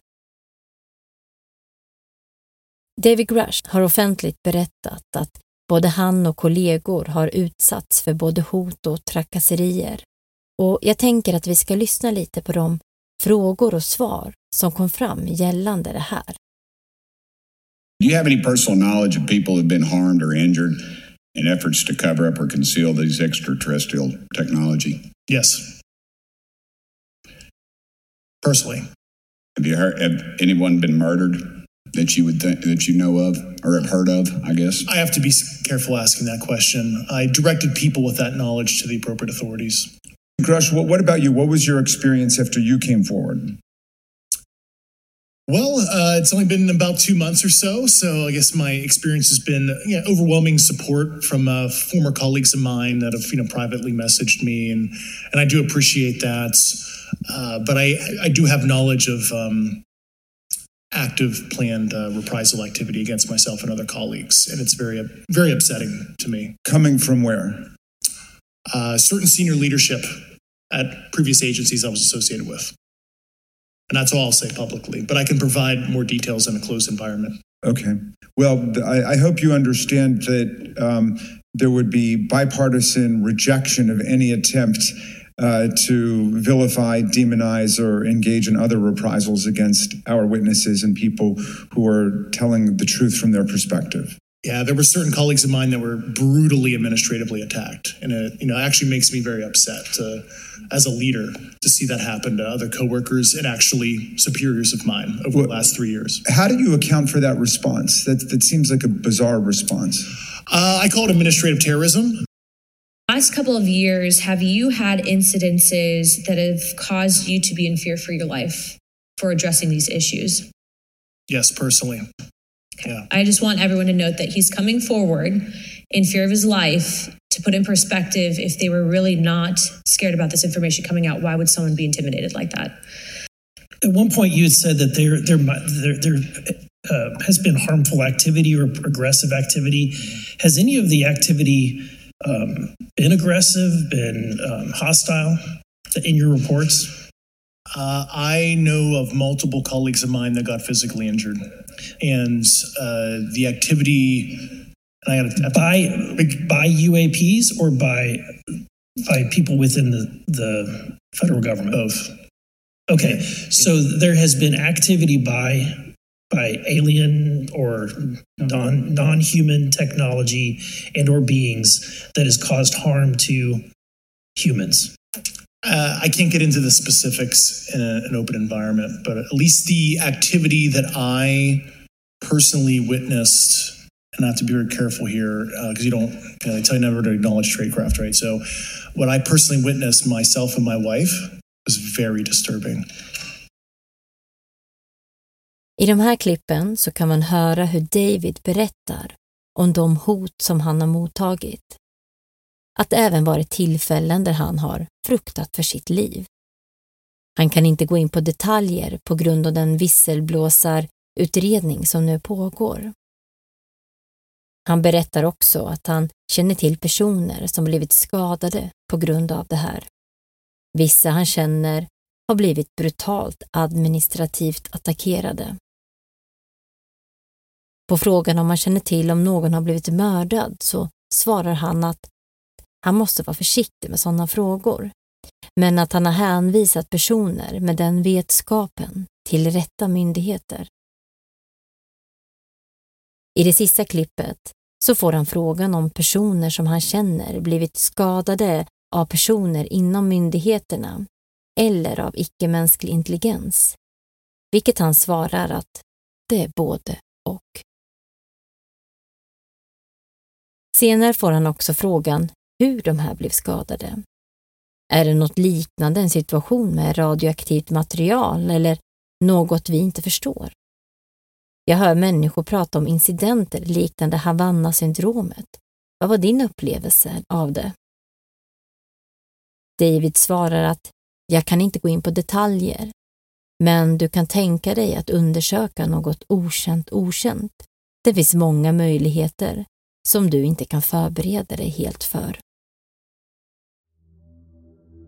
David 3.01 3.27
Grush 3.27 3.69
har 3.69 3.81
offentligt 3.81 4.43
berättat 4.43 5.15
att 5.15 5.39
både 5.69 5.87
han 5.87 6.27
och 6.27 6.37
kollegor 6.37 7.05
har 7.05 7.27
utsatts 7.27 8.01
för 8.01 8.13
både 8.13 8.41
hot 8.41 8.87
och 8.87 9.05
trakasserier. 9.05 10.03
Och 10.61 10.79
jag 10.81 10.97
tänker 10.97 11.33
att 11.33 11.47
vi 11.47 11.55
ska 11.55 11.75
lyssna 11.75 12.11
lite 12.11 12.41
på 12.41 12.51
de 12.51 12.79
frågor 13.23 13.75
och 13.75 13.83
svar 13.83 14.33
som 14.55 14.71
kom 14.71 14.89
fram 14.89 15.27
gällande 15.27 15.91
det 15.91 15.99
här. 15.99 16.35
Do 18.03 18.09
you 18.09 18.15
have 18.15 18.25
any 18.25 18.41
personal 18.41 18.77
knowledge 18.77 19.15
of 19.15 19.27
people 19.27 19.55
who've 19.55 19.65
been 19.65 19.83
harmed 19.83 20.21
or 20.21 20.33
injured 20.33 20.73
in 21.35 21.47
efforts 21.47 21.85
to 21.85 21.95
cover 21.95 22.27
up 22.27 22.37
or 22.37 22.47
conceal 22.47 22.91
these 22.91 23.21
extraterrestrial 23.21 24.11
technology? 24.35 25.09
Yes. 25.29 25.79
personally. 28.41 28.81
Have 29.55 29.65
you 29.65 29.77
heard? 29.77 30.01
Have 30.01 30.21
anyone 30.41 30.81
been 30.81 30.97
murdered 30.97 31.37
that 31.93 32.17
you 32.17 32.25
would 32.25 32.41
think 32.41 32.65
that 32.65 32.89
you 32.89 32.97
know 32.97 33.19
of 33.19 33.37
or 33.63 33.79
have 33.79 33.89
heard 33.89 34.09
of? 34.09 34.27
I 34.43 34.51
guess. 34.51 34.83
I 34.89 34.97
have 34.97 35.11
to 35.11 35.21
be 35.21 35.31
careful 35.63 35.95
asking 35.95 36.25
that 36.25 36.41
question. 36.41 37.05
I 37.09 37.27
directed 37.31 37.73
people 37.73 38.03
with 38.03 38.17
that 38.17 38.33
knowledge 38.33 38.81
to 38.81 38.87
the 38.89 38.97
appropriate 38.97 39.33
authorities. 39.33 39.97
Grush, 40.41 40.75
what, 40.75 40.87
what 40.87 40.99
about 40.99 41.21
you? 41.21 41.31
What 41.31 41.47
was 41.47 41.65
your 41.65 41.79
experience 41.79 42.37
after 42.37 42.59
you 42.59 42.79
came 42.79 43.05
forward? 43.05 43.59
Well, 45.47 45.79
uh, 45.79 46.19
it's 46.19 46.31
only 46.31 46.45
been 46.45 46.69
about 46.69 46.99
two 46.99 47.15
months 47.15 47.43
or 47.43 47.49
so, 47.49 47.85
so 47.85 48.27
I 48.27 48.31
guess 48.31 48.55
my 48.55 48.71
experience 48.71 49.27
has 49.27 49.39
been 49.39 49.67
you 49.85 49.99
know, 49.99 50.03
overwhelming 50.09 50.57
support 50.57 51.21
from 51.25 51.49
uh, 51.49 51.67
former 51.67 52.13
colleagues 52.13 52.53
of 52.53 52.61
mine 52.61 52.99
that 52.99 53.11
have 53.11 53.29
you 53.29 53.43
know 53.43 53.49
privately 53.49 53.91
messaged 53.91 54.41
me, 54.41 54.71
and 54.71 54.89
and 55.33 55.41
I 55.41 55.45
do 55.45 55.61
appreciate 55.61 56.21
that. 56.21 56.55
Uh, 57.29 57.59
but 57.65 57.77
I 57.77 57.95
I 58.23 58.29
do 58.29 58.45
have 58.45 58.63
knowledge 58.63 59.09
of 59.09 59.29
um, 59.33 59.83
active 60.93 61.41
planned 61.51 61.93
uh, 61.93 62.11
reprisal 62.11 62.63
activity 62.63 63.01
against 63.01 63.29
myself 63.29 63.63
and 63.63 63.71
other 63.71 63.85
colleagues, 63.85 64.47
and 64.49 64.61
it's 64.61 64.75
very 64.75 65.03
very 65.29 65.51
upsetting 65.51 66.15
to 66.19 66.29
me. 66.29 66.55
Coming 66.63 66.97
from 66.97 67.21
where? 67.21 67.53
Uh, 68.73 68.97
certain 68.97 69.27
senior 69.27 69.55
leadership 69.55 70.05
at 70.71 71.11
previous 71.11 71.43
agencies 71.43 71.83
I 71.83 71.89
was 71.89 71.99
associated 71.99 72.47
with. 72.47 72.73
And 73.93 74.01
that's 74.01 74.11
all 74.11 74.25
I'll 74.25 74.31
say 74.31 74.49
publicly, 74.49 75.03
but 75.03 75.17
I 75.17 75.23
can 75.23 75.37
provide 75.37 75.87
more 75.87 76.03
details 76.03 76.47
in 76.47 76.55
a 76.55 76.59
closed 76.59 76.89
environment. 76.89 77.39
Okay. 77.63 77.93
Well, 78.35 78.73
I, 78.83 79.11
I 79.11 79.17
hope 79.17 79.39
you 79.39 79.53
understand 79.53 80.23
that 80.23 80.75
um, 80.81 81.19
there 81.53 81.69
would 81.69 81.91
be 81.91 82.15
bipartisan 82.15 83.23
rejection 83.23 83.91
of 83.91 84.01
any 84.01 84.31
attempt 84.31 84.79
uh, 85.39 85.67
to 85.85 86.41
vilify, 86.41 87.01
demonize, 87.01 87.79
or 87.79 88.03
engage 88.03 88.47
in 88.47 88.55
other 88.55 88.79
reprisals 88.79 89.45
against 89.45 89.93
our 90.07 90.25
witnesses 90.25 90.81
and 90.81 90.95
people 90.95 91.35
who 91.75 91.87
are 91.87 92.31
telling 92.33 92.77
the 92.77 92.85
truth 92.85 93.15
from 93.15 93.31
their 93.31 93.45
perspective. 93.45 94.17
Yeah, 94.43 94.63
there 94.63 94.75
were 94.75 94.83
certain 94.83 95.13
colleagues 95.13 95.45
of 95.45 95.49
mine 95.49 95.69
that 95.69 95.79
were 95.79 95.95
brutally 95.95 96.75
administratively 96.75 97.41
attacked, 97.41 97.93
and 98.01 98.11
it 98.11 98.41
you 98.41 98.47
know 98.47 98.57
actually 98.57 98.89
makes 98.89 99.11
me 99.13 99.21
very 99.21 99.41
upset 99.41 99.85
to, 99.93 100.23
as 100.71 100.85
a 100.85 100.89
leader 100.89 101.27
to 101.61 101.69
see 101.69 101.85
that 101.85 102.01
happen 102.01 102.35
to 102.37 102.43
other 102.43 102.67
coworkers 102.67 103.33
and 103.35 103.47
actually 103.47 104.17
superiors 104.17 104.73
of 104.73 104.85
mine 104.85 105.17
over 105.25 105.37
Well- 105.37 105.47
the 105.47 105.53
last 105.53 105.75
three 105.77 105.91
years. 105.91 106.21
How 106.27 106.49
do 106.49 106.55
you 106.59 106.73
account 106.73 107.09
for 107.09 107.21
that 107.21 107.37
response? 107.37 108.03
That, 108.03 108.27
that 108.31 108.43
seems 108.43 108.69
like 108.69 108.83
a 108.83 108.89
bizarre 108.89 109.39
response. 109.39 110.03
Uh, 110.51 110.81
I 110.83 110.89
call 110.89 111.05
it 111.05 111.11
administrative 111.11 111.61
terrorism. 111.61 112.25
Last 113.09 113.33
couple 113.33 113.55
of 113.55 113.67
years, 113.67 114.21
have 114.21 114.41
you 114.41 114.69
had 114.71 114.99
incidences 115.05 116.25
that 116.25 116.37
have 116.37 116.61
caused 116.77 117.27
you 117.29 117.39
to 117.39 117.53
be 117.55 117.65
in 117.65 117.77
fear 117.77 117.95
for 117.95 118.11
your 118.11 118.25
life 118.25 118.77
for 119.17 119.31
addressing 119.31 119.69
these 119.69 119.87
issues? 119.87 120.51
Yes, 121.29 121.49
personally. 121.51 122.01
Yeah. 122.85 123.05
I 123.11 123.23
just 123.23 123.41
want 123.41 123.59
everyone 123.59 123.87
to 123.87 123.93
note 123.93 124.17
that 124.17 124.29
he's 124.29 124.49
coming 124.49 124.79
forward 124.79 125.41
in 125.91 126.03
fear 126.03 126.23
of 126.23 126.29
his 126.29 126.45
life 126.45 127.15
to 127.31 127.41
put 127.41 127.53
in 127.53 127.63
perspective 127.63 128.35
if 128.37 128.59
they 128.59 128.69
were 128.69 128.83
really 128.83 129.15
not 129.15 129.59
scared 129.87 130.13
about 130.13 130.29
this 130.31 130.43
information 130.43 130.85
coming 130.85 131.07
out, 131.07 131.21
why 131.21 131.35
would 131.35 131.49
someone 131.49 131.75
be 131.75 131.85
intimidated 131.85 132.33
like 132.33 132.51
that? 132.51 132.71
At 133.83 133.91
one 133.91 134.09
point, 134.09 134.33
you 134.33 134.43
had 134.43 134.51
said 134.51 134.77
that 134.77 134.95
there 134.95 135.19
there 135.19 135.37
there, 135.37 135.99
there 135.99 136.19
uh, 136.89 137.19
has 137.25 137.37
been 137.39 137.55
harmful 137.55 138.01
activity 138.03 138.55
or 138.55 138.63
aggressive 138.63 139.31
activity. 139.33 139.93
Has 140.39 140.57
any 140.57 140.77
of 140.77 140.89
the 140.89 141.05
activity 141.05 141.81
um, 142.25 142.75
been 142.95 143.11
aggressive, 143.11 143.71
been 143.89 144.37
um, 144.45 144.71
hostile 144.73 145.37
in 146.03 146.15
your 146.15 146.31
reports? 146.31 147.02
Uh, 147.75 148.05
I 148.11 148.55
know 148.57 149.01
of 149.01 149.13
multiple 149.13 149.63
colleagues 149.63 150.03
of 150.03 150.09
mine 150.09 150.33
that 150.33 150.45
got 150.45 150.61
physically 150.61 151.07
injured, 151.07 151.37
and 152.01 152.45
uh, 152.79 153.19
the 153.33 153.47
activity. 153.47 154.37
And 155.05 155.27
I 155.27 155.41
got 155.41 155.53
by 155.53 155.87
by 156.47 156.67
UAPs 156.67 157.59
or 157.59 157.71
by 157.71 158.17
by 159.07 159.23
people 159.31 159.57
within 159.57 159.91
the 159.91 160.23
the 160.27 160.97
federal 161.15 161.41
government. 161.41 161.71
Both. 161.73 162.09
Okay, 162.89 163.19
so 163.49 163.81
there 163.81 164.15
has 164.15 164.35
been 164.35 164.55
activity 164.55 165.17
by 165.17 165.93
by 166.29 166.57
alien 166.67 167.47
or 167.53 167.89
non 168.39 168.93
non 168.93 169.19
human 169.19 169.71
technology 169.71 170.59
and 170.95 171.07
or 171.09 171.21
beings 171.21 172.09
that 172.15 172.25
has 172.25 172.37
caused 172.37 172.75
harm 172.75 173.15
to 173.15 173.63
humans. 174.35 174.95
Uh, 175.63 175.99
I 176.01 176.09
can't 176.09 176.31
get 176.31 176.41
into 176.41 176.59
the 176.59 176.71
specifics 176.71 177.69
in 177.73 177.81
a, 177.81 178.07
an 178.07 178.15
open 178.15 178.35
environment, 178.35 179.03
but 179.05 179.17
at 179.17 179.31
least 179.31 179.67
the 179.67 179.99
activity 179.99 180.67
that 180.67 180.91
I 180.95 181.63
personally 182.21 182.79
witnessed, 182.79 183.87
and 184.15 184.25
I 184.25 184.29
have 184.29 184.37
to 184.37 184.45
be 184.45 184.53
very 184.53 184.67
careful 184.67 185.05
here 185.05 185.45
because 185.69 185.85
you 185.85 185.91
don't, 185.91 186.11
you 186.11 186.47
know, 186.47 186.55
they 186.55 186.61
tell 186.61 186.75
you 186.75 186.81
never 186.81 187.01
to 187.01 187.11
acknowledge 187.11 187.55
tradecraft, 187.55 187.99
right? 187.99 188.13
So, 188.13 188.41
what 188.95 189.09
I 189.09 189.19
personally 189.19 189.63
witnessed 189.63 190.05
myself 190.07 190.55
and 190.55 190.65
my 190.65 190.75
wife 190.75 191.13
was 191.65 191.77
very 191.77 192.23
disturbing. 192.23 192.85
I 195.81 195.85
de 195.85 195.99
här 195.99 196.15
klippen 196.15 196.77
så 196.77 196.91
kan 196.91 197.07
man 197.07 197.21
höra 197.21 197.65
hur 197.65 197.87
David 197.91 198.39
berättar 198.43 199.15
om 199.59 199.73
de 199.73 199.95
hot 199.95 200.41
som 200.41 200.59
han 200.59 200.81
har 200.81 200.87
mottagit. 200.87 201.77
Att 202.79 202.89
det 202.89 202.95
även 202.95 203.23
varit 203.23 203.49
tillfällen 203.49 204.23
där 204.23 204.33
han 204.33 204.59
har 204.59 204.87
fruktat 205.07 205.55
för 205.55 205.63
sitt 205.63 205.89
liv. 205.89 206.25
Han 207.37 207.49
kan 207.49 207.65
inte 207.65 207.85
gå 207.85 207.97
in 207.97 208.09
på 208.09 208.19
detaljer 208.19 208.99
på 209.03 209.15
grund 209.15 209.47
av 209.47 209.53
den 209.53 209.77
visselblåsarutredning 209.77 211.85
som 211.85 212.05
nu 212.05 212.19
pågår. 212.19 212.93
Han 214.67 214.81
berättar 214.81 215.23
också 215.23 215.65
att 215.65 215.87
han 215.87 216.09
känner 216.31 216.55
till 216.55 216.77
personer 216.77 217.47
som 217.47 217.63
blivit 217.63 217.91
skadade 217.91 218.71
på 218.89 218.97
grund 218.97 219.31
av 219.31 219.47
det 219.47 219.55
här. 219.55 219.87
Vissa 220.77 221.09
han 221.09 221.25
känner 221.25 221.87
har 222.27 222.35
blivit 222.35 222.75
brutalt 222.75 223.43
administrativt 223.51 224.75
attackerade. 224.75 225.57
På 227.87 227.97
frågan 227.97 228.39
om 228.39 228.47
han 228.47 228.57
känner 228.57 228.79
till 228.79 229.11
om 229.11 229.23
någon 229.23 229.53
har 229.53 229.61
blivit 229.61 229.87
mördad 229.87 230.57
så 230.59 230.89
svarar 231.13 231.53
han 231.53 231.83
att 231.83 232.09
han 232.85 232.95
måste 232.95 233.23
vara 233.23 233.33
försiktig 233.33 233.89
med 233.89 233.99
sådana 233.99 234.27
frågor, 234.27 234.91
men 235.55 235.79
att 235.79 235.93
han 235.93 236.05
har 236.05 236.13
hänvisat 236.13 236.89
personer 236.89 237.59
med 237.59 237.77
den 237.77 238.03
vetskapen 238.03 239.05
till 239.29 239.51
rätta 239.51 239.87
myndigheter. 239.87 240.67
I 243.39 243.43
det 243.43 243.53
sista 243.53 243.85
klippet 243.85 244.37
så 244.85 244.95
får 244.95 245.13
han 245.13 245.25
frågan 245.25 245.75
om 245.75 245.89
personer 245.89 246.49
som 246.49 246.67
han 246.67 246.81
känner 246.81 247.39
blivit 247.39 247.77
skadade 247.77 248.65
av 248.95 249.05
personer 249.05 249.73
inom 249.73 250.07
myndigheterna 250.07 251.05
eller 251.59 251.99
av 251.99 252.15
icke-mänsklig 252.15 252.89
intelligens, 252.91 253.75
vilket 254.51 254.79
han 254.79 254.95
svarar 254.95 255.49
att 255.49 255.81
det 256.29 256.43
är 256.43 256.51
både 256.55 256.99
och. 257.29 257.63
Senare 260.77 261.13
får 261.13 261.31
han 261.31 261.47
också 261.47 261.73
frågan 261.73 262.29
hur 262.63 262.81
de 262.81 262.99
här 262.99 263.15
blev 263.15 263.29
skadade. 263.29 264.03
Är 264.93 265.05
det 265.05 265.13
något 265.13 265.37
liknande 265.37 266.01
en 266.01 266.09
situation 266.09 266.75
med 266.75 266.97
radioaktivt 266.97 267.69
material 267.69 268.51
eller 268.51 268.77
något 269.25 269.69
vi 269.69 269.77
inte 269.77 270.01
förstår? 270.01 270.51
Jag 271.65 271.77
hör 271.77 271.95
människor 271.95 272.43
prata 272.43 272.77
om 272.77 272.87
incidenter 272.87 273.59
liknande 273.59 274.17
Havanna-syndromet. 274.17 275.45
Vad 275.97 276.09
var 276.09 276.17
din 276.17 276.41
upplevelse 276.41 277.23
av 277.29 277.51
det? 277.51 277.73
David 279.79 280.17
svarar 280.17 280.63
att 280.63 280.91
jag 281.25 281.45
kan 281.45 281.61
inte 281.61 281.79
gå 281.79 281.89
in 281.89 282.01
på 282.01 282.11
detaljer, 282.11 282.91
men 283.63 283.97
du 283.97 284.09
kan 284.09 284.27
tänka 284.27 284.75
dig 284.75 284.95
att 284.95 285.09
undersöka 285.09 285.87
något 285.87 286.23
okänt 286.27 286.91
okänt. 286.91 287.53
Det 288.03 288.13
finns 288.13 288.33
många 288.33 288.71
möjligheter 288.71 289.65
som 290.07 290.29
du 290.29 290.43
inte 290.43 290.65
kan 290.65 290.81
förbereda 290.81 291.55
dig 291.55 291.69
helt 291.69 292.03
för. 292.03 292.39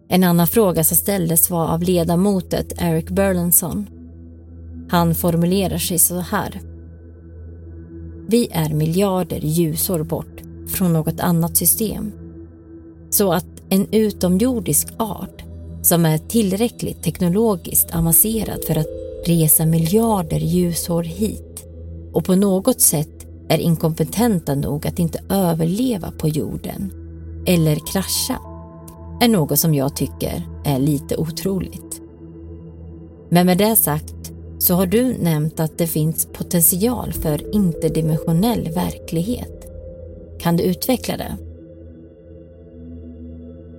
En 0.07 0.23
annan 0.23 0.47
fråga 0.47 0.83
som 0.83 0.97
ställdes 0.97 1.49
var 1.49 1.67
av 1.67 1.81
ledamotet 1.83 2.73
Eric 2.77 3.09
Burlenson. 3.09 3.87
Han 4.89 5.15
formulerar 5.15 5.77
sig 5.77 5.99
så 5.99 6.19
här. 6.19 6.61
Vi 8.27 8.47
är 8.51 8.69
miljarder 8.69 9.39
ljusår 9.39 10.03
bort 10.03 10.41
från 10.67 10.93
något 10.93 11.19
annat 11.19 11.57
system. 11.57 12.11
Så 13.09 13.33
att 13.33 13.45
en 13.69 13.87
utomjordisk 13.91 14.87
art 14.97 15.43
som 15.81 16.05
är 16.05 16.17
tillräckligt 16.17 17.03
teknologiskt 17.03 17.95
avancerad 17.95 18.59
för 18.67 18.77
att 18.77 18.87
resa 19.25 19.65
miljarder 19.65 20.39
ljusår 20.39 21.03
hit 21.03 21.65
och 22.13 22.25
på 22.25 22.35
något 22.35 22.81
sätt 22.81 23.27
är 23.49 23.57
inkompetenta 23.57 24.55
nog 24.55 24.87
att 24.87 24.99
inte 24.99 25.23
överleva 25.29 26.11
på 26.11 26.27
jorden 26.27 26.91
eller 27.45 27.75
krascha 27.75 28.39
är 29.21 29.27
något 29.27 29.59
som 29.59 29.73
jag 29.73 29.95
tycker 29.95 30.43
är 30.65 30.79
lite 30.79 31.17
otroligt. 31.17 32.01
Men 33.29 33.45
med 33.45 33.57
det 33.57 33.75
sagt 33.75 34.31
så 34.59 34.75
har 34.75 34.85
du 34.85 35.17
nämnt 35.17 35.59
att 35.59 35.77
det 35.77 35.87
finns 35.87 36.25
potential 36.33 37.13
för 37.13 37.55
interdimensionell 37.55 38.69
verklighet. 38.69 39.65
Kan 40.39 40.57
du 40.57 40.63
utveckla 40.63 41.17
det? 41.17 41.37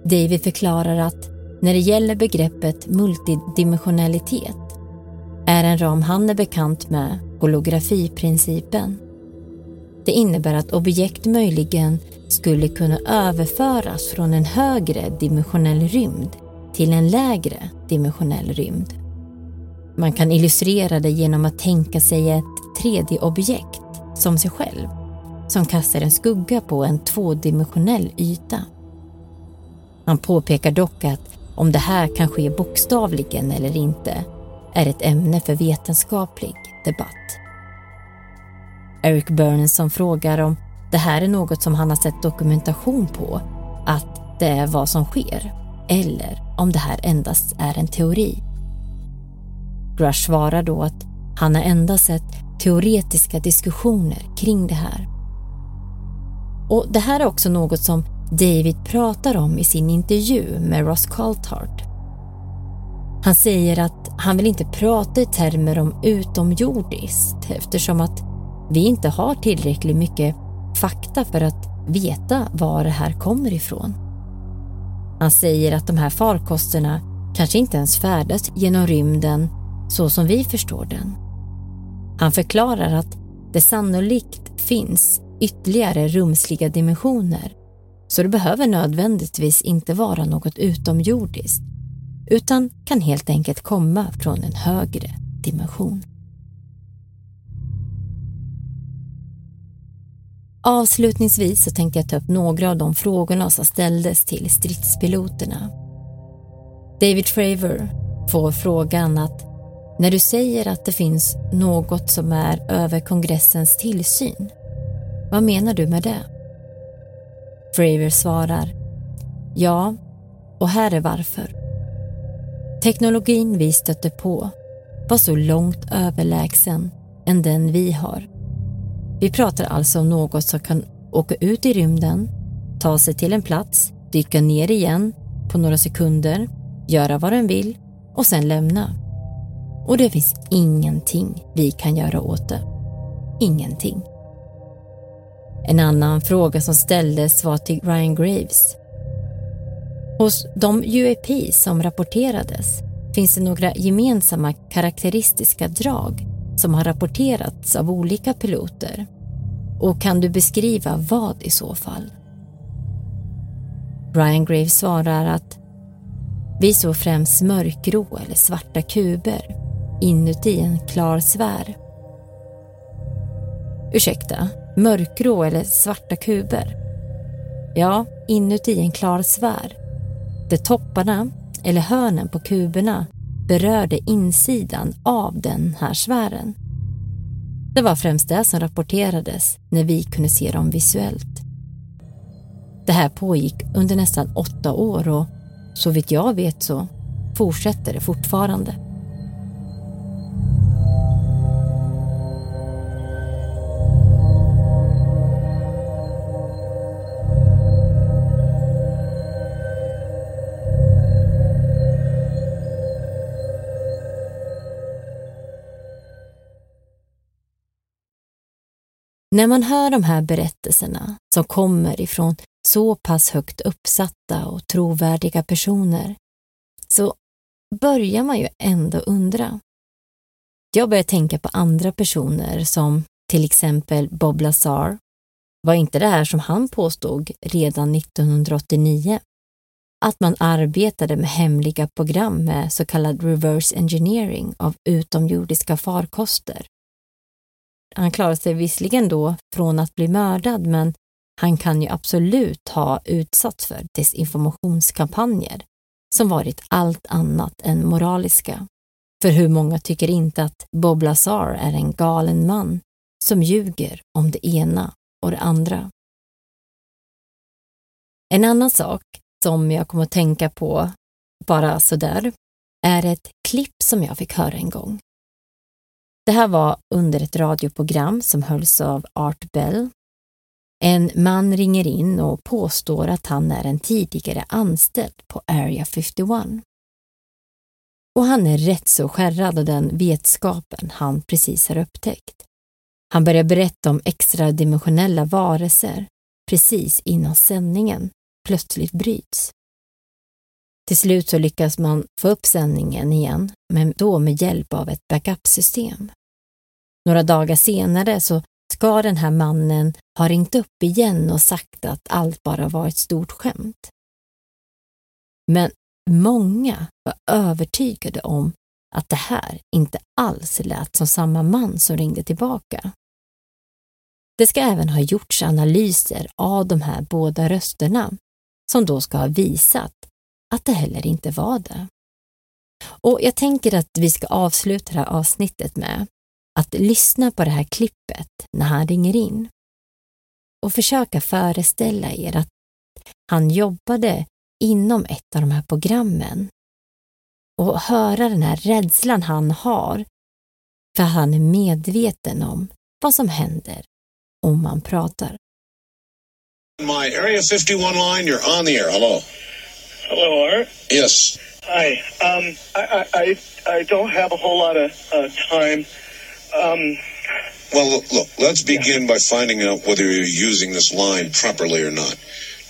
David 0.05 0.43
förklarar 0.43 0.99
att 0.99 1.31
när 1.61 1.73
det 1.73 1.81
gäller 1.81 2.15
begreppet 2.15 2.87
multidimensionalitet 2.87 4.57
är 5.47 5.65
en 5.65 5.79
ram 5.79 6.03
han 6.03 6.31
är 6.31 6.35
bekant 6.35 6.91
med 6.91 7.19
holografiprincipen. 7.41 8.99
Det 10.05 10.13
innebär 10.13 10.55
att 10.55 10.73
objekt 10.73 11.25
möjligen 11.25 11.99
skulle 12.29 12.69
kunna 12.69 12.99
överföras 13.07 14.09
från 14.09 14.35
en 14.35 14.45
högre 14.45 15.11
dimensionell 15.21 15.89
rymd 15.89 16.37
till 16.73 16.93
en 16.93 17.09
lägre 17.09 17.71
dimensionell 17.89 18.53
rymd. 18.53 18.95
Man 19.97 20.13
kan 20.13 20.33
illustrera 20.33 21.01
det 21.01 21.11
genom 21.11 21.45
att 21.45 21.59
tänka 21.59 22.01
sig 22.01 22.31
ett 22.31 22.45
3D-objekt 22.83 23.81
som 24.15 24.39
sig 24.39 24.51
själv 24.51 24.89
som 25.49 25.67
kastar 25.67 26.01
en 26.01 26.11
skugga 26.11 26.61
på 26.61 26.85
en 26.85 26.99
tvådimensionell 26.99 28.13
yta. 28.17 28.61
Han 30.05 30.19
påpekar 30.19 30.71
dock 30.71 31.05
att 31.05 31.39
om 31.55 31.73
det 31.73 31.79
här 31.79 32.17
kan 32.17 32.29
ske 32.29 32.51
bokstavligen 32.51 33.53
eller 33.53 33.77
inte 33.77 34.25
är 34.75 34.87
ett 34.87 35.03
ämne 35.03 35.41
för 35.41 35.55
vetenskaplig 35.55 36.55
debatt. 36.85 37.39
Eric 39.03 39.29
Burnson 39.29 39.91
frågar 39.91 40.39
om 40.39 40.57
det 40.91 40.99
här 40.99 41.23
är 41.23 41.29
något 41.29 41.63
som 41.63 41.75
han 41.75 41.91
har 41.91 41.97
sett 41.97 42.23
dokumentation 42.23 43.07
på, 43.07 43.41
att 43.87 44.39
det 44.39 44.49
är 44.49 44.67
vad 44.67 44.89
som 44.89 45.05
sker, 45.05 45.53
eller 45.89 46.43
om 46.59 46.73
det 46.73 46.79
här 46.79 47.01
endast 47.03 47.55
är 47.59 47.79
en 47.79 47.89
teori. 47.89 48.43
Grush 49.99 50.27
svarar 50.27 50.63
då 50.63 50.83
att 50.83 51.07
han 51.37 51.55
har 51.55 51.63
endast 51.63 52.05
sett 52.05 52.37
teoretiska 52.61 53.39
diskussioner 53.39 54.23
kring 54.37 54.67
det 54.67 54.75
här. 54.75 55.09
Och 56.71 56.87
Det 56.91 56.99
här 56.99 57.21
är 57.21 57.27
också 57.27 57.49
något 57.49 57.81
som 57.81 58.05
David 58.31 58.77
pratar 58.85 59.37
om 59.37 59.59
i 59.59 59.65
sin 59.65 59.91
intervju 59.91 60.59
med 60.61 60.87
Ross 60.87 61.07
Coulthard. 61.07 61.83
Han 63.25 63.35
säger 63.35 63.79
att 63.81 64.11
han 64.19 64.37
vill 64.37 64.47
inte 64.47 64.65
prata 64.65 65.21
i 65.21 65.27
termer 65.27 65.79
om 65.79 65.95
utomjordiskt 66.03 67.51
eftersom 67.51 68.01
att 68.01 68.23
vi 68.71 68.81
inte 68.81 69.09
har 69.09 69.35
tillräckligt 69.35 69.97
mycket 69.97 70.37
fakta 70.77 71.25
för 71.25 71.41
att 71.41 71.69
veta 71.89 72.49
var 72.53 72.85
det 72.85 72.91
här 72.91 73.13
kommer 73.13 73.53
ifrån. 73.53 73.95
Han 75.21 75.31
säger 75.31 75.77
att 75.77 75.87
de 75.87 75.97
här 75.97 76.11
farkosterna 76.11 77.01
kanske 77.35 77.59
inte 77.59 77.77
ens 77.77 77.97
färdas 77.99 78.53
genom 78.57 78.87
rymden 78.87 79.49
så 79.89 80.11
som 80.11 80.27
vi 80.27 80.45
förstår 80.45 80.85
den. 80.85 81.17
Han 82.19 82.33
förklarar 82.33 82.95
att 82.95 83.17
det 83.53 83.61
sannolikt 83.61 84.61
finns 84.61 85.21
ytterligare 85.41 86.09
rumsliga 86.09 86.69
dimensioner 86.69 87.53
så 88.09 88.23
det 88.23 88.29
behöver 88.29 88.67
nödvändigtvis 88.67 89.63
inte 89.63 89.95
vara 89.95 90.25
något 90.25 90.59
utomjordiskt 90.59 91.63
utan 92.31 92.71
kan 92.85 93.01
helt 93.01 93.31
enkelt 93.31 93.61
komma 93.61 94.07
från 94.21 94.43
en 94.43 94.55
högre 94.55 95.11
dimension. 95.43 96.03
Avslutningsvis 100.69 101.65
så 101.65 101.71
tänkte 101.71 101.99
jag 101.99 102.09
ta 102.09 102.17
upp 102.17 102.29
några 102.29 102.71
av 102.71 102.77
de 102.77 102.95
frågorna 102.95 103.51
som 103.51 103.65
ställdes 103.65 104.25
till 104.25 104.51
stridspiloterna. 104.51 105.71
David 107.01 107.27
Fravor 107.27 107.89
får 108.29 108.53
frågan 108.53 109.19
att 109.19 109.45
när 109.99 110.11
du 110.11 110.19
säger 110.19 110.69
att 110.69 110.85
det 110.85 110.93
finns 110.93 111.37
något 111.53 112.11
som 112.11 112.33
är 112.33 112.71
över 112.71 113.01
kongressens 113.01 113.77
tillsyn, 113.77 114.51
vad 115.31 115.43
menar 115.43 115.75
du 115.75 115.87
med 115.87 116.03
det? 116.03 116.25
Fravor 117.77 118.09
svarar 118.09 118.75
Ja, 119.55 119.95
och 120.61 120.69
här 120.69 120.95
är 120.95 121.01
varför. 121.01 121.57
Teknologin 122.83 123.59
vi 123.59 123.73
stötte 123.73 124.11
på 124.11 124.51
var 125.09 125.19
så 125.19 125.37
långt 125.37 125.93
överlägsen 125.93 126.91
än 127.27 127.43
den 127.43 127.73
vi 127.73 127.93
har. 127.93 128.36
Vi 129.21 129.31
pratar 129.31 129.65
alltså 129.65 130.01
om 130.01 130.09
något 130.09 130.45
som 130.45 130.61
kan 130.61 130.85
åka 131.13 131.35
ut 131.35 131.67
i 131.67 131.73
rymden, 131.73 132.29
ta 132.81 132.99
sig 132.99 133.15
till 133.15 133.33
en 133.33 133.43
plats, 133.43 133.93
dyka 134.13 134.41
ner 134.41 134.71
igen 134.71 135.13
på 135.49 135.59
några 135.59 135.79
sekunder, 135.79 136.49
göra 136.89 137.19
vad 137.19 137.33
den 137.33 137.47
vill 137.47 137.79
och 138.15 138.27
sen 138.27 138.49
lämna. 138.49 138.91
Och 139.87 139.99
det 139.99 140.11
finns 140.11 140.35
ingenting 140.51 141.45
vi 141.55 141.71
kan 141.71 141.97
göra 141.97 142.21
åt 142.21 142.49
det. 142.49 142.61
Ingenting. 143.41 144.03
En 145.69 145.81
annan 145.81 146.21
fråga 146.21 146.61
som 146.61 146.75
ställdes 146.75 147.45
var 147.45 147.57
till 147.57 147.81
Ryan 147.81 148.15
Graves. 148.15 148.77
Hos 150.19 150.47
de 150.57 150.83
UAP 150.85 151.55
som 151.55 151.83
rapporterades 151.83 152.81
finns 153.15 153.35
det 153.35 153.43
några 153.43 153.75
gemensamma 153.75 154.53
karaktäristiska 154.53 155.69
drag 155.69 156.36
som 156.57 156.75
har 156.75 156.85
rapporterats 156.85 157.77
av 157.77 157.91
olika 157.91 158.35
piloter. 158.35 159.07
Och 159.81 160.01
kan 160.01 160.21
du 160.21 160.29
beskriva 160.29 160.97
vad 160.97 161.43
i 161.43 161.51
så 161.51 161.75
fall? 161.75 162.11
Brian 164.13 164.45
Graves 164.45 164.79
svarar 164.79 165.27
att 165.27 165.59
vi 166.61 166.75
såg 166.75 166.97
främst 166.97 167.43
mörkgrå 167.43 168.19
eller 168.25 168.35
svarta 168.35 168.83
kuber 168.83 169.57
inuti 170.01 170.61
en 170.61 170.79
klar 170.79 171.21
sfär. 171.21 171.77
Ursäkta, 173.93 174.49
mörkgrå 174.77 175.45
eller 175.45 175.65
svarta 175.65 176.17
kuber? 176.17 176.77
Ja, 177.75 178.05
inuti 178.29 178.81
en 178.81 178.91
klar 178.91 179.23
sfär. 179.23 179.77
Där 180.51 180.57
topparna, 180.57 181.31
eller 181.65 181.81
hörnen 181.81 182.29
på 182.29 182.39
kuberna, 182.39 183.07
berörde 183.49 184.11
insidan 184.11 184.95
av 185.03 185.41
den 185.41 185.77
här 185.81 185.95
sfären. 185.95 186.55
Det 187.75 187.83
var 187.83 187.97
främst 187.97 188.29
det 188.29 188.45
som 188.45 188.61
rapporterades 188.61 189.59
när 189.71 189.85
vi 189.85 190.03
kunde 190.03 190.29
se 190.29 190.51
dem 190.51 190.71
visuellt. 190.71 191.41
Det 192.87 192.93
här 192.93 193.09
pågick 193.09 193.55
under 193.75 193.97
nästan 193.97 194.37
åtta 194.37 194.73
år 194.73 195.09
och 195.09 195.27
så 195.75 195.91
vitt 195.91 196.11
jag 196.11 196.35
vet 196.35 196.63
så 196.63 196.87
fortsätter 197.37 197.93
det 197.93 198.01
fortfarande. 198.01 198.86
När 219.37 219.47
man 219.47 219.63
hör 219.63 219.91
de 219.91 220.03
här 220.03 220.23
berättelserna 220.23 221.17
som 221.35 221.45
kommer 221.45 222.01
ifrån 222.01 222.37
så 222.69 222.95
pass 222.95 223.31
högt 223.31 223.61
uppsatta 223.61 224.47
och 224.47 224.67
trovärdiga 224.67 225.43
personer 225.43 226.17
så 226.89 227.15
börjar 227.81 228.23
man 228.23 228.39
ju 228.39 228.49
ändå 228.59 228.99
undra. 228.99 229.61
Jag 230.77 230.89
börjar 230.89 231.03
tänka 231.03 231.39
på 231.39 231.49
andra 231.53 231.93
personer 231.93 232.65
som 232.65 233.05
till 233.31 233.45
exempel 233.45 234.09
Bob 234.11 234.41
Lazar. 234.41 234.99
Var 235.63 235.75
inte 235.75 235.99
det 235.99 236.09
här 236.09 236.25
som 236.25 236.41
han 236.41 236.69
påstod 236.69 237.31
redan 237.41 237.95
1989? 237.95 239.21
Att 240.05 240.21
man 240.21 240.37
arbetade 240.39 241.17
med 241.17 241.29
hemliga 241.29 241.89
program 241.97 242.45
med 242.45 242.73
så 242.73 242.87
kallad 242.87 243.23
reverse 243.23 243.77
engineering 243.77 244.55
av 244.59 244.75
utomjordiska 244.89 245.77
farkoster 245.77 246.67
han 247.97 248.11
klarade 248.11 248.37
sig 248.37 248.55
visserligen 248.55 249.09
då 249.09 249.37
från 249.55 249.79
att 249.79 249.95
bli 249.95 250.09
mördad, 250.09 250.67
men 250.67 250.95
han 251.41 251.57
kan 251.57 251.83
ju 251.83 251.89
absolut 251.89 252.69
ha 252.69 253.01
utsatts 253.05 253.67
för 253.67 253.87
desinformationskampanjer 253.95 255.65
som 256.15 256.29
varit 256.29 256.63
allt 256.69 257.07
annat 257.09 257.61
än 257.63 257.87
moraliska. 257.87 258.67
För 259.23 259.31
hur 259.31 259.49
många 259.49 259.79
tycker 259.79 260.11
inte 260.11 260.43
att 260.43 260.67
Bob 260.73 261.03
Lazar 261.03 261.51
är 261.61 261.73
en 261.73 261.93
galen 261.93 262.47
man 262.47 262.81
som 263.25 263.43
ljuger 263.43 264.01
om 264.19 264.31
det 264.31 264.47
ena 264.47 264.95
och 265.25 265.31
det 265.31 265.39
andra? 265.39 265.91
En 268.35 268.45
annan 268.45 268.71
sak 268.71 269.03
som 269.45 269.71
jag 269.71 269.89
kom 269.89 270.01
att 270.01 270.11
tänka 270.11 270.51
på 270.51 270.91
bara 271.47 271.81
sådär 271.81 272.33
är 272.87 273.05
ett 273.05 273.31
klipp 273.49 273.75
som 273.85 274.03
jag 274.03 274.19
fick 274.19 274.33
höra 274.33 274.55
en 274.55 274.71
gång. 274.71 274.99
Det 276.27 276.33
här 276.33 276.49
var 276.49 276.77
under 276.95 277.23
ett 277.23 277.37
radioprogram 277.37 278.23
som 278.23 278.43
hölls 278.43 278.81
av 278.81 279.07
Art 279.13 279.53
Bell. 279.53 279.89
En 280.85 281.11
man 281.15 281.57
ringer 281.57 281.87
in 281.87 282.21
och 282.21 282.45
påstår 282.45 283.09
att 283.09 283.27
han 283.27 283.51
är 283.51 283.65
en 283.65 283.79
tidigare 283.79 284.45
anställd 284.49 285.23
på 285.27 285.43
Area 285.47 285.85
51. 285.85 286.29
och 288.15 288.25
han 288.25 288.47
är 288.47 288.59
rätt 288.59 288.89
så 288.89 289.09
skärrad 289.09 289.59
av 289.59 289.65
den 289.65 289.99
vetskapen 289.99 290.91
han 290.93 291.23
precis 291.23 291.69
har 291.69 291.79
upptäckt. 291.79 292.45
Han 293.13 293.25
börjar 293.25 293.45
berätta 293.45 293.91
om 293.91 294.01
extradimensionella 294.05 295.25
varelser 295.25 296.07
precis 296.51 297.01
innan 297.05 297.37
sändningen 297.37 298.11
plötsligt 298.47 298.93
bryts. 298.93 299.51
Till 300.89 300.97
slut 300.97 301.29
så 301.29 301.39
lyckas 301.39 301.79
man 301.79 302.07
få 302.21 302.29
upp 302.29 302.47
sändningen 302.47 303.13
igen, 303.13 303.53
men 303.73 303.95
då 303.97 304.19
med 304.19 304.43
hjälp 304.43 304.73
av 304.73 304.89
ett 304.89 305.09
backup-system. 305.09 306.13
Några 307.07 307.23
dagar 307.23 307.57
senare 307.57 308.21
så 308.21 308.43
ska 308.73 309.03
den 309.03 309.17
här 309.17 309.31
mannen 309.31 309.95
ha 310.19 310.29
ringt 310.29 310.55
upp 310.55 310.83
igen 310.83 311.31
och 311.31 311.41
sagt 311.41 311.85
att 311.85 312.01
allt 312.11 312.43
bara 312.43 312.69
var 312.69 312.89
ett 312.89 312.97
stort 312.97 313.33
skämt. 313.33 313.91
Men 315.53 315.71
många 316.11 316.87
var 317.05 317.15
övertygade 317.31 318.21
om 318.21 318.53
att 318.97 319.09
det 319.09 319.17
här 319.17 319.61
inte 319.77 319.99
alls 320.21 320.61
lät 320.65 320.97
som 320.97 321.07
samma 321.07 321.43
man 321.43 321.79
som 321.79 321.97
ringde 321.97 322.23
tillbaka. 322.23 322.93
Det 324.39 324.47
ska 324.47 324.61
även 324.61 324.89
ha 324.89 325.01
gjorts 325.01 325.43
analyser 325.43 326.27
av 326.37 326.67
de 326.67 326.81
här 326.81 327.03
båda 327.11 327.49
rösterna 327.49 328.13
som 328.73 328.85
då 328.85 329.01
ska 329.01 329.19
ha 329.19 329.27
visat 329.27 329.93
att 330.55 330.65
det 330.65 330.73
heller 330.73 331.07
inte 331.07 331.31
var 331.31 331.59
det. 331.59 331.87
Och 332.85 333.19
jag 333.23 333.35
tänker 333.35 333.75
att 333.75 333.91
vi 333.99 334.11
ska 334.11 334.27
avsluta 334.27 334.93
det 334.93 334.99
här 334.99 335.07
avsnittet 335.07 335.77
med 335.77 336.07
att 336.59 336.75
lyssna 336.75 337.31
på 337.31 337.45
det 337.45 337.51
här 337.51 337.65
klippet 337.65 338.31
när 338.53 338.67
han 338.67 338.89
ringer 338.89 339.17
in 339.17 339.49
och 340.67 340.73
försöka 340.73 341.21
föreställa 341.21 342.13
er 342.13 342.37
att 342.37 342.49
han 343.31 343.51
jobbade 343.51 344.27
inom 344.65 345.05
ett 345.05 345.35
av 345.37 345.41
de 345.41 345.51
här 345.51 345.63
programmen 345.63 346.49
och 347.63 347.81
höra 347.81 348.29
den 348.29 348.43
här 348.43 348.57
rädslan 348.57 349.23
han 349.23 349.51
har 349.51 350.05
för 350.97 351.03
han 351.03 351.35
är 351.35 351.41
medveten 351.41 352.43
om 352.43 352.69
vad 353.03 353.15
som 353.15 353.29
händer 353.29 353.85
om 354.47 354.63
man 354.63 354.81
pratar. 354.81 355.37
My 356.83 357.17
Area 357.17 357.43
51 357.43 357.79
line, 357.79 358.29
you're 358.29 358.59
on 358.59 358.67
the 358.67 358.79
air. 358.79 358.91
Hello. 358.91 359.21
Hello, 360.09 360.45
Art. 360.59 360.69
Yes. 360.91 361.39
Hi. 361.65 361.93
Um, 362.25 362.57
I, 362.77 363.07
I, 363.15 363.39
I 363.71 363.83
don't 363.85 364.11
have 364.11 364.33
a 364.33 364.37
whole 364.37 364.59
lot 364.59 364.77
of 364.77 364.91
uh, 365.13 365.29
time. 365.51 365.85
Um, 366.55 366.99
Well, 367.73 367.91
look, 367.91 368.13
look, 368.13 368.29
let's 368.39 368.63
begin 368.63 369.07
by 369.07 369.19
finding 369.19 369.63
out 369.63 369.85
whether 369.87 370.05
you're 370.05 370.23
using 370.25 370.73
this 370.73 370.93
line 370.95 371.33
properly 371.33 371.83
or 371.83 371.91
not. 371.91 372.15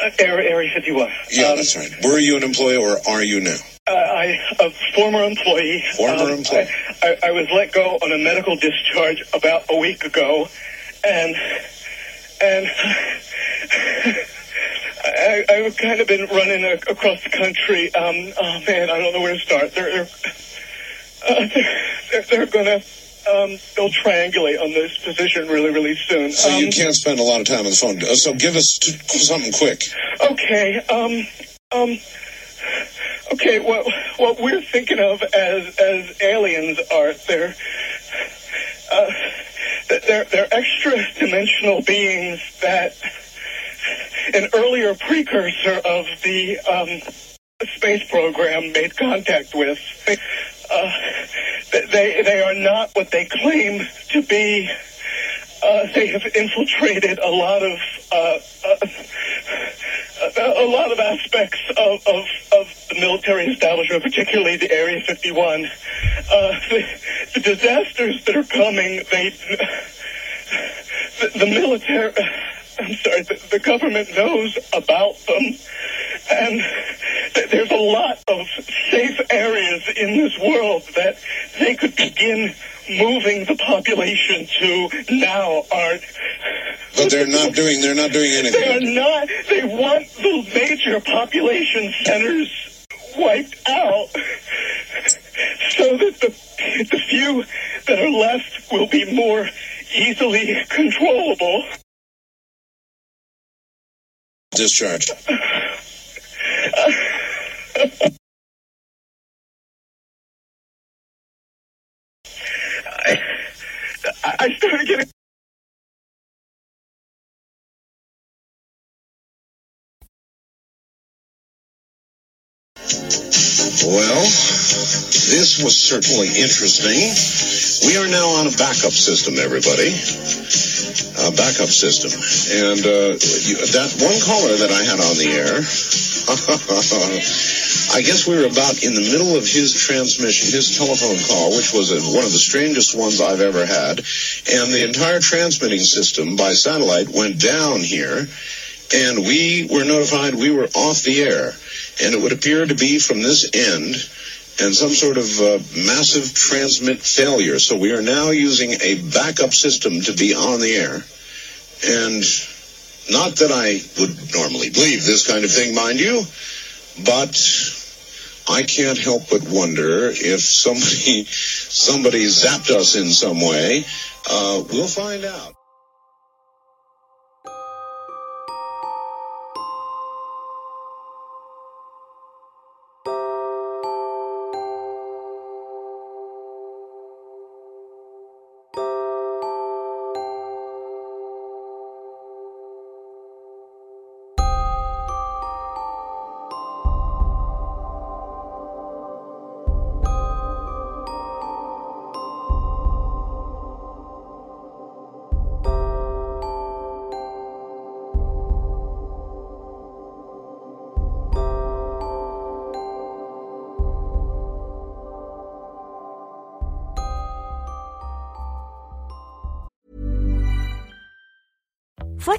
uh, 0.03 0.11
Area, 0.19 0.51
Area 0.51 0.71
51. 0.75 1.11
Yeah, 1.31 1.49
Um, 1.51 1.57
that's 1.57 1.77
right. 1.77 1.91
Were 2.05 2.19
you 2.19 2.37
an 2.37 2.43
employee 2.43 2.77
or 2.79 2.99
are 3.09 3.23
you 3.23 3.41
now? 3.41 3.57
Uh, 3.89 3.93
I, 3.93 4.39
a 4.59 4.71
former 4.95 5.23
employee. 5.23 5.85
Former 5.97 6.25
um, 6.25 6.31
employee. 6.39 6.69
I, 7.03 7.17
I, 7.23 7.29
I 7.29 7.31
was 7.33 7.47
let 7.55 7.73
go 7.73 7.99
on 8.03 8.13
a 8.13 8.19
medical 8.19 8.57
discharge 8.57 9.23
about 9.33 9.65
a 9.71 9.77
week 9.77 10.03
ago, 10.05 10.49
and 11.07 11.37
and 12.43 12.67
I, 15.05 15.45
I've 15.49 15.77
kind 15.77 16.01
of 16.01 16.07
been 16.09 16.27
running 16.29 16.65
a, 16.65 16.75
across 16.91 17.23
the 17.25 17.31
country. 17.31 17.95
Um, 17.95 18.33
oh 18.41 18.61
man, 18.67 18.91
I 18.91 18.99
don't 18.99 19.13
know 19.13 19.21
where 19.21 19.35
to 19.35 19.41
start. 19.41 19.75
They're 19.75 19.91
they're 20.05 20.09
uh, 21.29 21.49
they're, 22.13 22.23
they're, 22.31 22.47
gonna. 22.47 22.83
Um, 23.29 23.59
they'll 23.75 23.91
triangulate 23.91 24.61
on 24.63 24.71
this 24.71 24.97
position 24.99 25.49
really, 25.49 25.71
really 25.71 25.97
soon. 25.97 26.31
So 26.31 26.49
you 26.57 26.67
Um, 26.67 26.73
can't 26.73 26.95
spend 26.95 27.19
a 27.19 27.25
lot 27.25 27.41
of 27.41 27.47
time 27.47 27.61
on 27.61 27.65
the 27.65 27.71
phone. 27.77 28.01
Uh, 28.03 28.15
So 28.15 28.33
give 28.35 28.55
us 28.55 28.79
t- 28.79 28.93
something 29.19 29.53
quick. 29.53 29.83
Okay. 30.21 30.79
Um. 30.89 31.27
Um. 31.73 31.99
Okay. 33.33 33.59
What 33.59 33.87
what 34.19 34.41
we're 34.41 34.63
thinking 34.63 35.01
of 35.01 35.23
as 35.23 35.77
as 35.77 36.23
aliens 36.23 36.79
are 36.93 37.13
they're 37.27 37.55
uh, 38.93 39.11
they're 39.89 40.25
they're 40.25 40.49
extra 40.53 40.93
dimensional 41.19 41.83
beings 41.83 42.41
that 42.63 42.95
an 44.35 44.49
earlier 44.55 44.95
precursor 44.95 45.81
of 45.85 46.07
the 46.25 46.59
um, 46.61 47.13
space 47.77 48.09
program 48.11 48.73
made 48.73 48.97
contact 48.97 49.55
with. 49.55 49.79
Uh, 50.71 50.91
they 51.73 52.23
they 52.23 52.43
are 52.43 52.55
not 52.55 52.91
what 52.95 53.11
they 53.11 53.27
claim 53.27 53.87
to 54.11 54.23
be. 54.23 54.69
Uh, 55.63 55.87
they 55.95 56.07
have 56.09 56.25
infiltrated 56.35 57.19
a 57.19 57.29
lot 57.31 57.63
of 57.63 57.79
uh, 58.13 58.39
uh, 58.65 58.87
a, 60.37 60.65
a 60.65 60.69
lot 60.69 60.93
of 60.93 60.99
aspects 60.99 61.59
of, 61.71 62.01
of, 62.07 62.25
of 62.53 62.69
the 62.89 62.95
military 63.01 63.47
establishment, 63.47 64.03
particularly 64.03 64.57
the 64.57 64.71
Area 64.71 65.01
51. 65.07 65.65
Uh, 65.65 65.69
the, 66.71 66.85
the 67.35 67.41
disasters 67.41 68.25
that 68.25 68.37
are 68.37 68.45
coming, 68.45 69.03
they 69.11 69.31
the, 71.21 71.39
the 71.39 71.47
military. 71.47 72.13
I'm 72.79 72.95
sorry, 72.95 73.23
the, 73.23 73.41
the 73.51 73.59
government 73.59 74.09
knows 74.15 74.59
about 74.73 75.17
them, 75.27 75.55
and 76.31 76.61
th- 77.35 77.51
there's 77.51 77.71
a 77.71 77.77
lot 77.77 78.19
of 78.29 78.47
safe 78.91 79.21
areas 79.31 79.83
in 79.97 80.17
this 80.17 80.39
world 80.39 80.83
that 80.95 81.19
they 81.59 81.75
could 81.75 81.97
begin 81.97 82.55
moving 82.89 83.45
the 83.47 83.57
population 83.57 84.47
to 84.61 84.89
now, 85.11 85.65
Art. 85.73 86.01
But 86.97 87.11
they're 87.11 87.27
not 87.27 87.55
doing. 87.55 87.81
They're 87.81 87.95
not 87.95 88.13
doing 88.13 88.33
anything. 88.33 88.61
They 88.61 88.77
are 88.77 88.95
not. 88.95 89.29
They 89.49 89.65
want 89.65 90.09
the 90.17 90.51
major 90.55 91.01
population 91.01 91.93
centers 92.05 92.87
wiped 93.17 93.57
out 93.69 94.09
so 95.71 95.97
that 95.97 96.21
the, 96.21 96.35
the 96.91 96.99
few 97.09 97.45
that 97.87 97.99
are 97.99 98.11
left 98.11 98.73
will 98.73 98.87
be 98.89 99.13
more 99.15 99.49
easily 99.95 100.65
controllable. 100.69 101.06
Discharged. 104.57 105.13
I, 114.25 114.37
I 114.41 114.57
started 114.57 114.87
getting. 114.89 115.11
Well, 123.85 124.23
this 125.29 125.61
was 125.61 125.77
certainly 125.77 126.29
interesting. 126.33 126.97
We 127.85 128.01
are 128.01 128.09
now 128.09 128.41
on 128.41 128.49
a 128.49 128.55
backup 128.57 128.97
system, 128.97 129.37
everybody. 129.37 129.93
A 131.29 131.33
backup 131.37 131.69
system. 131.69 132.09
And 132.57 132.81
uh, 132.81 133.21
you, 133.21 133.61
that 133.77 133.93
one 134.01 134.17
caller 134.25 134.57
that 134.57 134.73
I 134.73 134.81
had 134.81 134.97
on 134.97 135.17
the 135.21 135.29
air, 135.29 135.61
I 137.93 138.01
guess 138.01 138.25
we 138.27 138.41
were 138.41 138.49
about 138.49 138.81
in 138.83 138.97
the 138.97 139.13
middle 139.13 139.37
of 139.37 139.45
his 139.45 139.77
transmission, 139.77 140.57
his 140.57 140.79
telephone 140.79 141.21
call, 141.29 141.53
which 141.53 141.75
was 141.77 141.93
a, 141.93 142.01
one 142.17 142.25
of 142.25 142.33
the 142.33 142.41
strangest 142.41 142.97
ones 142.97 143.21
I've 143.21 143.45
ever 143.45 143.67
had. 143.67 144.01
And 144.57 144.73
the 144.73 144.89
entire 144.89 145.21
transmitting 145.21 145.85
system 145.85 146.37
by 146.37 146.55
satellite 146.55 147.11
went 147.13 147.41
down 147.43 147.81
here. 147.81 148.25
And 148.95 149.19
we 149.21 149.69
were 149.69 149.85
notified 149.85 150.35
we 150.35 150.51
were 150.51 150.69
off 150.73 151.03
the 151.03 151.21
air. 151.21 151.53
And 152.03 152.15
it 152.15 152.21
would 152.21 152.33
appear 152.33 152.67
to 152.67 152.75
be 152.75 152.99
from 152.99 153.23
this 153.23 153.51
end 153.55 153.95
and 154.59 154.75
some 154.75 154.91
sort 154.91 155.19
of 155.19 155.41
uh, 155.41 155.59
massive 155.87 156.35
transmit 156.35 157.01
failure. 157.01 157.59
So 157.59 157.77
we 157.77 157.93
are 157.93 158.03
now 158.03 158.31
using 158.31 158.73
a 158.81 159.03
backup 159.13 159.53
system 159.53 160.01
to 160.03 160.13
be 160.13 160.35
on 160.35 160.61
the 160.61 160.75
air. 160.77 161.05
And 161.87 162.25
not 163.11 163.37
that 163.37 163.53
I 163.53 163.81
would 164.01 164.35
normally 164.35 164.71
believe 164.71 165.05
this 165.05 165.27
kind 165.27 165.45
of 165.45 165.51
thing, 165.51 165.75
mind 165.75 166.01
you, 166.01 166.23
but 167.05 167.37
I 168.49 168.63
can't 168.63 168.99
help 168.99 169.29
but 169.31 169.43
wonder 169.49 170.09
if 170.09 170.41
somebody 170.41 171.25
somebody 171.25 172.25
zapped 172.27 172.71
us 172.71 172.95
in 172.95 173.11
some 173.11 173.41
way. 173.41 173.85
Uh, 174.29 174.63
we'll 174.71 174.89
find 174.89 175.25
out. 175.25 175.56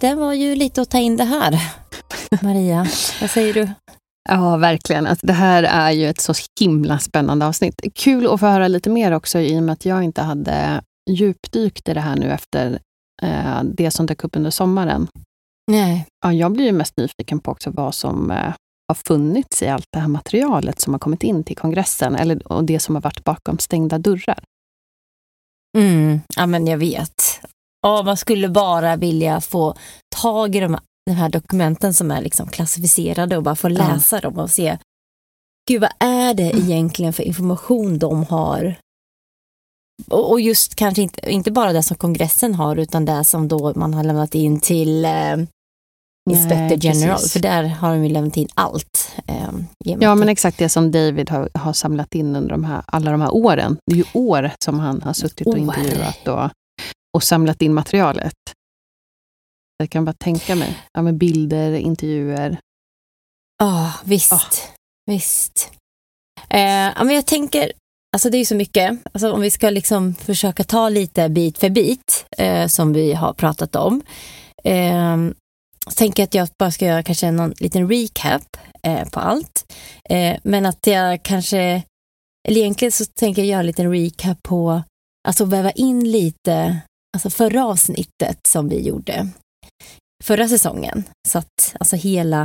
Det 0.00 0.14
var 0.14 0.32
ju 0.32 0.54
lite 0.54 0.82
att 0.82 0.90
ta 0.90 0.98
in 0.98 1.16
det 1.16 1.24
här. 1.24 1.72
Maria, 2.42 2.86
vad 3.20 3.30
säger 3.30 3.54
du? 3.54 3.68
Ja, 4.28 4.56
verkligen. 4.56 5.06
Alltså, 5.06 5.26
det 5.26 5.32
här 5.32 5.62
är 5.62 5.90
ju 5.90 6.08
ett 6.08 6.20
så 6.20 6.34
himla 6.60 6.98
spännande 6.98 7.46
avsnitt. 7.46 7.80
Kul 7.94 8.26
att 8.26 8.40
få 8.40 8.46
höra 8.46 8.68
lite 8.68 8.90
mer 8.90 9.12
också 9.12 9.38
i 9.38 9.58
och 9.58 9.62
med 9.62 9.72
att 9.72 9.84
jag 9.84 10.02
inte 10.02 10.22
hade 10.22 10.82
djupdykt 11.10 11.88
i 11.88 11.94
det 11.94 12.00
här 12.00 12.16
nu 12.16 12.30
efter 12.30 12.78
eh, 13.22 13.62
det 13.62 13.90
som 13.90 14.06
dök 14.06 14.24
upp 14.24 14.36
under 14.36 14.50
sommaren. 14.50 15.08
Nej. 15.70 16.06
Ja, 16.24 16.32
jag 16.32 16.52
blir 16.52 16.64
ju 16.64 16.72
mest 16.72 16.96
nyfiken 16.96 17.40
på 17.40 17.50
också 17.50 17.70
vad 17.70 17.94
som 17.94 18.30
eh, 18.30 18.54
har 18.88 18.94
funnits 18.94 19.62
i 19.62 19.68
allt 19.68 19.86
det 19.92 19.98
här 19.98 20.08
materialet 20.08 20.80
som 20.80 20.94
har 20.94 21.00
kommit 21.00 21.22
in 21.22 21.44
till 21.44 21.56
kongressen 21.56 22.16
eller, 22.16 22.52
och 22.52 22.64
det 22.64 22.80
som 22.80 22.94
har 22.94 23.02
varit 23.02 23.24
bakom 23.24 23.58
stängda 23.58 23.98
dörrar. 23.98 24.38
Mm, 25.78 26.20
ja, 26.36 26.46
men 26.46 26.66
jag 26.66 26.78
vet. 26.78 27.40
Ja, 27.82 28.02
man 28.02 28.16
skulle 28.16 28.48
bara 28.48 28.96
vilja 28.96 29.40
få 29.40 29.74
tag 30.16 30.56
i 30.56 30.60
de, 30.60 30.78
de 31.06 31.12
här 31.12 31.28
dokumenten 31.28 31.94
som 31.94 32.10
är 32.10 32.20
liksom 32.20 32.48
klassificerade 32.48 33.36
och 33.36 33.42
bara 33.42 33.56
få 33.56 33.68
läsa 33.68 34.16
ja. 34.16 34.20
dem 34.20 34.38
och 34.38 34.50
se 34.50 34.78
Gud, 35.68 35.80
vad 35.80 35.92
är 35.98 36.34
det 36.34 36.56
egentligen 36.56 37.12
för 37.12 37.22
information 37.22 37.98
de 37.98 38.24
har? 38.24 38.74
Och, 40.06 40.30
och 40.30 40.40
just 40.40 40.74
kanske 40.74 41.02
inte, 41.02 41.30
inte 41.30 41.50
bara 41.50 41.72
det 41.72 41.82
som 41.82 41.96
kongressen 41.96 42.54
har 42.54 42.76
utan 42.76 43.04
det 43.04 43.24
som 43.24 43.48
då 43.48 43.72
man 43.76 43.94
har 43.94 44.04
lämnat 44.04 44.34
in 44.34 44.60
till 44.60 45.04
eh, 45.04 45.36
Inspector 46.30 46.68
Nej, 46.68 46.78
General, 46.80 47.16
precis. 47.16 47.32
för 47.32 47.40
där 47.40 47.64
har 47.64 47.90
de 47.90 48.04
ju 48.04 48.12
lämnat 48.12 48.36
in 48.36 48.48
allt. 48.54 49.12
Eh, 49.26 49.48
Ja, 49.84 50.14
men 50.14 50.28
exakt 50.28 50.58
det 50.58 50.68
som 50.68 50.90
David 50.90 51.30
har, 51.30 51.50
har 51.54 51.72
samlat 51.72 52.14
in 52.14 52.36
under 52.36 52.50
de 52.50 52.64
här, 52.64 52.82
alla 52.86 53.10
de 53.10 53.20
här 53.20 53.34
åren. 53.34 53.76
Det 53.86 53.92
är 53.92 53.96
ju 53.96 54.04
år 54.12 54.50
som 54.64 54.80
han 54.80 55.02
har 55.02 55.12
suttit 55.12 55.46
och 55.46 55.58
intervjuat 55.58 56.28
och, 56.28 56.50
och 57.16 57.22
samlat 57.22 57.62
in 57.62 57.74
materialet. 57.74 58.34
Jag 59.76 59.90
kan 59.90 60.04
bara 60.04 60.12
tänka 60.12 60.54
mig. 60.56 60.78
Ja, 60.92 61.02
med 61.02 61.14
bilder, 61.14 61.72
intervjuer. 61.74 62.58
Ja, 63.58 63.92
visst. 64.04 64.68
Visst. 65.06 65.70
Eh, 66.50 67.04
men 67.04 67.10
jag 67.10 67.26
tänker, 67.26 67.72
alltså 68.12 68.30
det 68.30 68.36
är 68.36 68.38
ju 68.38 68.44
så 68.44 68.54
mycket, 68.54 68.98
alltså 69.12 69.32
om 69.32 69.40
vi 69.40 69.50
ska 69.50 69.70
liksom 69.70 70.14
försöka 70.14 70.64
ta 70.64 70.88
lite 70.88 71.28
bit 71.28 71.58
för 71.58 71.70
bit 71.70 72.26
eh, 72.38 72.66
som 72.66 72.92
vi 72.92 73.12
har 73.12 73.32
pratat 73.32 73.76
om. 73.76 74.02
Eh, 74.64 75.16
så 75.86 75.94
tänker 75.94 76.22
jag 76.22 76.26
att 76.26 76.34
jag 76.34 76.48
bara 76.58 76.70
ska 76.70 76.86
göra 76.86 77.02
kanske 77.02 77.26
en 77.26 77.54
liten 77.58 77.88
recap 77.88 78.56
eh, 78.82 79.08
på 79.08 79.20
allt. 79.20 79.72
Eh, 80.04 80.36
men 80.42 80.66
att 80.66 80.86
jag 80.86 81.22
kanske, 81.22 81.82
eller 82.48 82.60
egentligen 82.60 82.92
så 82.92 83.04
tänker 83.04 83.42
jag 83.42 83.48
göra 83.48 83.60
en 83.60 83.66
liten 83.66 83.92
recap 83.92 84.42
på, 84.42 84.82
alltså 85.28 85.44
väva 85.44 85.70
in 85.70 86.10
lite, 86.10 86.80
alltså 87.26 87.30
förra 87.30 87.64
avsnittet 87.66 88.38
som 88.48 88.68
vi 88.68 88.80
gjorde 88.88 89.28
förra 90.24 90.48
säsongen. 90.48 91.04
Så 91.28 91.38
att 91.38 91.74
alltså 91.80 91.96
hela, 91.96 92.44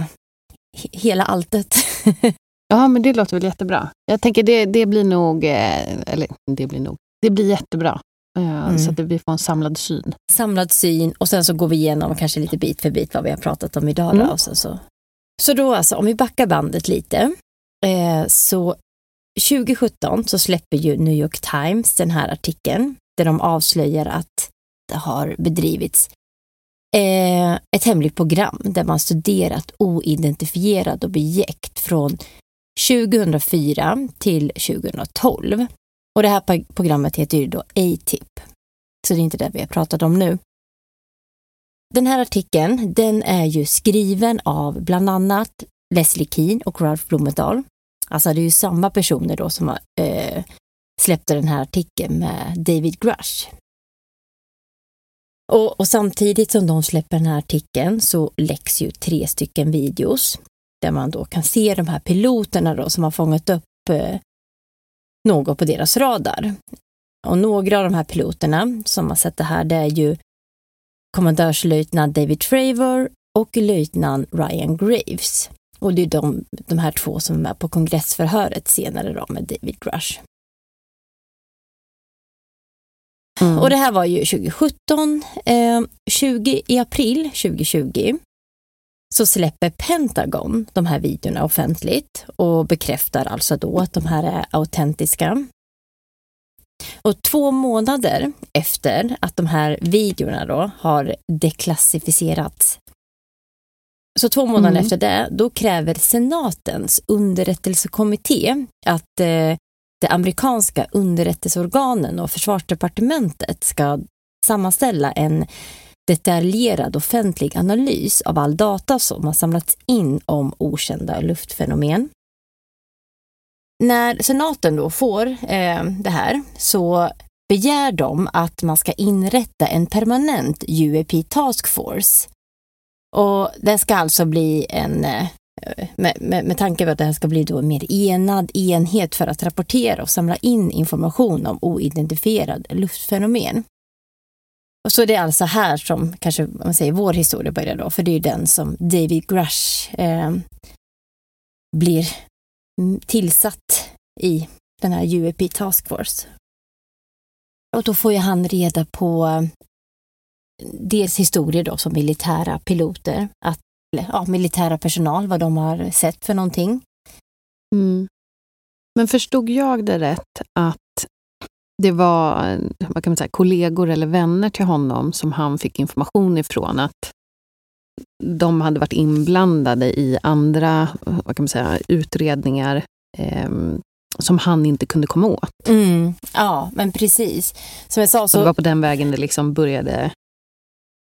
he- 0.77 0.89
hela 0.91 1.23
alltet. 1.23 1.75
Ja, 2.67 2.87
men 2.87 3.01
det 3.01 3.13
låter 3.13 3.35
väl 3.37 3.43
jättebra. 3.43 3.89
Jag 4.05 4.21
tänker 4.21 4.43
det, 4.43 4.65
det 4.65 4.85
blir 4.85 5.03
nog, 5.03 5.43
eh, 5.43 5.99
eller 6.07 6.27
det 6.51 6.67
blir 6.67 6.79
nog, 6.79 6.95
det 7.21 7.29
blir 7.29 7.49
jättebra. 7.49 8.01
Eh, 8.39 8.63
Mm. 8.67 8.79
Så 8.79 8.91
att 8.91 8.99
vi 8.99 9.19
får 9.19 9.31
en 9.31 9.37
samlad 9.37 9.77
syn. 9.77 10.15
samlad 10.31 10.71
syn 10.71 11.13
och 11.17 11.29
sen 11.29 11.45
så 11.45 11.53
går 11.53 11.67
vi 11.67 11.75
igenom 11.75 12.15
kanske 12.15 12.39
lite 12.39 12.57
bit 12.57 12.81
för 12.81 12.89
bit 12.91 13.13
vad 13.13 13.23
vi 13.23 13.29
har 13.29 13.37
pratat 13.37 13.77
om 13.77 13.89
idag. 13.89 14.15
Mm. 14.15 14.29
Och 14.29 14.39
så. 14.39 14.79
så 15.41 15.53
då 15.53 15.75
alltså, 15.75 15.95
om 15.95 16.05
vi 16.05 16.15
backar 16.15 16.47
bandet 16.47 16.87
lite, 16.87 17.17
eh, 17.85 18.27
så 18.27 18.75
2017 19.49 20.23
så 20.27 20.39
släpper 20.39 20.77
ju 20.77 20.97
New 20.97 21.13
York 21.13 21.39
Times 21.41 21.93
den 21.95 22.11
här 22.11 22.29
artikeln 22.33 22.95
där 23.17 23.25
de 23.25 23.41
avslöjar 23.41 24.05
att 24.05 24.49
det 24.93 24.99
har 24.99 25.35
bedrivits 25.37 26.09
eh, 26.95 27.53
ett 27.53 27.83
hemligt 27.85 28.15
program 28.15 28.61
där 28.63 28.83
man 28.83 28.99
studerat 28.99 29.71
oidentifierade 29.79 31.07
objekt 31.07 31.79
från 31.79 32.17
2004 32.87 34.09
till 34.17 34.49
2012. 34.49 35.65
Och 36.15 36.21
det 36.21 36.29
här 36.29 36.63
programmet 36.73 37.15
heter 37.15 37.37
ju 37.37 37.47
då 37.47 37.59
ATIP, 37.59 38.39
Så 39.07 39.13
det 39.13 39.19
är 39.19 39.23
inte 39.23 39.37
det 39.37 39.51
vi 39.53 39.59
har 39.59 39.67
pratat 39.67 40.01
om 40.01 40.19
nu. 40.19 40.37
Den 41.93 42.07
här 42.07 42.19
artikeln, 42.21 42.93
den 42.93 43.23
är 43.23 43.45
ju 43.45 43.65
skriven 43.65 44.39
av 44.45 44.81
bland 44.81 45.09
annat 45.09 45.63
Leslie 45.95 46.27
Keen 46.31 46.61
och 46.61 46.81
Ralph 46.81 47.07
Blumenthal. 47.07 47.63
Alltså 48.07 48.33
det 48.33 48.41
är 48.41 48.43
ju 48.43 48.51
samma 48.51 48.89
personer 48.89 49.37
då 49.37 49.49
som 49.49 49.67
har, 49.67 49.79
eh, 50.01 50.43
släppte 51.01 51.35
den 51.35 51.47
här 51.47 51.61
artikeln 51.61 52.19
med 52.19 52.53
David 52.55 52.99
Grush. 52.99 53.47
Och, 55.53 55.79
och 55.79 55.87
samtidigt 55.87 56.51
som 56.51 56.67
de 56.67 56.83
släpper 56.83 57.17
den 57.17 57.25
här 57.25 57.37
artikeln 57.37 58.01
så 58.01 58.31
läcks 58.37 58.81
ju 58.81 58.91
tre 58.91 59.27
stycken 59.27 59.71
videos 59.71 60.39
där 60.81 60.91
man 60.91 61.11
då 61.11 61.25
kan 61.25 61.43
se 61.43 61.75
de 61.75 61.87
här 61.87 61.99
piloterna 61.99 62.75
då 62.75 62.89
som 62.89 63.03
har 63.03 63.11
fångat 63.11 63.49
upp 63.49 63.63
eh, 63.89 64.19
något 65.29 65.57
på 65.57 65.65
deras 65.65 65.97
radar. 65.97 66.53
Och 67.27 67.37
några 67.37 67.77
av 67.77 67.83
de 67.83 67.93
här 67.93 68.03
piloterna 68.03 68.83
som 68.85 69.09
har 69.09 69.15
sett 69.15 69.37
det 69.37 69.43
här, 69.43 69.63
det 69.63 69.75
är 69.75 69.85
ju 69.85 70.17
kommendörslöjtnant 71.15 72.15
David 72.15 72.39
Travor 72.39 73.09
och 73.39 73.57
löjtnant 73.57 74.29
Ryan 74.31 74.77
Graves. 74.77 75.49
Och 75.79 75.93
det 75.93 76.01
är 76.01 76.07
de, 76.07 76.45
de 76.51 76.77
här 76.77 76.91
två 76.91 77.19
som 77.19 77.35
är 77.35 77.39
med 77.39 77.59
på 77.59 77.67
kongressförhöret 77.67 78.67
senare 78.67 79.13
då 79.13 79.25
med 79.29 79.43
David 79.43 79.75
Rush. 79.85 80.19
Mm. 83.43 83.59
Och 83.59 83.69
det 83.69 83.75
här 83.75 83.91
var 83.91 84.05
ju 84.05 84.25
2017. 84.25 85.23
Eh, 85.45 85.81
20, 86.11 86.61
I 86.67 86.79
april 86.79 87.23
2020 87.23 88.17
så 89.15 89.25
släpper 89.25 89.69
Pentagon 89.69 90.65
de 90.73 90.85
här 90.85 90.99
videorna 90.99 91.43
offentligt 91.43 92.25
och 92.35 92.65
bekräftar 92.65 93.25
alltså 93.25 93.57
då 93.57 93.79
att 93.79 93.93
de 93.93 94.05
här 94.05 94.23
är 94.23 94.45
autentiska. 94.51 95.47
Och 97.01 97.21
två 97.21 97.51
månader 97.51 98.31
efter 98.53 99.17
att 99.19 99.35
de 99.35 99.45
här 99.47 99.77
videorna 99.81 100.45
då 100.45 100.71
har 100.79 101.15
deklassificerats 101.41 102.79
så 104.19 104.29
två 104.29 104.45
månader 104.45 104.69
Mm. 104.69 104.83
efter 104.83 104.97
det, 104.97 105.27
då 105.31 105.49
kräver 105.49 105.93
senatens 105.93 107.01
underrättelsekommitté 107.07 108.65
att 108.85 109.19
eh, 109.19 109.57
de 110.03 110.07
amerikanska 110.07 110.87
underrättelseorganen 110.91 112.19
och 112.19 112.31
försvarsdepartementet 112.31 113.63
ska 113.63 113.99
sammanställa 114.45 115.11
en 115.11 115.45
detaljerad 116.07 116.95
offentlig 116.95 117.57
analys 117.57 118.21
av 118.21 118.39
all 118.39 118.57
data 118.57 118.99
som 118.99 119.25
har 119.25 119.33
samlats 119.33 119.77
in 119.85 120.21
om 120.25 120.53
okända 120.57 121.19
luftfenomen. 121.19 122.09
När 123.83 124.23
senaten 124.23 124.75
då 124.75 124.89
får 124.89 125.27
eh, 125.27 125.83
det 125.83 126.09
här 126.09 126.41
så 126.57 127.09
begär 127.49 127.91
de 127.91 128.29
att 128.33 128.63
man 128.63 128.77
ska 128.77 128.91
inrätta 128.91 129.67
en 129.67 129.85
permanent 129.85 130.63
UAP 130.67 131.29
Task 131.29 131.67
Force. 131.67 132.29
Och 133.15 133.49
det 133.57 133.77
ska 133.77 133.95
alltså 133.95 134.25
bli 134.25 134.65
en, 134.69 135.05
eh, 135.05 135.27
med, 135.95 136.17
med, 136.21 136.45
med 136.45 136.57
tanke 136.57 136.85
på 136.85 136.91
att 136.91 136.97
det 136.97 137.05
här 137.05 137.13
ska 137.13 137.27
bli 137.27 137.43
då 137.43 137.57
en 137.57 137.67
mer 137.67 137.91
enad 137.91 138.51
enhet 138.53 139.15
för 139.15 139.27
att 139.27 139.43
rapportera 139.43 140.01
och 140.01 140.09
samla 140.09 140.35
in 140.35 140.71
information 140.71 141.45
om 141.45 141.59
oidentifierad 141.61 142.67
luftfenomen. 142.69 143.63
Och 144.85 144.91
så 144.91 145.05
det 145.05 145.15
är 145.15 145.21
alltså 145.21 145.45
här 145.45 145.77
som 145.77 146.17
kanske 146.17 146.47
man 146.47 146.73
säger 146.73 146.91
vår 146.91 147.13
historia 147.13 147.51
börjar 147.51 147.75
då, 147.75 147.89
för 147.89 148.03
det 148.03 148.11
är 148.11 148.13
ju 148.13 148.19
den 148.19 148.47
som 148.47 148.77
David 148.79 149.27
Grush 149.27 149.95
eh, 150.01 150.33
blir 151.77 152.07
tillsatt 153.05 153.89
i 154.21 154.47
den 154.81 154.91
här 154.91 155.15
UEP 155.15 155.53
Task 155.53 155.87
Force. 155.87 156.27
Och 157.75 157.83
då 157.83 157.93
får 157.93 158.13
ju 158.13 158.17
han 158.17 158.47
reda 158.47 158.85
på 158.85 159.25
eh, 159.25 159.43
dels 160.73 161.19
historier 161.19 161.63
då 161.63 161.77
som 161.77 161.93
militära 161.93 162.59
piloter, 162.59 163.27
att, 163.45 163.59
ja, 163.97 164.25
militära 164.27 164.77
personal, 164.77 165.27
vad 165.27 165.39
de 165.39 165.57
har 165.57 165.91
sett 165.91 166.25
för 166.25 166.33
någonting. 166.33 166.81
Mm. 167.75 168.07
Men 168.95 169.07
förstod 169.07 169.49
jag 169.49 169.85
det 169.85 169.99
rätt 169.99 170.41
att 170.59 170.77
det 171.83 171.91
var 171.91 172.59
vad 172.87 173.03
kan 173.03 173.11
man 173.11 173.17
säga, 173.17 173.29
kollegor 173.31 173.89
eller 173.89 174.07
vänner 174.07 174.49
till 174.49 174.65
honom 174.65 175.13
som 175.13 175.31
han 175.31 175.57
fick 175.57 175.79
information 175.79 176.37
ifrån 176.37 176.79
att 176.79 177.11
de 178.23 178.61
hade 178.61 178.79
varit 178.79 178.93
inblandade 178.93 179.99
i 179.99 180.17
andra 180.23 180.89
vad 181.01 181.35
kan 181.35 181.43
man 181.43 181.47
säga, 181.47 181.79
utredningar 181.87 182.83
eh, 183.17 183.49
som 184.19 184.37
han 184.37 184.65
inte 184.65 184.85
kunde 184.85 185.07
komma 185.07 185.27
åt. 185.27 185.67
Mm, 185.67 186.13
ja, 186.33 186.71
men 186.73 186.91
precis. 186.91 187.53
Som 187.87 188.01
jag 188.01 188.09
sa 188.09 188.27
så... 188.27 188.37
Och 188.37 188.41
det 188.41 188.45
var 188.45 188.53
på 188.53 188.61
den 188.61 188.81
vägen 188.81 189.11
det 189.11 189.17
liksom 189.17 189.53
började 189.53 190.11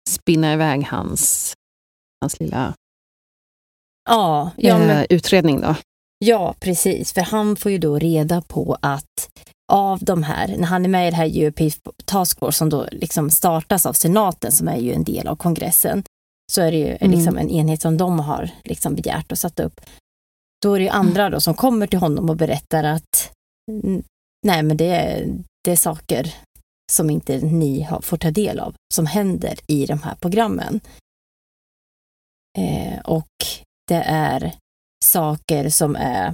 spinna 0.10 0.54
iväg 0.54 0.84
hans, 0.84 1.54
hans 2.22 2.40
lilla 2.40 2.74
ja, 4.10 4.52
ja, 4.58 4.80
eh, 4.80 4.88
men... 4.88 5.06
utredning. 5.10 5.62
Då. 5.62 5.76
Ja, 6.26 6.56
precis. 6.60 7.14
För 7.14 7.22
han 7.22 7.56
får 7.56 7.72
ju 7.72 7.78
då 7.78 8.00
reda 8.00 8.42
på 8.42 8.78
att 8.82 9.30
av 9.72 10.00
de 10.00 10.24
här, 10.24 10.56
när 10.58 10.68
han 10.68 10.86
är 10.86 10.90
med 10.90 11.08
i 11.08 11.12
det 11.12 11.18
här 11.18 11.44
UP 11.44 11.60
Task 12.06 12.40
Force 12.40 12.58
som 12.58 12.70
då 12.70 12.88
liksom 12.92 13.30
startas 13.30 13.86
av 13.86 13.94
senaten 13.94 14.52
som 14.52 14.68
är 14.68 14.78
ju 14.78 14.94
en 14.94 15.04
del 15.04 15.28
av 15.28 15.36
kongressen, 15.36 16.04
så 16.52 16.62
är 16.62 16.72
det 16.72 16.78
ju 16.78 16.98
mm. 17.02 17.12
liksom 17.12 17.38
en 17.38 17.50
enhet 17.50 17.82
som 17.82 17.98
de 17.98 18.20
har 18.20 18.50
liksom 18.64 18.96
begärt 18.96 19.32
och 19.32 19.38
satt 19.38 19.60
upp. 19.60 19.82
Då 20.62 20.74
är 20.74 20.80
det 20.80 20.84
ju 20.84 20.90
andra 20.90 21.30
då 21.30 21.42
som 21.42 21.54
kommer 21.54 21.88
till 21.88 22.00
honom 22.00 22.30
och 22.30 22.36
berättar 22.36 22.84
att 22.84 23.32
nej 24.48 24.64
men 24.64 24.78
det 24.78 24.86
är, 24.86 25.28
det 25.64 25.72
är 25.72 25.76
saker 25.76 26.36
som 26.92 27.10
inte 27.10 27.38
ni 27.38 27.82
har, 27.82 28.02
får 28.02 28.18
ta 28.18 28.32
del 28.32 28.60
av 28.60 28.76
som 28.94 29.06
händer 29.06 29.60
i 29.68 29.86
de 29.86 30.02
här 30.02 30.16
programmen. 30.16 30.82
Eh, 32.58 33.00
och 33.00 33.28
det 33.92 34.04
är 34.06 34.54
saker 35.06 35.70
som 35.70 35.96
är 35.96 36.34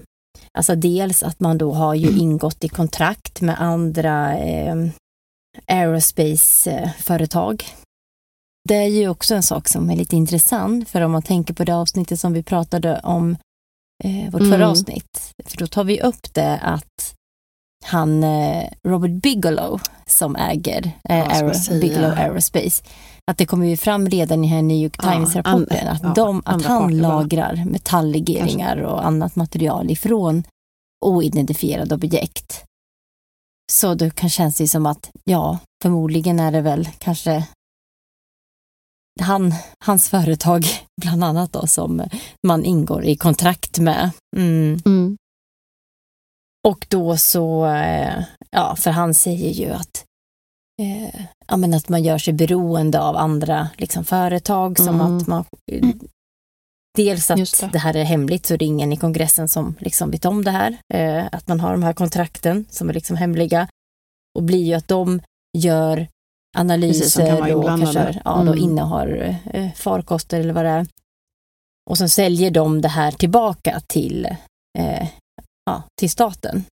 Alltså 0.53 0.75
dels 0.75 1.23
att 1.23 1.39
man 1.39 1.57
då 1.57 1.73
har 1.73 1.95
ju 1.95 2.19
ingått 2.19 2.63
i 2.63 2.69
kontrakt 2.69 3.41
med 3.41 3.61
andra 3.61 4.37
eh, 4.37 4.75
aerospace-företag. 5.67 7.65
Det 8.69 8.75
är 8.75 8.87
ju 8.87 9.09
också 9.09 9.35
en 9.35 9.43
sak 9.43 9.67
som 9.67 9.89
är 9.89 9.95
lite 9.95 10.15
intressant, 10.15 10.89
för 10.89 11.01
om 11.01 11.11
man 11.11 11.21
tänker 11.21 11.53
på 11.53 11.63
det 11.63 11.75
avsnittet 11.75 12.19
som 12.19 12.33
vi 12.33 12.43
pratade 12.43 12.99
om, 12.99 13.37
eh, 14.03 14.31
vårt 14.31 14.41
mm. 14.41 14.51
förra 14.51 14.69
avsnitt, 14.69 15.31
för 15.45 15.57
då 15.57 15.67
tar 15.67 15.83
vi 15.83 16.01
upp 16.01 16.33
det 16.33 16.57
att 16.57 17.13
han, 17.85 18.23
eh, 18.23 18.69
Robert 18.83 19.21
Bigelow, 19.21 19.81
som 20.05 20.35
äger 20.35 20.91
eh, 21.09 21.37
Aero, 21.37 21.79
Bigelow 21.81 22.11
Aerospace, 22.11 22.83
att 23.31 23.37
det 23.37 23.45
kommer 23.45 23.65
ju 23.65 23.77
fram 23.77 24.09
redan 24.09 24.43
i 24.43 24.47
här 24.47 24.61
New 24.61 24.77
York 24.77 24.97
Times-rapporten 25.01 25.85
ja, 25.85 25.91
att, 25.91 26.03
ja, 26.03 26.13
de, 26.15 26.41
att 26.45 26.65
han 26.65 26.97
lagrar 26.97 27.65
metalllegeringar 27.65 28.77
och 28.77 29.05
annat 29.05 29.35
material 29.35 29.91
ifrån 29.91 30.43
oidentifierade 31.05 31.95
objekt. 31.95 32.63
Så 33.71 33.93
då 33.93 34.09
kan 34.09 34.29
känns 34.29 34.57
det 34.57 34.67
som 34.67 34.85
att, 34.85 35.11
ja, 35.23 35.59
förmodligen 35.83 36.39
är 36.39 36.51
det 36.51 36.61
väl 36.61 36.89
kanske 36.97 37.47
han, 39.21 39.53
hans 39.79 40.09
företag, 40.09 40.65
bland 41.01 41.23
annat 41.23 41.53
då, 41.53 41.67
som 41.67 42.09
man 42.47 42.65
ingår 42.65 43.05
i 43.05 43.15
kontrakt 43.15 43.79
med. 43.79 44.11
Mm. 44.37 44.79
Mm. 44.85 45.17
Och 46.67 46.85
då 46.89 47.17
så, 47.17 47.65
eh, 47.65 48.23
ja, 48.51 48.75
för 48.75 48.91
han 48.91 49.13
säger 49.13 49.51
ju 49.51 49.71
att 49.71 50.06
eh, 50.81 51.21
ja, 51.47 51.57
men 51.57 51.73
att 51.73 51.89
man 51.89 52.03
gör 52.03 52.17
sig 52.17 52.33
beroende 52.33 53.01
av 53.01 53.17
andra 53.17 53.69
liksom, 53.77 54.05
företag. 54.05 54.77
Som 54.77 55.01
mm. 55.01 55.17
att 55.17 55.27
man, 55.27 55.45
dels 56.97 57.31
att 57.31 57.37
det. 57.37 57.69
det. 57.71 57.79
här 57.79 57.95
är 57.95 58.03
hemligt 58.03 58.45
så 58.45 58.57
det 58.57 58.65
är 58.65 58.67
ingen 58.67 58.93
i 58.93 58.97
kongressen 58.97 59.47
som 59.47 59.75
liksom 59.79 60.11
vet 60.11 60.25
om 60.25 60.43
det 60.43 60.51
här. 60.51 60.77
Eh, 60.93 61.25
att 61.31 61.47
man 61.47 61.59
har 61.59 61.71
de 61.71 61.83
här 61.83 61.93
kontrakten 61.93 62.65
som 62.69 62.89
är 62.89 62.93
liksom 62.93 63.17
hemliga. 63.17 63.67
Och 64.37 64.43
blir 64.43 64.63
ju 64.63 64.73
att 64.73 64.87
de 64.87 65.21
gör 65.57 66.07
analyser 66.57 67.37
Precis, 67.37 67.55
och 67.55 67.65
kanske 67.65 68.21
ja, 68.25 68.35
då 68.35 68.51
mm. 68.51 68.57
innehar 68.57 69.39
eh, 69.53 69.71
farkoster 69.73 70.39
eller 70.39 70.53
vad 70.53 70.65
det 70.65 70.71
är. 70.71 70.87
Och 71.89 71.97
sen 71.97 72.09
säljer 72.09 72.51
de 72.51 72.81
det 72.81 72.87
här 72.87 73.11
tillbaka 73.11 73.81
till, 73.87 74.25
eh, 74.79 75.07
ja, 75.65 75.83
till 75.99 76.09
staten. 76.09 76.65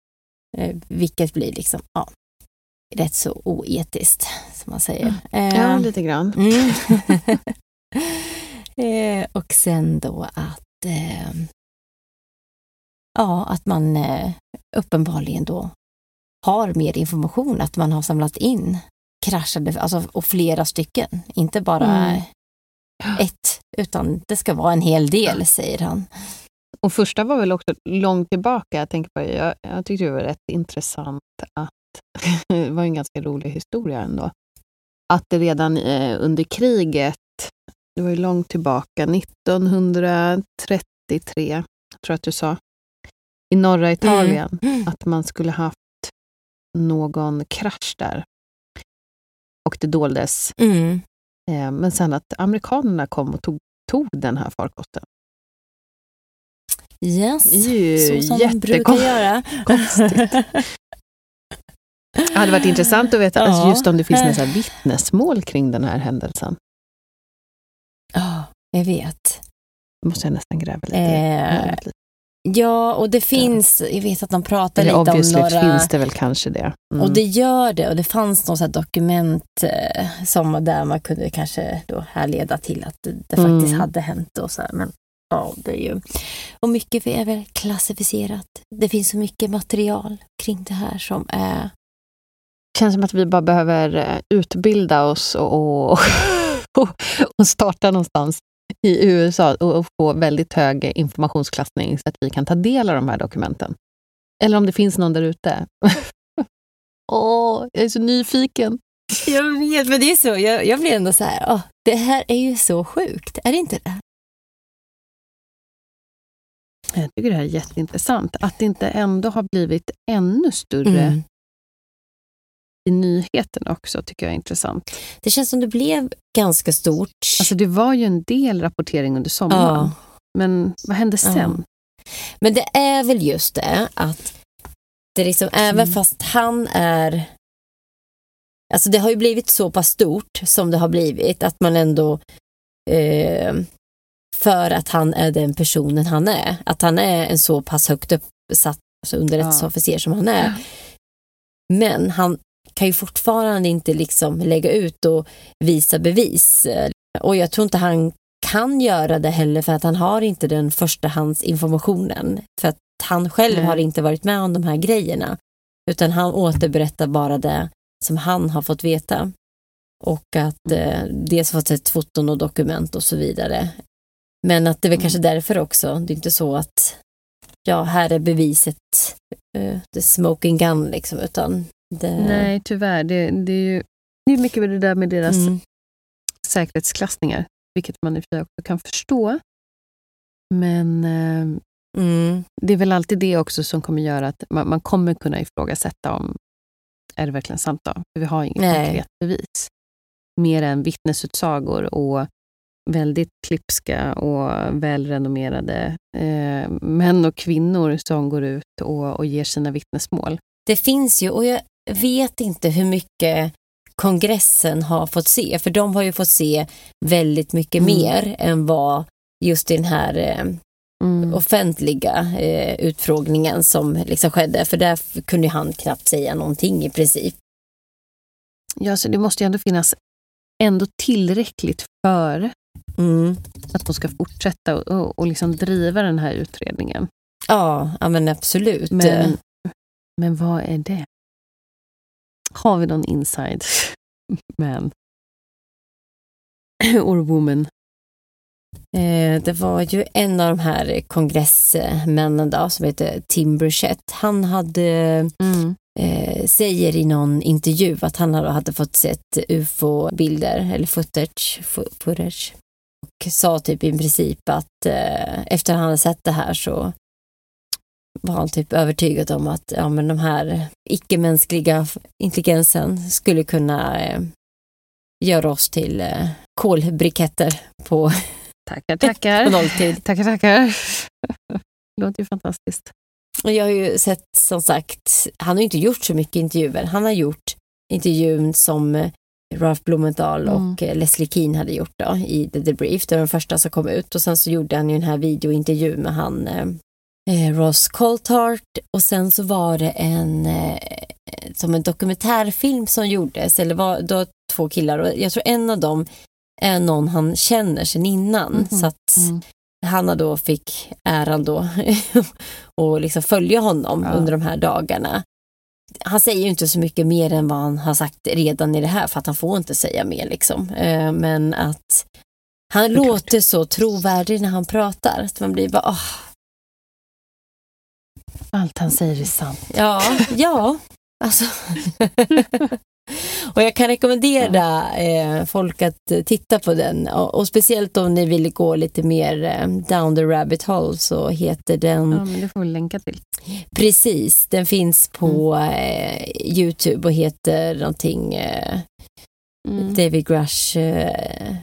Eh, 0.57 0.77
vilket 0.89 1.33
blir 1.33 1.53
liksom, 1.53 1.81
ja, 1.93 2.09
rätt 2.97 3.15
så 3.15 3.43
oetiskt, 3.45 4.27
som 4.55 4.71
man 4.71 4.81
säger. 4.81 5.15
Mm. 5.33 5.57
Ja, 5.57 5.79
lite 5.79 6.03
grann. 6.03 6.33
Mm. 8.77 9.23
eh, 9.23 9.27
och 9.33 9.53
sen 9.53 9.99
då 9.99 10.23
att, 10.35 10.85
eh, 10.87 11.33
ja, 13.19 13.45
att 13.45 13.67
man 13.67 13.97
eh, 13.97 14.31
uppenbarligen 14.77 15.45
då 15.45 15.71
har 16.47 16.75
mer 16.75 16.99
information, 16.99 17.61
att 17.61 17.77
man 17.77 17.93
har 17.93 18.03
samlat 18.03 18.37
in 18.37 18.79
kraschade, 19.27 19.81
alltså, 19.81 20.03
och 20.13 20.25
flera 20.25 20.65
stycken, 20.65 21.09
inte 21.35 21.61
bara 21.61 21.87
mm. 21.87 22.23
ett, 23.21 23.61
utan 23.77 24.21
det 24.29 24.37
ska 24.37 24.55
vara 24.55 24.73
en 24.73 24.81
hel 24.81 25.11
del, 25.11 25.47
säger 25.47 25.79
han. 25.79 26.05
Och 26.81 26.93
första 26.93 27.25
var 27.25 27.37
väl 27.37 27.53
också 27.53 27.75
långt 27.89 28.31
tillbaka, 28.31 28.79
jag 28.79 28.89
tänker 28.89 29.11
på, 29.15 29.21
jag, 29.21 29.55
jag 29.63 29.87
tyckte 29.87 30.05
det 30.05 30.11
var 30.11 30.21
rätt 30.21 30.45
intressant 30.53 31.23
att 31.61 31.71
det 32.49 32.71
var 32.71 32.83
en 32.83 32.95
ganska 32.95 33.21
rolig 33.21 33.51
historia 33.51 34.01
ändå. 34.01 34.31
Att 35.13 35.25
det 35.29 35.39
redan 35.39 35.77
eh, 35.77 36.17
under 36.21 36.45
kriget, 36.45 37.17
det 37.97 38.03
var 38.03 38.11
ju 38.11 38.17
långt 38.17 38.49
tillbaka, 38.49 39.03
1933, 39.05 40.45
tror 41.37 41.65
jag 42.07 42.15
att 42.15 42.23
du 42.23 42.33
sa, 42.33 42.57
i 43.55 43.57
norra 43.57 43.93
Italien, 43.93 44.59
mm. 44.63 44.89
att 44.89 45.05
man 45.05 45.25
skulle 45.25 45.51
haft 45.51 45.79
någon 46.79 47.45
krasch 47.45 47.95
där. 47.99 48.25
Och 49.69 49.77
det 49.81 49.87
doldes. 49.87 50.53
Mm. 50.57 51.01
Eh, 51.51 51.71
men 51.71 51.91
sen 51.91 52.13
att 52.13 52.33
amerikanerna 52.39 53.07
kom 53.07 53.35
och 53.35 53.43
tog, 53.43 53.59
tog 53.91 54.09
den 54.13 54.37
här 54.37 54.51
farkosten. 54.57 55.03
Yes, 57.01 57.43
så 58.09 58.23
som 58.23 58.39
de 58.39 58.59
brukar 58.59 58.95
göra. 58.95 59.43
Det 62.15 62.39
hade 62.39 62.53
varit 62.53 62.67
intressant 62.67 63.15
att 63.15 63.21
veta 63.21 63.41
ja. 63.41 63.47
alltså 63.47 63.69
just 63.69 63.87
om 63.87 63.97
det 63.97 64.05
finns 64.05 64.39
några 64.39 64.53
vittnesmål 64.53 65.43
kring 65.43 65.71
den 65.71 65.85
här 65.85 65.99
händelsen. 65.99 66.57
Ja, 68.15 68.45
jag 68.71 68.85
vet. 68.85 69.41
Det 70.03 70.09
måste 70.09 70.27
jag 70.27 70.35
nästan 70.35 70.59
gräva 70.59 70.81
lite, 70.83 70.99
eh. 70.99 71.75
Ja, 72.49 72.95
och 72.95 73.11
det 73.11 73.21
finns, 73.21 73.83
jag 73.93 74.03
vet 74.03 74.23
att 74.23 74.31
de 74.31 74.43
pratar 74.43 74.83
Eller 74.83 74.99
lite 74.99 75.39
om 75.39 75.43
några... 75.43 75.61
finns 75.61 75.89
det 75.89 75.99
väl 75.99 76.11
kanske 76.11 76.51
det. 76.51 76.73
Mm. 76.95 77.03
Och 77.03 77.13
det 77.13 77.23
gör 77.23 77.73
det, 77.73 77.89
och 77.89 77.97
det 77.97 78.05
fanns 78.05 78.49
något 78.49 78.73
dokument 78.73 79.45
eh, 79.63 80.07
som 80.27 80.65
där 80.65 80.85
man 80.85 81.01
kunde 81.01 81.31
kanske 81.31 81.83
då 81.87 82.05
härleda 82.13 82.59
till 82.59 82.85
att 82.85 82.97
det, 83.01 83.13
det 83.29 83.39
mm. 83.39 83.61
faktiskt 83.61 83.81
hade 83.81 84.01
hänt. 84.01 84.39
Och 84.39 84.51
så 84.51 84.63
här. 84.63 84.71
Men 84.73 84.93
ja, 85.31 85.53
det 85.57 85.71
är 85.71 85.83
ju... 85.83 86.01
Och 86.61 86.69
mycket 86.69 87.07
är 87.07 87.25
väl 87.25 87.45
klassificerat. 87.53 88.47
Det 88.77 88.89
finns 88.89 89.09
så 89.09 89.17
mycket 89.17 89.51
material 89.51 90.17
kring 90.43 90.63
det 90.63 90.75
här 90.75 90.99
som 90.99 91.27
är 91.29 91.71
känns 92.79 92.95
som 92.95 93.05
att 93.05 93.15
vi 93.15 93.27
bara 93.27 93.43
behöver 93.43 93.95
eh, 93.97 94.21
utbilda 94.35 95.05
oss 95.05 95.35
och, 95.35 95.93
och, 95.93 95.99
och 97.39 97.47
starta 97.47 97.91
någonstans 97.91 98.39
i 98.87 99.07
USA 99.07 99.55
och 99.55 99.87
få 100.01 100.13
väldigt 100.13 100.53
hög 100.53 100.93
informationsklassning 100.95 101.99
så 101.99 102.03
att 102.09 102.17
vi 102.21 102.31
kan 102.31 102.47
ta 102.47 102.55
del 102.55 102.89
av 102.89 102.95
de 102.95 103.09
här 103.09 103.19
dokumenten. 103.19 103.75
Eller 104.45 104.57
om 104.57 104.67
det 104.67 104.73
finns 104.73 104.99
någon 104.99 105.13
där 105.13 105.23
ute. 105.23 105.67
Åh, 107.13 107.67
jag 107.73 107.85
är 107.85 107.89
så 107.89 108.01
nyfiken. 108.01 108.79
Jag 109.27 109.59
vet, 109.59 109.89
men 109.89 110.01
det 110.01 110.13
är 110.13 110.17
så. 110.17 110.29
Jag, 110.29 110.67
jag 110.67 110.81
blir 110.81 110.93
ändå 110.93 111.13
så 111.13 111.25
här, 111.25 111.53
åh, 111.53 111.61
det 111.85 111.95
här 111.95 112.25
är 112.29 112.37
ju 112.37 112.57
så 112.57 112.85
sjukt. 112.85 113.39
Är 113.45 113.53
det 113.53 113.59
inte 113.59 113.79
det? 113.85 114.01
Jag 116.95 117.11
tycker 117.17 117.31
det 117.31 117.37
här 117.37 117.43
är 117.45 117.49
jätteintressant. 117.49 118.37
Att 118.41 118.59
det 118.59 118.65
inte 118.65 118.89
ändå 118.89 119.29
har 119.29 119.47
blivit 119.53 119.91
ännu 120.11 120.53
större 120.53 121.01
mm 121.01 121.23
i 122.89 122.91
nyheten 122.91 123.67
också, 123.67 124.03
tycker 124.03 124.27
jag 124.27 124.31
är 124.31 124.37
intressant. 124.37 124.91
Det 125.21 125.31
känns 125.31 125.51
som 125.51 125.61
det 125.61 125.67
blev 125.67 126.11
ganska 126.37 126.73
stort. 126.73 127.11
Alltså 127.41 127.55
det 127.55 127.67
var 127.67 127.95
ju 127.95 128.05
en 128.05 128.23
del 128.23 128.61
rapportering 128.61 129.17
under 129.17 129.31
sommaren. 129.31 129.75
Ja. 129.75 129.91
Men 130.39 130.75
vad 130.89 130.97
hände 130.97 131.17
sen? 131.19 131.37
Ja. 131.37 131.65
Men 132.41 132.55
det 132.55 132.67
är 132.79 133.05
väl 133.05 133.23
just 133.23 133.55
det 133.55 133.89
att 133.95 134.35
det 135.15 135.25
liksom, 135.25 135.49
även 135.53 135.81
Mm. 135.81 135.93
fast 135.93 136.23
han 136.23 136.67
är 136.73 137.25
Alltså 138.75 138.91
det 138.91 138.99
har 138.99 139.11
ju 139.11 139.17
blivit 139.17 139.51
så 139.51 139.71
pass 139.71 139.89
stort 139.89 140.41
som 140.45 140.71
det 140.71 140.77
har 140.79 140.89
blivit 140.89 141.43
att 141.43 141.57
man 141.61 141.77
ändå 141.77 142.19
eh, 142.91 143.55
för 144.37 144.71
att 144.71 144.89
han 144.89 145.15
är 145.15 145.31
den 145.31 145.55
personen 145.55 146.07
han 146.07 146.29
är, 146.29 146.57
att 146.67 146.83
han 146.83 146.99
är 146.99 147.27
en 147.27 147.39
så 147.39 147.63
pass 147.63 147.89
högt 147.89 148.13
uppsatt 148.13 148.79
alltså 149.07 149.17
underrättelseofficer 149.17 149.99
som 149.99 150.13
han 150.13 150.29
är. 150.29 150.55
Men 151.73 152.11
han 152.11 152.39
kan 152.75 152.87
ju 152.87 152.93
fortfarande 152.93 153.69
inte 153.69 153.95
liksom 153.95 154.39
lägga 154.39 154.73
ut 154.73 155.05
och 155.05 155.29
visa 155.65 155.99
bevis. 155.99 156.67
Och 157.21 157.37
jag 157.37 157.51
tror 157.51 157.63
inte 157.63 157.79
han 157.79 158.13
kan 158.47 158.81
göra 158.81 159.19
det 159.19 159.31
heller 159.31 159.63
för 159.63 159.73
att 159.73 159.83
han 159.83 159.97
har 159.97 160.23
inte 160.23 160.47
den 160.47 160.71
förstahandsinformationen. 160.71 162.41
För 162.61 162.69
att 162.69 162.79
han 163.03 163.31
själv 163.31 163.57
Nej. 163.57 163.65
har 163.65 163.77
inte 163.77 164.03
varit 164.03 164.25
med 164.25 164.41
om 164.41 164.53
de 164.53 164.63
här 164.63 164.77
grejerna. 164.77 165.39
Utan 165.91 166.11
han 166.11 166.35
återberättar 166.35 167.07
bara 167.07 167.39
det 167.39 167.71
som 168.05 168.17
han 168.17 168.51
har 168.51 168.63
fått 168.63 168.85
veta. 168.85 169.33
Och 170.05 170.37
att 170.37 170.73
eh, 170.73 171.05
dels 171.11 171.51
fått 171.51 171.69
sett 171.69 171.89
foton 171.89 172.29
och 172.29 172.39
dokument 172.39 172.95
och 172.95 173.03
så 173.03 173.17
vidare. 173.17 173.69
Men 174.47 174.67
att 174.67 174.83
det 174.83 174.89
är 174.89 174.91
väl 174.91 175.01
kanske 175.01 175.19
därför 175.19 175.59
också. 175.59 175.99
Det 175.99 176.13
är 176.13 176.17
inte 176.17 176.31
så 176.31 176.57
att 176.57 176.97
ja, 177.63 177.83
här 177.83 178.13
är 178.13 178.19
beviset, 178.19 178.77
uh, 179.59 179.79
the 179.95 180.03
smoking 180.03 180.57
gun 180.57 180.85
liksom, 180.85 181.19
utan 181.19 181.67
det... 182.01 182.17
Nej, 182.27 182.61
tyvärr. 182.65 183.05
Det, 183.05 183.31
det 183.31 183.53
är 183.53 183.73
ju 183.75 183.83
det 184.27 184.33
är 184.33 184.39
mycket 184.39 184.61
med 184.61 184.71
det 184.71 184.79
där 184.79 184.95
med 184.95 185.09
deras 185.09 185.37
Mm. 185.37 185.61
säkerhetsklassningar, 186.47 187.47
vilket 187.75 187.97
man 188.03 188.17
i 188.17 188.21
och 188.21 188.25
för 188.31 188.37
sig 188.37 188.43
också 188.43 188.63
kan 188.65 188.79
förstå. 188.79 189.39
Men 190.55 191.05
eh, 191.05 191.61
Mm. 191.99 192.45
det 192.63 192.73
är 192.73 192.77
väl 192.77 192.93
alltid 192.93 193.19
det 193.19 193.37
också 193.37 193.65
som 193.65 193.83
kommer 193.83 194.03
göra 194.03 194.29
att 194.29 194.45
man, 194.51 194.69
man 194.69 194.81
kommer 194.81 195.15
kunna 195.15 195.41
ifrågasätta 195.41 196.13
om 196.13 196.37
är 197.17 197.27
det 197.27 197.33
verkligen 197.33 197.59
sant 197.59 197.81
då? 197.85 197.93
För 197.93 198.21
vi 198.21 198.25
har 198.25 198.45
inget 198.45 198.57
Nej. 198.61 198.87
konkret 198.87 199.07
bevis. 199.21 199.69
Mer 200.41 200.63
än 200.63 200.83
vittnesutsagor 200.83 201.95
och 201.95 202.27
väldigt 202.91 203.29
klipska 203.47 204.13
och 204.15 204.51
välrenommerade 204.83 205.97
eh, 206.17 206.69
män 206.83 207.25
och 207.25 207.35
kvinnor 207.35 207.97
som 208.09 208.29
går 208.29 208.45
ut 208.45 208.81
och, 208.83 209.17
och 209.17 209.27
ger 209.27 209.45
sina 209.45 209.71
vittnesmål. 209.71 210.39
Det 210.67 210.77
finns 210.77 211.23
ju, 211.23 211.31
och 211.31 211.45
jag 211.45 211.61
vet 211.91 212.41
inte 212.41 212.69
hur 212.69 212.85
mycket 212.85 213.53
kongressen 213.95 214.83
har 214.83 215.07
fått 215.07 215.29
se, 215.29 215.59
för 215.59 215.71
de 215.71 215.95
har 215.97 216.03
ju 216.03 216.13
fått 216.13 216.29
se 216.29 216.67
väldigt 217.07 217.53
mycket 217.53 217.81
Mm. 217.83 217.95
mer 217.95 218.37
än 218.39 218.67
vad 218.67 219.05
just 219.45 219.67
den 219.69 219.85
här 219.85 220.15
eh, 220.17 220.47
Mm. 221.05 221.35
offentliga 221.35 222.35
eh, 222.39 222.75
utfrågningen 222.75 223.65
som 223.65 223.93
liksom 224.07 224.31
skedde, 224.31 224.65
för 224.65 224.77
där 224.77 225.21
kunde 225.23 225.49
han 225.49 225.73
knappt 225.73 226.09
säga 226.09 226.35
någonting 226.35 226.85
i 226.85 226.91
princip. 226.91 227.35
Ja, 228.81 228.97
så 228.97 229.09
det 229.09 229.19
måste 229.19 229.45
ju 229.45 229.47
ändå 229.47 229.59
finnas 229.59 229.95
ändå 230.63 230.87
tillräckligt 231.03 231.85
för 232.07 232.51
Mm. 232.99 233.37
att 233.73 233.87
de 233.87 233.95
ska 233.95 234.09
fortsätta 234.09 234.77
och, 234.77 234.89
och, 234.89 235.19
och 235.19 235.27
liksom 235.27 235.57
driva 235.57 236.03
den 236.03 236.19
här 236.19 236.33
utredningen. 236.33 237.09
Ja, 237.49 237.91
ja 238.01 238.09
men 238.09 238.29
absolut. 238.29 238.91
Men, 238.91 239.37
men 240.21 240.37
vad 240.37 240.63
är 240.63 240.79
det? 240.79 241.05
Har 242.55 242.79
vi 242.79 242.87
någon 242.87 243.05
inside 243.05 243.65
man? 244.59 244.91
Or 247.03 247.17
woman? 247.17 247.67
Eh, 248.97 249.43
det 249.43 249.53
var 249.53 249.81
ju 249.95 250.05
en 250.15 250.41
av 250.41 250.49
de 250.57 250.59
här 250.59 251.01
kongressmännen 251.07 252.51
då, 252.51 252.71
som 252.71 252.85
heter 252.87 253.23
Tim 253.29 253.59
Burchett. 253.59 254.11
Han 254.13 254.45
hade, 254.45 254.91
Mm. 255.43 255.75
eh, 256.01 256.47
säger 256.47 256.97
i 256.97 257.05
någon 257.05 257.43
intervju 257.43 257.99
att 258.03 258.17
han 258.17 258.35
hade, 258.35 258.73
fått 258.73 258.97
sett 258.97 259.39
ufo-bilder 259.49 260.71
eller 260.75 260.87
footage, 260.87 261.61
fo- 261.63 261.89
footage 262.05 262.55
och 263.07 263.33
sa 263.33 263.59
typ 263.59 263.85
i 263.85 263.99
princip 263.99 264.49
att 264.51 264.87
eh, 264.87 265.43
efter 265.47 265.75
han 265.75 265.83
hade 265.85 265.99
sett 265.99 266.19
det 266.25 266.33
här 266.33 266.55
så 266.55 266.93
var 268.23 268.35
han 268.35 268.49
typ 268.49 268.73
övertygad 268.73 269.31
om 269.31 269.49
att 269.49 269.73
ja, 269.77 269.89
men 269.89 270.09
de 270.09 270.19
här 270.19 270.67
icke-mänskliga 270.91 271.87
intelligensen 272.23 273.11
skulle 273.11 273.45
kunna 273.45 274.01
eh, 274.05 274.21
göra 275.25 275.51
oss 275.51 275.71
till 275.71 276.01
eh, 276.01 276.29
kolbriketter 276.61 277.61
på 277.85 278.11
Tackar, 278.71 278.97
tackar. 278.97 279.45
på 279.51 279.51
nolltid. 279.51 280.05
Tackar, 280.05 280.25
tackar. 280.25 280.77
Låter 282.01 282.21
ju 282.23 282.27
fantastiskt. 282.27 282.91
Och 283.45 283.53
jag 283.53 283.65
har 283.65 283.71
ju 283.71 283.99
sett 283.99 284.25
som 284.37 284.63
sagt, 284.63 285.27
han 285.39 285.57
har 285.57 285.63
inte 285.63 285.79
gjort 285.79 286.05
så 286.05 286.15
mycket 286.15 286.37
intervjuer. 286.37 286.85
Han 286.85 287.05
har 287.05 287.13
gjort 287.13 287.57
intervjun 287.93 288.55
som 288.55 288.95
eh, 288.95 289.11
Ralph 289.55 289.83
Blumenthal 289.85 290.49
Mm. 290.49 290.73
och 290.73 290.83
eh, 290.83 290.97
Leslie 290.97 291.29
Keane 291.29 291.59
hade 291.59 291.73
gjort 291.73 291.93
då, 292.05 292.17
i 292.17 292.51
The 292.53 292.59
Debrief. 292.59 293.07
Det 293.07 293.15
var 293.15 293.19
den 293.19 293.29
första 293.29 293.59
som 293.59 293.71
kom 293.71 293.89
ut 293.89 294.15
och 294.15 294.23
sen 294.23 294.37
så 294.37 294.51
gjorde 294.51 294.77
han 294.77 294.91
ju 294.91 294.99
den 294.99 295.09
här 295.09 295.19
videointervjun 295.19 296.01
med 296.03 296.15
han 296.15 296.49
eh, 297.31 297.57
Ross 297.57 297.89
Coulthart 297.89 298.63
och 298.97 299.03
sen 299.03 299.31
så 299.31 299.43
var 299.43 299.79
det 299.79 299.91
en 299.91 300.47
eh, 300.47 300.79
som 301.57 301.75
en 301.75 301.83
dokumentärfilm 301.83 302.87
som 302.87 303.09
gjordes, 303.09 303.59
eller 303.61 303.75
var 303.75 304.03
då 304.03 304.27
två 304.53 304.69
killar 304.69 304.99
och 304.99 305.09
jag 305.17 305.33
tror 305.33 305.43
en 305.47 305.71
av 305.71 305.81
dem 305.81 306.07
är 306.63 306.81
någon 306.81 307.09
han 307.09 307.37
känner 307.37 307.85
sedan 307.85 308.07
innan. 308.07 308.53
Mhm. 308.53 308.81
Så 308.81 308.87
att 308.87 309.17
Mm. 309.17 309.41
Hanna 309.87 310.15
då 310.15 310.37
fick 310.37 310.93
äran 311.09 311.45
då 311.45 311.69
och 312.81 313.01
liksom 313.01 313.23
följa 313.23 313.61
honom 313.61 314.03
Ja. 314.03 314.11
under 314.19 314.33
de 314.33 314.43
här 314.43 314.57
dagarna. 314.57 315.23
Han 316.01 316.21
säger 316.21 316.43
ju 316.43 316.49
inte 316.49 316.69
så 316.69 316.79
mycket 316.79 317.07
mer 317.07 317.33
än 317.33 317.49
vad 317.49 317.59
han 317.59 317.79
har 317.79 317.95
sagt 317.95 318.17
redan 318.27 318.75
i 318.75 318.81
det 318.81 318.87
här 318.87 319.07
för 319.07 319.19
att 319.19 319.27
han 319.27 319.35
får 319.35 319.57
inte 319.57 319.75
säga 319.75 320.05
mer 320.05 320.29
liksom. 320.29 320.69
Eh, 320.71 321.13
Men 321.13 321.55
att 321.55 322.07
han 322.75 322.93
låter 322.93 323.41
så 323.41 323.65
trovärdig 323.65 324.41
när 324.41 324.49
han 324.49 324.65
pratar. 324.65 325.23
Att 325.25 325.41
man 325.41 325.53
blir 325.53 325.69
bara, 325.69 325.89
åh, 325.89 326.01
Allt 328.51 328.79
han 328.79 328.91
säger 328.91 329.21
är 329.21 329.25
sant. 329.25 329.61
ja, 329.75 330.03
ja, 330.37 330.77
alltså. 331.25 331.45
Och 333.55 333.63
jag 333.63 333.75
kan 333.77 333.87
rekommendera 333.87 334.97
eh, 334.97 335.45
folk 335.45 335.83
att 335.83 336.11
eh, 336.11 336.23
titta 336.23 336.59
på 336.59 336.75
den 336.75 337.09
och, 337.09 337.35
och 337.35 337.49
speciellt 337.49 337.97
om 337.97 338.15
ni 338.15 338.27
vill 338.27 338.53
gå 338.53 338.77
lite 338.77 339.03
mer 339.03 339.45
eh, 339.45 339.69
down 339.69 340.17
the 340.17 340.23
rabbit 340.25 340.63
hole 340.63 340.97
så 340.99 341.29
heter 341.29 341.77
den 341.77 342.13
Ja, 342.13 342.25
men 342.25 342.41
det 342.41 342.49
får 342.49 342.61
vi 342.61 342.67
länka 342.67 342.99
till. 342.99 343.21
Precis, 343.77 344.47
den 344.47 344.67
finns 344.67 345.09
på 345.09 345.57
eh, 345.57 346.29
Youtube 346.59 347.09
och 347.09 347.13
heter 347.13 347.75
någonting 347.75 348.35
eh, 348.35 348.79
Mm. 349.69 349.95
David 349.95 350.27
Grush 350.27 350.77
eh, 350.79 351.57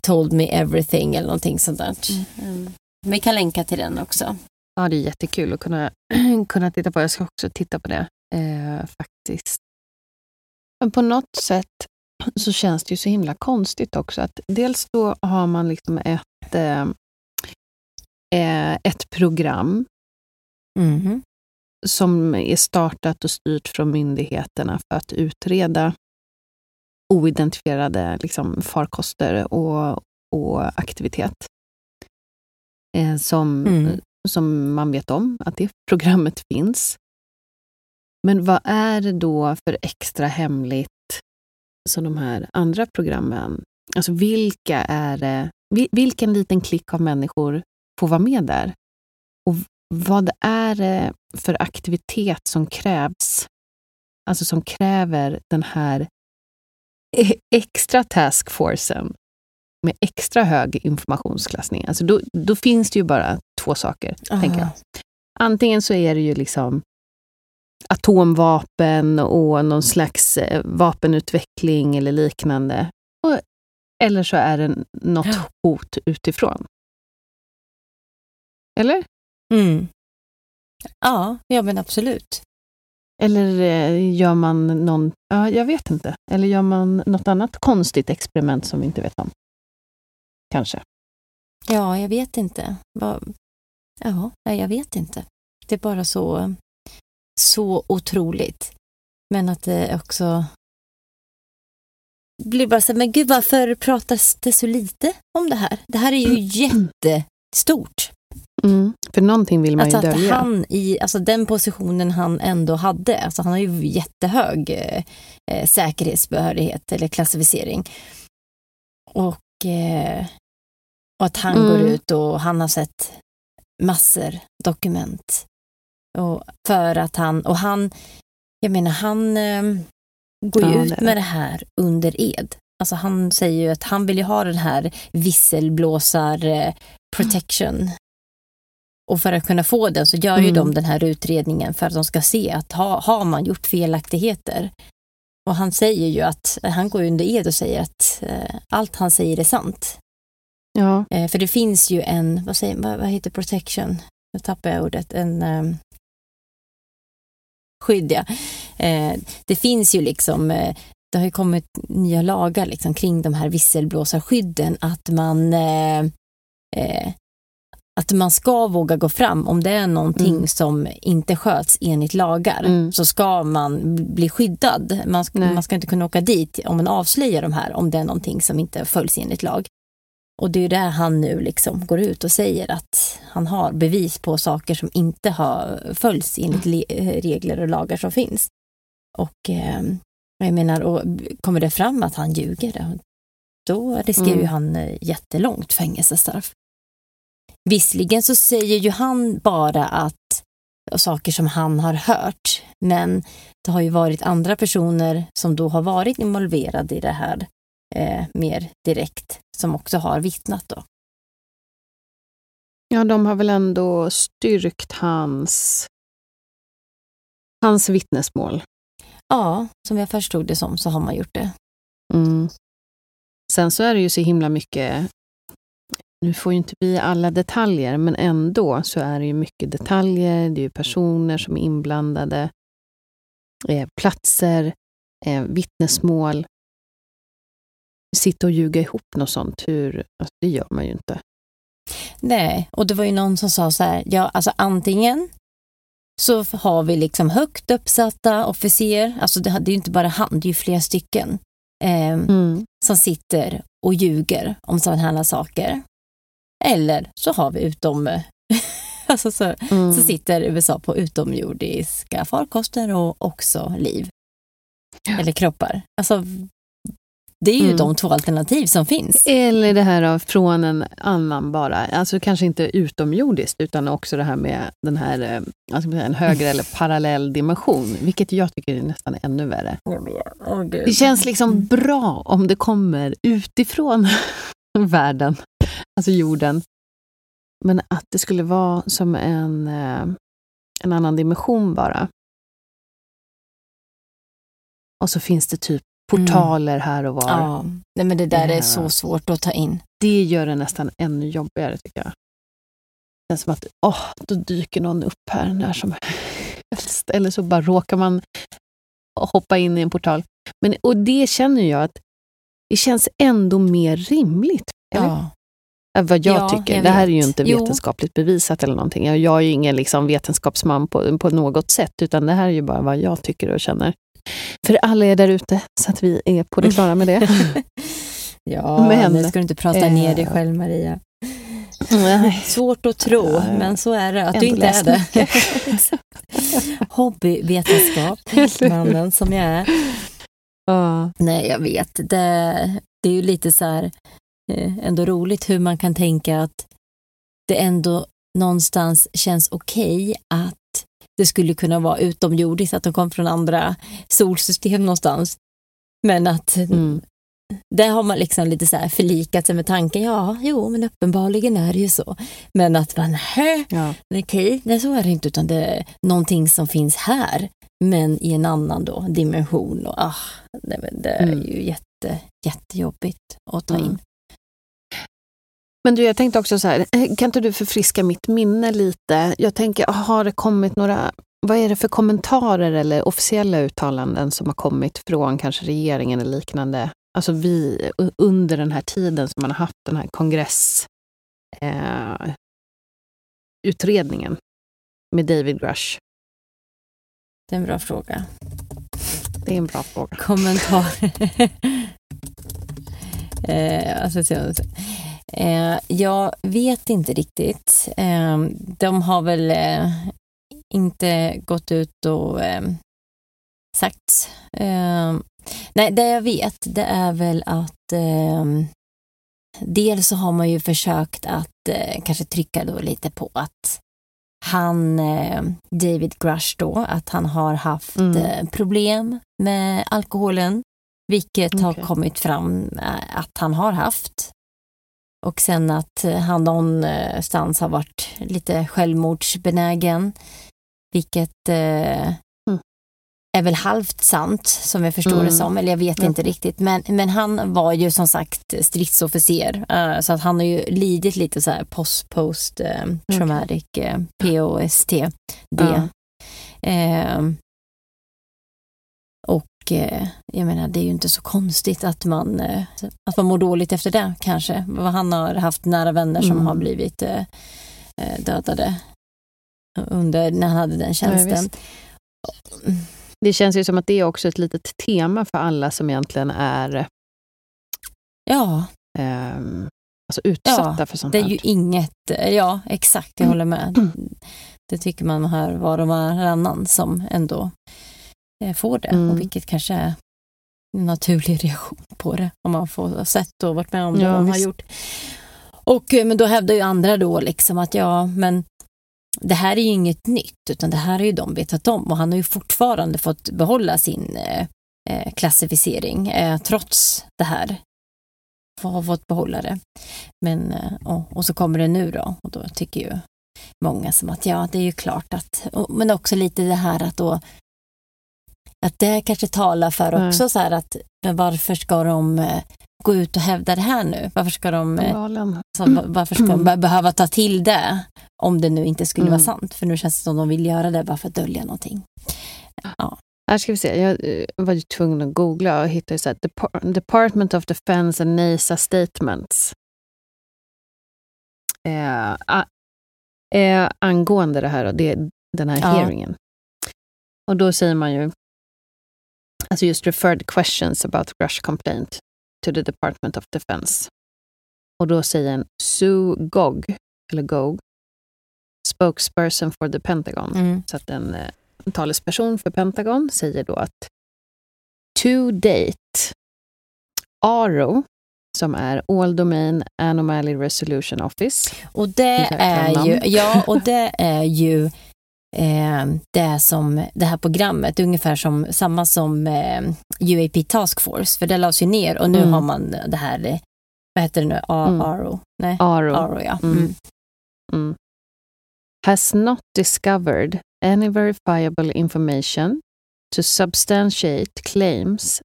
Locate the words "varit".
203.90-204.22, 205.82-206.18, 437.68-438.08, 493.54-493.72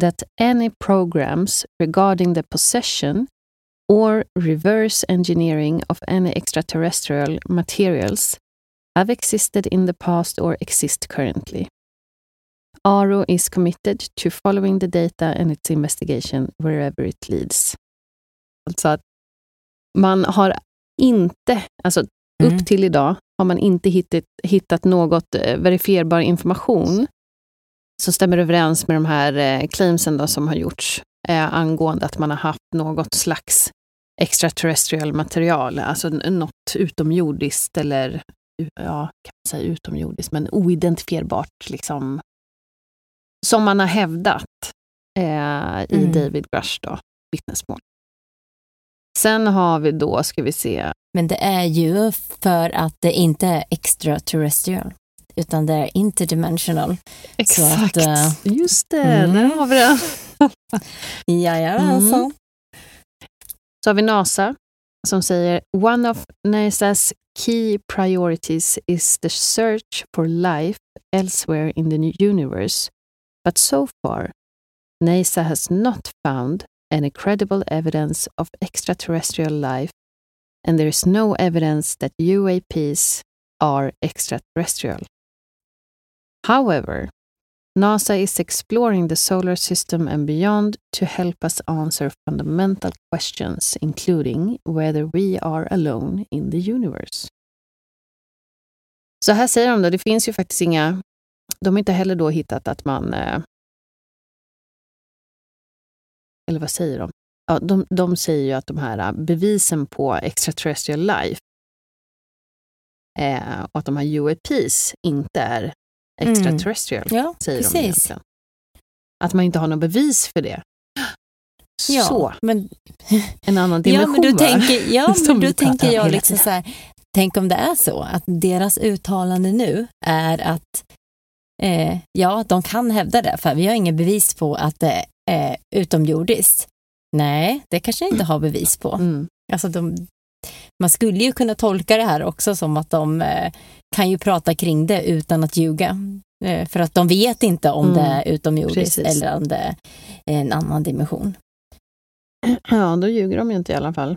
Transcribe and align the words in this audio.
that 0.00 0.22
any 0.40 0.70
programs 0.84 1.66
regarding 1.78 2.34
the 2.34 2.42
possession 2.42 3.26
or 3.88 4.24
reverse 4.38 5.04
engineering 5.08 5.82
of 5.88 5.98
any 6.08 6.32
extraterrestrial 6.32 7.38
materials 7.48 8.38
have 8.98 9.12
existed 9.12 9.66
in 9.66 9.86
the 9.86 9.92
past 9.92 10.40
or 10.40 10.56
exist 10.60 11.08
currently. 11.08 11.68
ARO 12.84 13.24
is 13.28 13.48
committed 13.48 14.00
to 14.16 14.30
following 14.30 14.78
the 14.78 14.86
data 14.86 15.34
and 15.38 15.52
its 15.52 15.70
investigation 15.70 16.52
wherever 16.58 17.04
it 17.04 17.28
leads. 17.28 17.76
Alltså 18.66 18.88
att 18.88 19.00
man 19.98 20.24
har 20.24 20.54
inte, 21.02 21.62
alltså 21.84 22.04
mm. 22.42 22.54
upp 22.54 22.66
till 22.66 22.84
idag, 22.84 23.16
har 23.38 23.44
man 23.44 23.58
inte 23.58 23.90
hittat, 23.90 24.24
hittat 24.42 24.84
något 24.84 25.34
eh, 25.34 25.56
verifierbar 25.56 26.20
information 26.20 27.06
som 28.02 28.12
stämmer 28.12 28.38
överens 28.38 28.88
med 28.88 28.96
de 28.96 29.04
här 29.04 29.32
eh, 29.32 29.68
claimsen 29.68 30.16
då, 30.16 30.26
som 30.26 30.48
har 30.48 30.54
gjorts 30.54 31.02
eh, 31.28 31.54
angående 31.54 32.06
att 32.06 32.18
man 32.18 32.30
har 32.30 32.38
haft 32.38 32.74
något 32.74 33.14
slags 33.14 33.70
extraterrestrial 34.20 35.12
material, 35.12 35.78
alltså 35.78 36.08
något 36.08 36.74
utomjordiskt 36.74 37.76
eller 37.76 38.22
ja, 38.74 39.10
kan 39.24 39.32
man 39.44 39.48
säga 39.48 39.62
utomjordiskt, 39.62 40.32
men 40.32 40.48
oidentifierbart 40.52 41.70
liksom, 41.70 42.20
som 43.46 43.62
man 43.62 43.80
har 43.80 43.86
hävdat 43.86 44.44
eh, 45.18 45.84
i 45.88 46.02
mm. 46.02 46.12
David 46.12 46.46
Grush 46.52 46.78
då, 46.82 46.98
vittnesmål. 47.32 47.78
Sen 49.18 49.46
har 49.46 49.80
vi 49.80 49.92
då, 49.92 50.22
ska 50.22 50.42
vi 50.42 50.52
se. 50.52 50.92
Men 51.14 51.28
det 51.28 51.44
är 51.44 51.64
ju 51.64 52.12
för 52.12 52.70
att 52.70 52.94
det 53.00 53.12
inte 53.12 53.46
är 53.46 53.64
extraterrestrial, 53.70 54.94
utan 55.36 55.66
det 55.66 55.74
är 55.74 55.90
interdimensional. 55.96 56.96
Exakt, 57.36 57.96
att, 57.96 58.06
uh, 58.06 58.56
just 58.56 58.90
det, 58.90 59.02
mm. 59.02 59.34
där 59.34 59.56
har 59.56 59.66
vi 59.66 59.76
det. 59.76 59.98
Jajamensan. 61.32 62.20
Mm. 62.20 62.32
Så 63.84 63.90
har 63.90 63.94
vi 63.94 64.02
NASA 64.02 64.54
som 65.08 65.22
säger 65.22 65.60
One 65.76 66.10
of 66.10 66.24
NASA's 66.48 67.12
key 67.40 67.78
priorities 67.88 68.78
is 68.86 69.18
the 69.22 69.30
search 69.30 70.04
for 70.12 70.28
life 70.28 70.76
elsewhere 71.10 71.72
in 71.74 71.88
the 71.88 72.12
universe, 72.20 72.90
but 73.44 73.56
so 73.56 73.88
far 74.02 74.30
NASA 75.02 75.44
has 75.44 75.70
not 75.70 76.12
found 76.22 76.66
any 76.90 77.08
credible 77.08 77.62
evidence 77.68 78.28
of 78.36 78.50
extraterrestrial 78.60 79.54
life, 79.54 79.90
and 80.64 80.78
there 80.78 80.88
is 80.88 81.06
no 81.06 81.32
evidence 81.36 81.96
that 82.00 82.12
UAPs 82.20 83.22
are 83.58 83.92
extraterrestrial. 84.02 85.00
However, 86.44 87.08
NASA 87.78 88.16
is 88.16 88.40
exploring 88.40 89.08
the 89.08 89.16
solar 89.16 89.56
system 89.56 90.08
and 90.08 90.26
beyond 90.26 90.76
to 90.92 91.04
help 91.04 91.44
us 91.44 91.60
answer 91.66 92.10
fundamental 92.28 92.92
questions, 93.12 93.76
including 93.80 94.58
whether 94.64 95.04
we 95.04 95.38
are 95.38 95.68
alone 95.70 96.24
in 96.30 96.50
the 96.50 96.72
universe. 96.72 97.28
Så 99.24 99.32
här 99.32 99.46
säger 99.46 99.70
de 99.70 99.82
då, 99.82 99.90
det 99.90 99.98
finns 99.98 100.28
ju 100.28 100.32
faktiskt 100.32 100.60
inga... 100.60 101.02
De 101.60 101.74
har 101.74 101.78
inte 101.78 101.92
heller 101.92 102.14
då 102.14 102.30
hittat 102.30 102.68
att 102.68 102.84
man... 102.84 103.14
Eh, 103.14 103.42
eller 106.50 106.60
vad 106.60 106.70
säger 106.70 106.98
de? 106.98 107.10
Ja, 107.46 107.58
de, 107.58 107.86
de 107.90 108.16
säger 108.16 108.44
ju 108.44 108.52
att 108.52 108.66
de 108.66 108.78
här 108.78 108.98
eh, 108.98 109.12
bevisen 109.12 109.86
på 109.86 110.14
extraterrestrial 110.14 111.00
life 111.00 111.40
eh, 113.18 113.62
och 113.62 113.78
att 113.78 113.84
de 113.84 113.96
här 113.96 114.18
UAPs 114.18 114.94
inte 115.06 115.40
är 115.40 115.72
extraterrestrial, 116.20 117.06
Mm. 117.10 117.24
Ja, 117.24 117.34
säger 117.40 117.58
precis. 117.58 117.72
de 117.72 117.78
egentligen. 117.80 118.20
Att 119.24 119.32
man 119.34 119.44
inte 119.44 119.58
har 119.58 119.66
något 119.66 119.78
bevis 119.80 120.30
för 120.32 120.42
det. 120.42 120.62
Ja, 121.88 122.04
Så, 122.04 122.32
men, 122.42 122.68
en 123.46 123.58
annan 123.58 123.78
ja, 123.84 123.92
dimension 123.92 124.12
men 124.12 124.22
då 124.22 124.30
va? 124.32 124.38
tänker, 124.38 124.82
ja, 124.94 125.14
men 125.26 125.40
då 125.40 125.52
tänker 125.52 125.92
jag 125.92 126.10
liksom 126.10 126.38
så 126.38 126.50
här, 126.50 126.64
tänk 127.14 127.36
om 127.36 127.48
det 127.48 127.54
är 127.54 127.74
så 127.74 128.00
att 128.02 128.22
deras 128.26 128.78
uttalande 128.78 129.52
nu 129.52 129.86
är 130.06 130.38
att 130.40 130.84
eh, 131.62 131.98
ja, 132.12 132.44
de 132.48 132.62
kan 132.62 132.90
hävda 132.90 133.22
det, 133.22 133.36
för 133.38 133.54
vi 133.54 133.66
har 133.66 133.74
inga 133.74 133.92
bevis 133.92 134.34
på 134.34 134.54
att 134.54 134.80
det 134.80 135.04
är 135.30 135.56
utomjordiskt. 135.76 136.68
Nej, 137.16 137.62
det 137.70 137.80
kanske 137.80 138.08
inte 138.08 138.24
har 138.24 138.38
bevis 138.38 138.76
på. 138.76 138.94
Mm. 138.94 139.28
Alltså 139.52 139.68
de, 139.68 140.06
man 140.80 140.90
skulle 140.90 141.24
ju 141.24 141.32
kunna 141.32 141.54
tolka 141.54 141.96
det 141.96 142.04
här 142.04 142.22
också 142.22 142.56
som 142.56 142.76
att 142.76 142.90
de 142.90 143.22
eh, 143.22 143.52
kan 143.96 144.10
ju 144.10 144.18
prata 144.18 144.54
kring 144.54 144.86
det 144.86 145.02
utan 145.02 145.44
att 145.44 145.56
ljuga. 145.56 145.96
Eh, 146.44 146.68
för 146.68 146.80
att 146.80 146.94
de 146.94 147.08
vet 147.08 147.42
inte 147.42 147.70
om 147.70 147.84
Mm, 147.84 147.98
det 147.98 148.10
är 148.10 148.28
utomjordiskt 148.34 148.98
eller 148.98 149.36
om 149.36 149.48
det 149.48 149.76
är 150.26 150.40
en 150.40 150.52
annan 150.52 150.82
dimension. 150.82 151.36
Ja, 152.70 152.96
då 152.96 153.08
ljuger 153.08 153.38
de 153.38 153.50
ju 153.50 153.56
inte 153.56 153.72
i 153.72 153.74
alla 153.74 153.92
fall. 153.92 154.16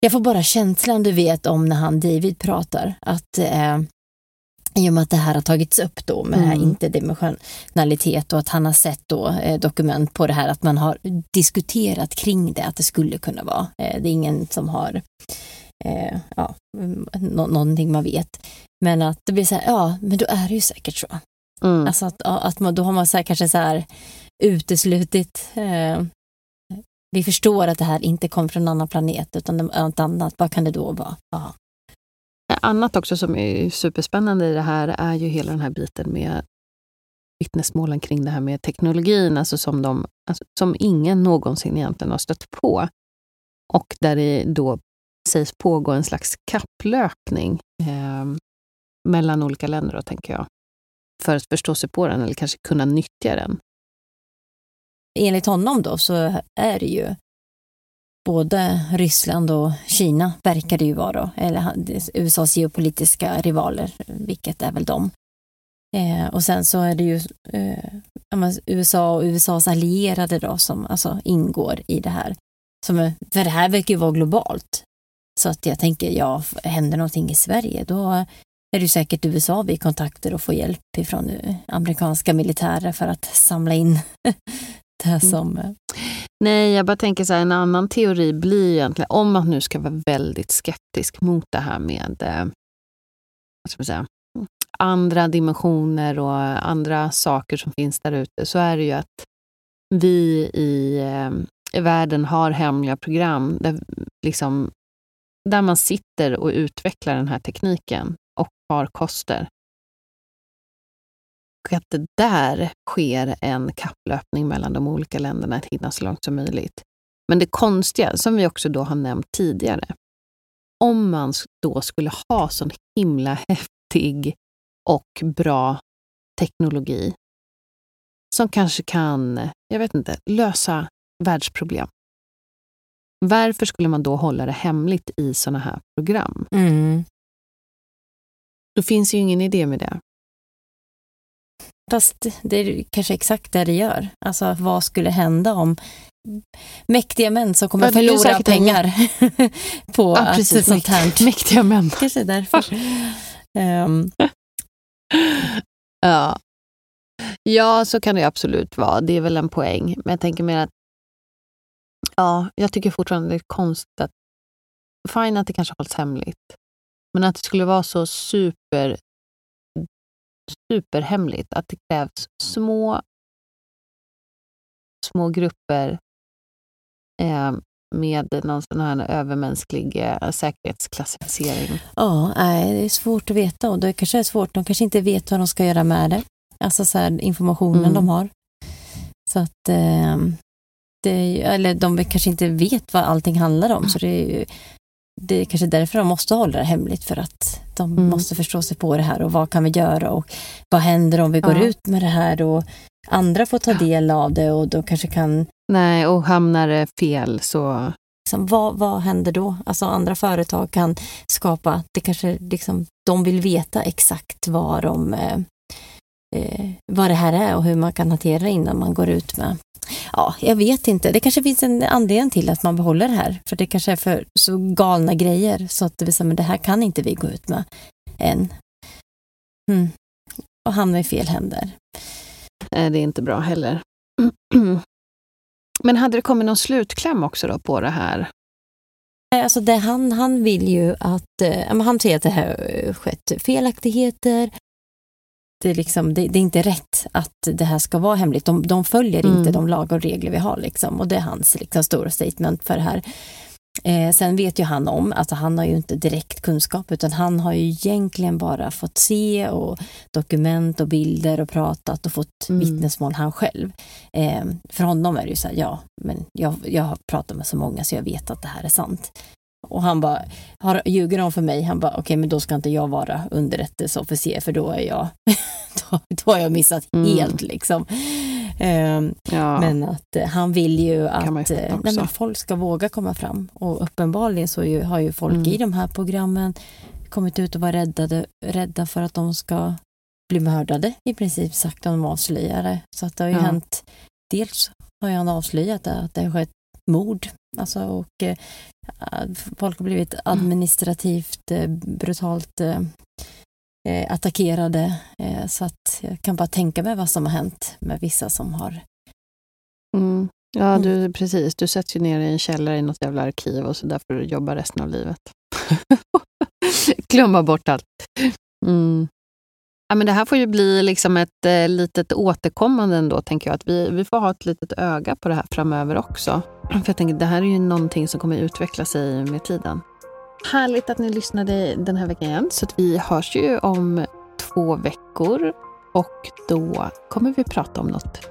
Jag 0.00 0.12
får 0.12 0.20
bara 0.20 0.42
känslan 0.42 1.02
du 1.02 1.12
vet 1.12 1.46
om 1.46 1.68
när 1.68 1.76
han 1.76 2.00
David 2.00 2.38
pratar 2.38 2.94
att 3.00 3.38
eh, 3.38 3.78
i 4.78 4.88
och 4.88 4.92
med 4.92 5.02
att 5.02 5.10
det 5.10 5.16
här 5.16 5.34
har 5.34 5.40
tagits 5.40 5.78
upp 5.78 6.06
då 6.06 6.24
med 6.24 6.38
Mm. 6.44 6.62
interdimensionalitet 6.62 8.32
och 8.32 8.38
att 8.38 8.48
han 8.48 8.66
har 8.66 8.72
sett 8.72 9.00
då 9.06 9.28
eh, 9.28 9.60
dokument 9.60 10.14
på 10.14 10.26
det 10.26 10.32
här 10.32 10.48
att 10.48 10.62
man 10.62 10.78
har 10.78 10.98
diskuterat 11.34 12.14
kring 12.14 12.52
det 12.52 12.62
att 12.62 12.76
det 12.76 12.82
skulle 12.82 13.18
kunna 13.18 13.42
vara. 13.44 13.66
Eh, 13.78 14.02
det 14.02 14.08
är 14.08 14.12
ingen 14.12 14.46
som 14.46 14.68
har 14.68 15.02
eh, 15.84 16.18
ja, 16.36 16.54
mm, 16.78 17.08
nå- 17.12 17.46
någonting 17.46 17.92
man 17.92 18.04
vet. 18.04 18.46
Men 18.84 19.02
att 19.02 19.18
det 19.26 19.32
blir 19.32 19.44
så 19.44 19.54
här, 19.54 19.62
ja 19.66 19.98
men 20.02 20.18
då 20.18 20.26
är 20.28 20.48
det 20.48 20.54
ju 20.54 20.60
säkert 20.60 20.96
så. 20.96 21.06
Mm. 21.62 21.86
Alltså 21.86 22.06
att, 22.06 22.22
att 22.22 22.60
man, 22.60 22.74
då 22.74 22.82
har 22.82 22.92
man 22.92 23.06
så 23.06 23.16
här, 23.16 23.24
kanske 23.24 23.48
så 23.48 23.58
här 23.58 23.84
uteslutit 24.44 25.48
eh, 25.54 26.02
vi 27.16 27.24
förstår 27.24 27.66
att 27.68 27.78
det 27.78 27.84
här 27.84 28.04
inte 28.04 28.28
kom 28.28 28.48
från 28.48 28.62
en 28.62 28.68
annan 28.68 28.88
planet 28.88 29.36
utan 29.36 29.56
något 29.56 30.00
annat. 30.00 30.34
Vad 30.38 30.52
kan 30.52 30.64
det 30.64 30.70
då 30.70 30.92
vara? 30.92 31.16
Ja. 31.30 31.54
Annat 32.64 32.96
också 32.96 33.16
som 33.16 33.36
är 33.36 33.70
superspännande 33.70 34.46
i 34.48 34.52
det 34.52 34.60
här 34.60 34.88
är 34.88 35.14
ju 35.14 35.28
hela 35.28 35.50
den 35.50 35.60
här 35.60 35.70
biten 35.70 36.12
med 36.12 36.46
vittnesmålen 37.38 38.00
kring 38.00 38.24
det 38.24 38.30
här 38.30 38.40
med 38.40 38.62
teknologin, 38.62 39.36
alltså 39.36 39.58
som, 39.58 39.82
de, 39.82 40.06
alltså 40.28 40.44
som 40.58 40.76
ingen 40.78 41.22
någonsin 41.22 41.76
egentligen 41.76 42.10
har 42.10 42.18
stött 42.18 42.50
på. 42.50 42.88
Och 43.72 43.96
där 44.00 44.16
det 44.16 44.44
då 44.44 44.78
sägs 45.28 45.52
pågå 45.58 45.92
en 45.92 46.04
slags 46.04 46.34
kapplöpning 46.50 47.60
eh, 47.82 48.24
mellan 49.08 49.42
olika 49.42 49.66
länder, 49.66 49.94
då, 49.94 50.02
tänker 50.02 50.32
jag. 50.32 50.46
För 51.22 51.36
att 51.36 51.46
förstå 51.46 51.74
sig 51.74 51.88
på 51.88 52.06
den 52.08 52.22
eller 52.22 52.34
kanske 52.34 52.58
kunna 52.68 52.84
nyttja 52.84 53.36
den. 53.36 53.58
Enligt 55.18 55.46
honom 55.46 55.82
då 55.82 55.98
så 55.98 56.14
är 56.60 56.78
det 56.78 56.86
ju 56.86 57.14
både 58.24 58.80
Ryssland 58.92 59.50
och 59.50 59.72
Kina 59.86 60.32
verkar 60.42 60.78
det 60.78 60.84
ju 60.84 60.94
vara 60.94 61.12
då, 61.12 61.30
eller 61.36 61.72
USAs 62.14 62.56
geopolitiska 62.56 63.40
rivaler, 63.40 63.90
vilket 64.06 64.62
är 64.62 64.72
väl 64.72 64.84
dem. 64.84 65.10
Eh, 65.96 66.26
och 66.26 66.44
sen 66.44 66.64
så 66.64 66.80
är 66.80 66.94
det 66.94 67.04
ju 67.04 67.20
eh, 67.52 68.58
USA 68.66 69.14
och 69.14 69.22
USAs 69.22 69.68
allierade 69.68 70.38
då 70.38 70.58
som 70.58 70.86
alltså 70.86 71.20
ingår 71.24 71.80
i 71.86 72.00
det 72.00 72.10
här. 72.10 72.36
Som, 72.86 73.12
för 73.32 73.44
det 73.44 73.50
här 73.50 73.68
verkar 73.68 73.94
ju 73.94 73.98
vara 73.98 74.10
globalt. 74.10 74.84
Så 75.40 75.48
att 75.48 75.66
jag 75.66 75.78
tänker, 75.78 76.10
ja, 76.10 76.42
händer 76.64 76.98
någonting 76.98 77.30
i 77.30 77.34
Sverige, 77.34 77.84
då 77.84 78.24
är 78.76 78.80
det 78.80 78.88
säkert 78.88 79.24
USA 79.24 79.62
vi 79.62 79.76
kontakter 79.76 80.34
och 80.34 80.42
får 80.42 80.54
hjälp 80.54 80.80
ifrån 80.96 81.30
eh, 81.30 81.54
amerikanska 81.68 82.32
militärer 82.32 82.92
för 82.92 83.06
att 83.06 83.24
samla 83.24 83.74
in 83.74 83.98
det 85.02 85.08
här 85.08 85.18
som... 85.18 85.58
eh, 85.58 85.70
Nej, 86.44 86.72
jag 86.72 86.86
bara 86.86 86.96
tänker 86.96 87.24
så 87.24 87.34
här, 87.34 87.42
en 87.42 87.52
annan 87.52 87.88
teori 87.88 88.32
blir 88.32 88.68
ju 88.68 88.72
egentligen, 88.72 89.06
om 89.10 89.32
man 89.32 89.50
nu 89.50 89.60
ska 89.60 89.78
vara 89.78 90.02
väldigt 90.06 90.50
skeptisk 90.50 91.20
mot 91.20 91.44
det 91.52 91.58
här 91.58 91.78
med 91.78 92.22
eh, 92.22 92.44
vad 93.62 93.70
ska 93.70 93.80
man 93.80 93.84
säga, 93.84 94.06
andra 94.78 95.28
dimensioner 95.28 96.18
och 96.18 96.32
andra 96.68 97.10
saker 97.10 97.56
som 97.56 97.72
finns 97.72 98.00
där 98.00 98.12
ute, 98.12 98.46
så 98.46 98.58
är 98.58 98.76
det 98.76 98.82
ju 98.82 98.92
att 98.92 99.24
vi 99.94 100.50
i, 100.54 100.98
eh, 100.98 101.30
i 101.78 101.80
världen 101.80 102.24
har 102.24 102.50
hemliga 102.50 102.96
program 102.96 103.58
där, 103.60 103.78
liksom, 104.26 104.70
där 105.48 105.62
man 105.62 105.76
sitter 105.76 106.36
och 106.36 106.48
utvecklar 106.48 107.16
den 107.16 107.28
här 107.28 107.40
tekniken 107.40 108.16
och 108.40 108.48
har 108.68 108.86
koster. 108.86 109.48
Att 111.72 111.84
det 111.88 112.06
där 112.16 112.72
sker 112.90 113.36
en 113.40 113.72
kapplöpning 113.72 114.48
mellan 114.48 114.72
de 114.72 114.88
olika 114.88 115.18
länderna 115.18 115.56
att 115.56 115.64
hinna 115.64 115.90
så 115.90 116.04
långt 116.04 116.24
som 116.24 116.36
möjligt. 116.36 116.82
Men 117.28 117.38
det 117.38 117.46
konstiga, 117.50 118.16
som 118.16 118.36
vi 118.36 118.46
också 118.46 118.68
då 118.68 118.82
har 118.82 118.96
nämnt 118.96 119.26
tidigare, 119.36 119.94
om 120.84 121.10
man 121.10 121.32
då 121.62 121.80
skulle 121.80 122.10
ha 122.28 122.48
sån 122.48 122.70
himla 122.98 123.38
häftig 123.48 124.34
och 124.90 125.34
bra 125.36 125.80
teknologi 126.40 127.14
som 128.34 128.48
kanske 128.48 128.82
kan, 128.82 129.48
jag 129.68 129.78
vet 129.78 129.94
inte, 129.94 130.18
lösa 130.30 130.88
världsproblem. 131.24 131.88
Varför 133.18 133.66
skulle 133.66 133.88
man 133.88 134.02
då 134.02 134.16
hålla 134.16 134.46
det 134.46 134.52
hemligt 134.52 135.10
i 135.16 135.34
såna 135.34 135.58
här 135.58 135.80
program? 135.96 136.46
Mm. 136.50 137.04
Då 138.74 138.82
finns 138.82 139.14
ju 139.14 139.18
ingen 139.18 139.40
idé 139.40 139.66
med 139.66 139.78
det. 139.78 140.00
Fast 141.90 142.26
det 142.42 142.56
är 142.56 142.84
kanske 142.90 143.14
exakt 143.14 143.52
det 143.52 143.64
det 143.64 143.72
gör. 143.72 144.08
Alltså 144.24 144.56
vad 144.60 144.84
skulle 144.84 145.10
hända 145.10 145.52
om 145.54 145.76
mäktiga 146.88 147.30
män 147.30 147.54
som 147.54 147.68
kommer 147.68 147.86
Ja, 147.86 147.92
förlora 147.92 148.42
pengar 148.42 148.84
på 149.92 150.02
Ja, 150.16 150.18
att 150.18 150.36
precis. 150.36 150.66
sånt 150.66 150.86
här. 150.86 151.24
Mäktiga 151.24 151.62
män. 151.62 151.90
Kanske 151.98 152.20
är 152.20 152.24
därför. 152.24 152.64
Ehm, 153.58 154.10
Ja. 156.06 156.38
ja, 157.42 157.84
så 157.84 158.00
kan 158.00 158.14
det 158.14 158.24
absolut 158.24 158.76
vara. 158.76 159.00
Det 159.00 159.12
är 159.12 159.20
väl 159.20 159.36
en 159.36 159.48
poäng. 159.48 159.94
Men 160.04 160.12
jag 160.12 160.20
tänker 160.20 160.44
mer 160.44 160.58
att 160.58 160.70
ja, 162.16 162.48
jag 162.54 162.72
tycker 162.72 162.90
fortfarande 162.90 163.28
det 163.28 163.34
är 163.34 163.40
konstigt 163.46 164.00
att 164.00 164.10
fine 165.12 165.36
att 165.36 165.46
det 165.46 165.52
kanske 165.52 165.74
hålls 165.78 165.94
hemligt. 165.94 166.36
Men 167.14 167.24
att 167.24 167.34
det 167.34 167.44
skulle 167.44 167.64
vara 167.64 167.82
så 167.82 168.06
super 168.06 168.96
superhemligt 170.72 171.52
att 171.52 171.64
det 171.68 171.76
krävs 171.90 172.28
små 172.42 173.00
små 175.06 175.28
grupper 175.28 175.98
eh, 177.22 177.52
med 177.96 178.40
någon 178.44 178.62
sån 178.72 178.80
här 178.80 179.10
övermänsklig 179.10 179.96
eh, 179.96 180.30
säkerhetsklassificering. 180.30 181.78
ja, 181.96 182.32
nej, 182.36 182.72
det 182.74 182.84
är 182.84 182.88
svårt 182.88 183.30
att 183.30 183.36
veta 183.36 183.70
och 183.70 183.78
det 183.78 183.92
kanske 183.92 184.18
är 184.18 184.22
svårt. 184.22 184.54
De 184.54 184.64
kanske 184.64 184.84
inte 184.84 185.00
vet 185.00 185.30
vad 185.30 185.40
de 185.40 185.46
ska 185.46 185.64
göra 185.64 185.84
med 185.84 186.10
det. 186.10 186.22
Alltså 186.58 186.84
så 186.84 186.98
här, 186.98 187.20
informationen 187.20 187.80
Mm. 187.80 187.94
de 187.94 188.08
har. 188.08 188.28
Så 189.30 189.38
att 189.38 189.68
ehm, 189.68 190.36
det, 191.02 191.42
eller 191.42 191.74
de 191.74 192.04
kanske 192.04 192.30
inte 192.30 192.48
vet 192.48 192.92
vad 192.92 193.02
allting 193.04 193.38
handlar 193.38 193.76
om. 193.76 193.88
Så 193.88 193.98
det 193.98 194.08
är 194.08 194.38
ju 194.38 194.44
det 195.20 195.34
är 195.40 195.44
kanske 195.44 195.66
därför 195.66 195.98
de 195.98 196.06
måste 196.08 196.34
hålla 196.34 196.58
det 196.58 196.64
hemligt 196.64 197.04
för 197.04 197.18
att 197.18 197.60
de 197.76 197.92
Mm. 197.92 198.08
måste 198.08 198.34
förstå 198.34 198.62
sig 198.62 198.76
på 198.76 198.96
det 198.96 199.02
här 199.02 199.22
och 199.22 199.32
vad 199.32 199.50
kan 199.50 199.64
vi 199.64 199.70
göra 199.70 200.10
och 200.10 200.32
vad 200.70 200.80
händer 200.80 201.20
om 201.20 201.32
vi 201.32 201.40
går 201.40 201.56
Ja. 201.56 201.62
ut 201.64 201.86
med 201.86 202.02
det 202.02 202.08
här 202.08 202.42
och 202.42 202.64
andra 203.08 203.46
får 203.46 203.58
ta 203.58 203.72
del 203.74 204.10
av 204.10 204.32
det 204.32 204.50
och 204.52 204.68
då 204.68 204.82
kanske 204.82 205.08
kan 205.08 205.46
Nej, 205.72 206.06
och 206.06 206.22
hamnar 206.24 206.68
det 206.68 206.86
fel 207.00 207.40
så... 207.40 207.92
liksom, 208.26 208.46
vad, 208.46 208.78
vad 208.78 209.00
händer 209.00 209.32
då? 209.32 209.56
Alltså 209.66 209.86
andra 209.86 210.14
företag 210.14 210.70
kan 210.70 210.96
skapa, 211.26 211.82
det 211.94 212.00
kanske 212.00 212.36
liksom, 212.40 212.86
de 213.06 213.24
vill 213.24 213.40
veta 213.40 213.82
exakt 213.82 214.48
vad 214.48 214.82
de 214.82 215.14
eh, 215.14 215.38
eh, 216.36 216.70
vad 216.92 217.10
det 217.10 217.14
här 217.14 217.32
är 217.32 217.56
och 217.56 217.64
hur 217.64 217.74
man 217.76 217.92
kan 217.92 218.08
hantera 218.10 218.38
det 218.38 218.50
innan 218.50 218.78
man 218.78 218.94
går 218.94 219.08
ut 219.08 219.36
med. 219.36 219.56
Ja, 220.12 220.34
jag 220.40 220.56
vet 220.56 220.88
inte. 220.88 221.12
Det 221.12 221.20
kanske 221.20 221.42
finns 221.42 221.62
en 221.62 221.82
anledning 221.82 222.30
till 222.30 222.50
att 222.50 222.62
man 222.62 222.76
behåller 222.76 223.08
det 223.08 223.14
här. 223.14 223.40
För 223.46 223.56
det 223.56 223.66
kanske 223.66 223.92
är 223.92 223.96
för 223.96 224.26
så 224.38 224.58
galna 224.58 225.14
grejer 225.14 225.66
så 225.70 225.84
att 225.84 225.98
det, 225.98 226.12
säga, 226.12 226.26
men 226.26 226.36
det 226.36 226.42
här 226.42 226.56
kan 226.56 226.82
inte 226.82 227.02
vi 227.02 227.14
gå 227.14 227.28
ut 227.28 227.48
med 227.48 227.64
än. 228.18 228.52
Mm. 229.70 229.88
Och 230.68 230.74
hamna 230.74 231.00
i 231.00 231.04
fel 231.04 231.26
händer. 231.26 231.70
Nej, 232.70 232.90
det 232.90 232.98
är 232.98 233.02
inte 233.02 233.22
bra 233.22 233.38
heller. 233.38 233.80
Men 235.82 235.96
hade 235.96 236.18
det 236.18 236.22
kommit 236.22 236.46
någon 236.46 236.56
slutkläm 236.56 237.22
också 237.22 237.46
då 237.46 237.58
på 237.58 237.80
det 237.80 237.90
här? 237.90 238.30
Alltså 239.34 239.60
det, 239.60 239.76
han, 239.76 240.12
han 240.12 240.44
vill 240.44 240.68
ju 240.68 240.94
att, 241.00 241.42
eh, 241.42 241.82
han 241.82 242.00
säger 242.00 242.16
att 242.16 242.22
det 242.22 242.30
här 242.30 242.46
har 242.46 242.92
skett 242.92 243.32
felaktigheter. 243.42 244.50
Det 245.64 245.70
är, 245.70 245.74
liksom, 245.74 246.14
det, 246.14 246.28
det, 246.28 246.38
är 246.38 246.40
inte 246.40 246.62
rätt 246.62 247.06
att 247.12 247.48
det 247.52 247.64
här 247.64 247.78
ska 247.78 247.98
vara 247.98 248.16
hemligt. 248.16 248.44
De, 248.44 248.66
de 248.66 248.84
följer 248.84 249.26
mm. 249.26 249.38
inte 249.38 249.50
de 249.50 249.68
lagar 249.68 249.96
och 249.96 250.02
regler 250.02 250.30
vi 250.30 250.36
har. 250.36 250.56
Liksom. 250.56 251.00
Och 251.00 251.08
det 251.08 251.16
är 251.16 251.20
hans 251.20 251.60
liksom, 251.60 251.84
stora 251.84 252.10
statement 252.10 252.64
för 252.64 252.74
det 252.74 252.80
här. 252.80 253.02
Eh, 253.84 254.12
sen 254.12 254.36
vet 254.36 254.58
ju 254.58 254.64
han 254.64 254.88
om, 254.88 255.12
alltså 255.16 255.34
han 255.34 255.58
har 255.58 255.64
ju 255.64 255.76
inte 255.76 255.96
direkt 255.96 256.40
kunskap 256.40 256.92
utan 256.92 257.12
han 257.12 257.40
har 257.40 257.52
ju 257.52 257.68
egentligen 257.68 258.38
bara 258.38 258.70
fått 258.70 258.98
se 258.98 259.48
och 259.48 259.78
dokument 260.10 260.80
och 260.80 260.88
bilder 260.88 261.40
och 261.40 261.48
pratat 261.48 262.06
och 262.06 262.12
fått 262.12 262.48
mm. 262.48 262.60
vittnesmål 262.60 263.12
han 263.12 263.32
själv. 263.32 263.72
Eh, 264.12 264.44
för 264.68 264.84
honom 264.84 265.16
är 265.16 265.22
det 265.22 265.30
ju 265.30 265.36
så 265.36 265.48
här, 265.48 265.54
ja, 265.54 265.80
men 266.02 266.24
jag, 266.32 266.54
jag 266.64 266.82
har 266.82 266.98
pratat 267.10 267.36
med 267.36 267.46
så 267.46 267.56
månmånga 267.56 267.84
så 267.84 267.94
jag 267.94 268.02
vet 268.02 268.30
att 268.30 268.42
det 268.42 268.48
här 268.48 268.64
är 268.64 268.68
sant. 268.68 269.12
Och 269.64 269.82
han 269.82 270.00
bara, 270.00 270.22
har, 270.58 270.82
ljuger 270.84 271.18
de 271.18 271.32
för 271.32 271.42
mig? 271.42 271.62
Han 271.62 271.80
bara, 271.80 271.90
okej 271.90 272.00
okay, 272.00 272.16
men 272.16 272.28
då 272.28 272.40
ska 272.40 272.54
inte 272.54 272.70
jag 272.70 272.88
vara 272.88 273.22
underrättelseofficer 273.30 274.40
för 274.40 274.52
då 274.52 274.70
är 274.70 274.80
jag, 274.80 275.08
då, 275.90 276.00
då 276.08 276.32
har 276.32 276.38
jag 276.38 276.52
missat 276.52 276.88
mm. 276.92 277.18
helt 277.18 277.42
liksom. 277.42 277.86
Um, 278.60 279.14
ja. 279.30 279.60
Men 279.60 279.82
att 279.84 280.16
uh, 280.16 280.24
han 280.24 280.52
vill 280.52 280.78
ju 280.80 281.08
att 281.08 281.50
uh, 281.50 281.80
nej, 281.84 282.06
folk 282.12 282.36
ska 282.36 282.54
våga 282.54 282.88
komma 282.88 283.14
fram 283.14 283.48
och 283.54 283.82
uppenbarligen 283.82 284.48
så 284.48 284.64
ju, 284.64 284.82
har 284.82 284.98
ju 284.98 285.12
folk 285.12 285.34
mm. 285.34 285.46
i 285.46 285.56
de 285.56 285.72
här 285.72 285.86
programmen 285.86 286.54
kommit 287.08 287.38
ut 287.38 287.54
och 287.54 287.60
varit 287.60 287.74
räddade, 287.74 288.26
rädda 288.46 288.86
för 288.86 289.02
att 289.02 289.14
de 289.14 289.34
ska 289.34 289.74
bli 290.28 290.40
mördade 290.40 290.94
i 291.10 291.14
princip 291.14 291.54
sagt 291.54 291.86
om 291.86 291.92
de 291.92 292.04
avslöjar 292.04 292.62
det. 292.62 292.80
Så 292.96 293.06
att 293.06 293.16
det 293.16 293.24
har 293.24 293.28
ju 293.28 293.36
ja. 293.36 293.42
hänt, 293.42 293.84
dels 294.30 294.70
har 295.00 295.10
han 295.10 295.28
avslöjat 295.28 295.86
att 295.86 296.14
det 296.14 296.22
har 296.22 296.30
skett 296.30 296.50
mord. 296.90 297.28
Alltså, 297.58 297.84
och 297.84 298.22
eh, 298.22 298.36
folk 299.56 299.78
har 299.78 299.84
blivit 299.84 300.14
administrativt 300.24 301.50
eh, 301.50 301.68
brutalt 301.68 302.60
eh, 302.60 302.80
eh, 303.88 304.12
attackerade. 304.12 305.00
Eh, 305.18 305.46
så 305.46 305.64
att 305.64 306.00
jag 306.00 306.20
kan 306.20 306.36
bara 306.36 306.48
tänka 306.48 306.82
mig 306.82 306.96
vad 306.96 307.10
som 307.10 307.26
har 307.26 307.32
hänt 307.32 307.76
med 307.80 308.00
vissa 308.00 308.30
som 308.30 308.54
har... 308.54 308.80
Mm. 309.96 310.28
Ja, 310.56 310.78
du, 310.78 310.96
mm. 310.96 311.12
precis. 311.12 311.54
Du 311.54 311.66
sätts 311.66 311.96
ju 311.96 312.00
ner 312.00 312.20
i 312.20 312.32
en 312.32 312.38
källare 312.38 312.78
i 312.78 312.82
något 312.82 313.02
jävla 313.02 313.22
arkiv 313.22 313.64
och 313.64 313.76
så 313.76 313.86
där 313.86 313.98
får 314.06 314.14
du 314.14 314.24
jobba 314.24 314.56
resten 314.56 314.82
av 314.82 314.88
livet. 314.88 315.18
Glömma 317.08 317.42
bort 317.42 317.68
allt. 317.68 317.84
Mm. 318.66 319.08
Ja, 319.94 319.98
men 319.98 320.06
det 320.06 320.12
här 320.12 320.24
får 320.24 320.38
ju 320.38 320.46
bli 320.46 320.82
liksom 320.82 321.16
ett 321.16 321.46
eh, 321.46 321.68
litet 321.68 322.12
återkommande 322.12 322.96
ändå, 322.96 323.20
tänker 323.20 323.50
jag. 323.50 323.54
Att 323.54 323.66
vi, 323.66 323.90
vi 323.90 324.04
får 324.04 324.18
ha 324.18 324.30
ett 324.30 324.46
litet 324.46 324.72
öga 324.76 325.16
på 325.16 325.28
det 325.28 325.34
här 325.34 325.44
framöver 325.50 325.96
också. 325.96 326.42
För 326.70 326.82
jag 326.86 326.96
tänker, 326.96 327.14
det 327.14 327.24
här 327.24 327.42
är 327.42 327.46
ju 327.46 327.58
någonting 327.58 328.08
som 328.08 328.20
kommer 328.20 328.36
utveckla 328.36 328.84
sig 328.84 329.24
med 329.24 329.44
tiden. 329.44 329.80
Härligt 330.52 330.90
att 330.90 330.98
ni 330.98 331.08
lyssnade 331.08 331.74
den 331.76 331.96
här 331.96 332.06
veckan 332.06 332.28
igen. 332.28 332.48
Så 332.50 332.64
att 332.64 332.74
vi 332.76 332.98
hörs 332.98 333.36
ju 333.36 333.58
om 333.58 334.06
två 334.40 334.76
veckor. 334.76 335.52
Och 335.92 336.30
då 336.48 336.90
kommer 337.10 337.34
vi 337.36 337.44
prata 337.44 337.80
om 337.80 337.86
något 337.86 338.28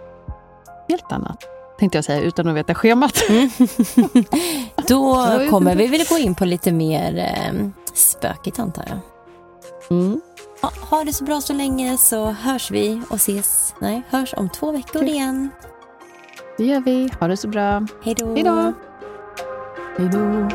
helt 0.89 1.11
annat. 1.11 1.43
Tänkte 1.79 1.97
jag 1.97 2.05
säga, 2.05 2.21
utan 2.21 2.47
att 2.47 2.55
veta 2.55 2.75
schemat. 2.75 3.29
Mm. 3.29 3.49
då 4.87 5.25
kommer 5.49 5.75
vi 5.75 5.87
väl 5.87 6.05
gå 6.09 6.17
in 6.17 6.35
på 6.35 6.45
lite 6.45 6.71
mer 6.71 7.17
eh, 7.17 7.69
spökigt 7.93 8.59
antar 8.59 8.85
jag. 8.87 8.99
Mm. 9.99 10.21
Ha, 10.63 10.71
ha 10.89 11.03
det 11.03 11.13
så 11.13 11.23
bra 11.23 11.41
så 11.41 11.53
länge 11.53 11.97
så 11.97 12.25
hörs 12.31 12.71
vi 12.71 13.01
och 13.09 13.15
ses. 13.15 13.75
Nej, 13.79 14.01
hörs 14.09 14.33
om 14.37 14.49
två 14.49 14.71
veckor 14.71 14.99
Kul. 14.99 15.09
igen. 15.09 15.49
Det 16.57 16.65
gör 16.65 16.79
vi. 16.79 17.09
Ha 17.19 17.27
det 17.27 17.37
så 17.37 17.47
bra. 17.47 17.87
Hej 18.03 18.15
då. 18.17 18.33
Hej 18.33 18.43
då. 18.43 18.73
Hej 19.97 20.09
då. 20.11 20.49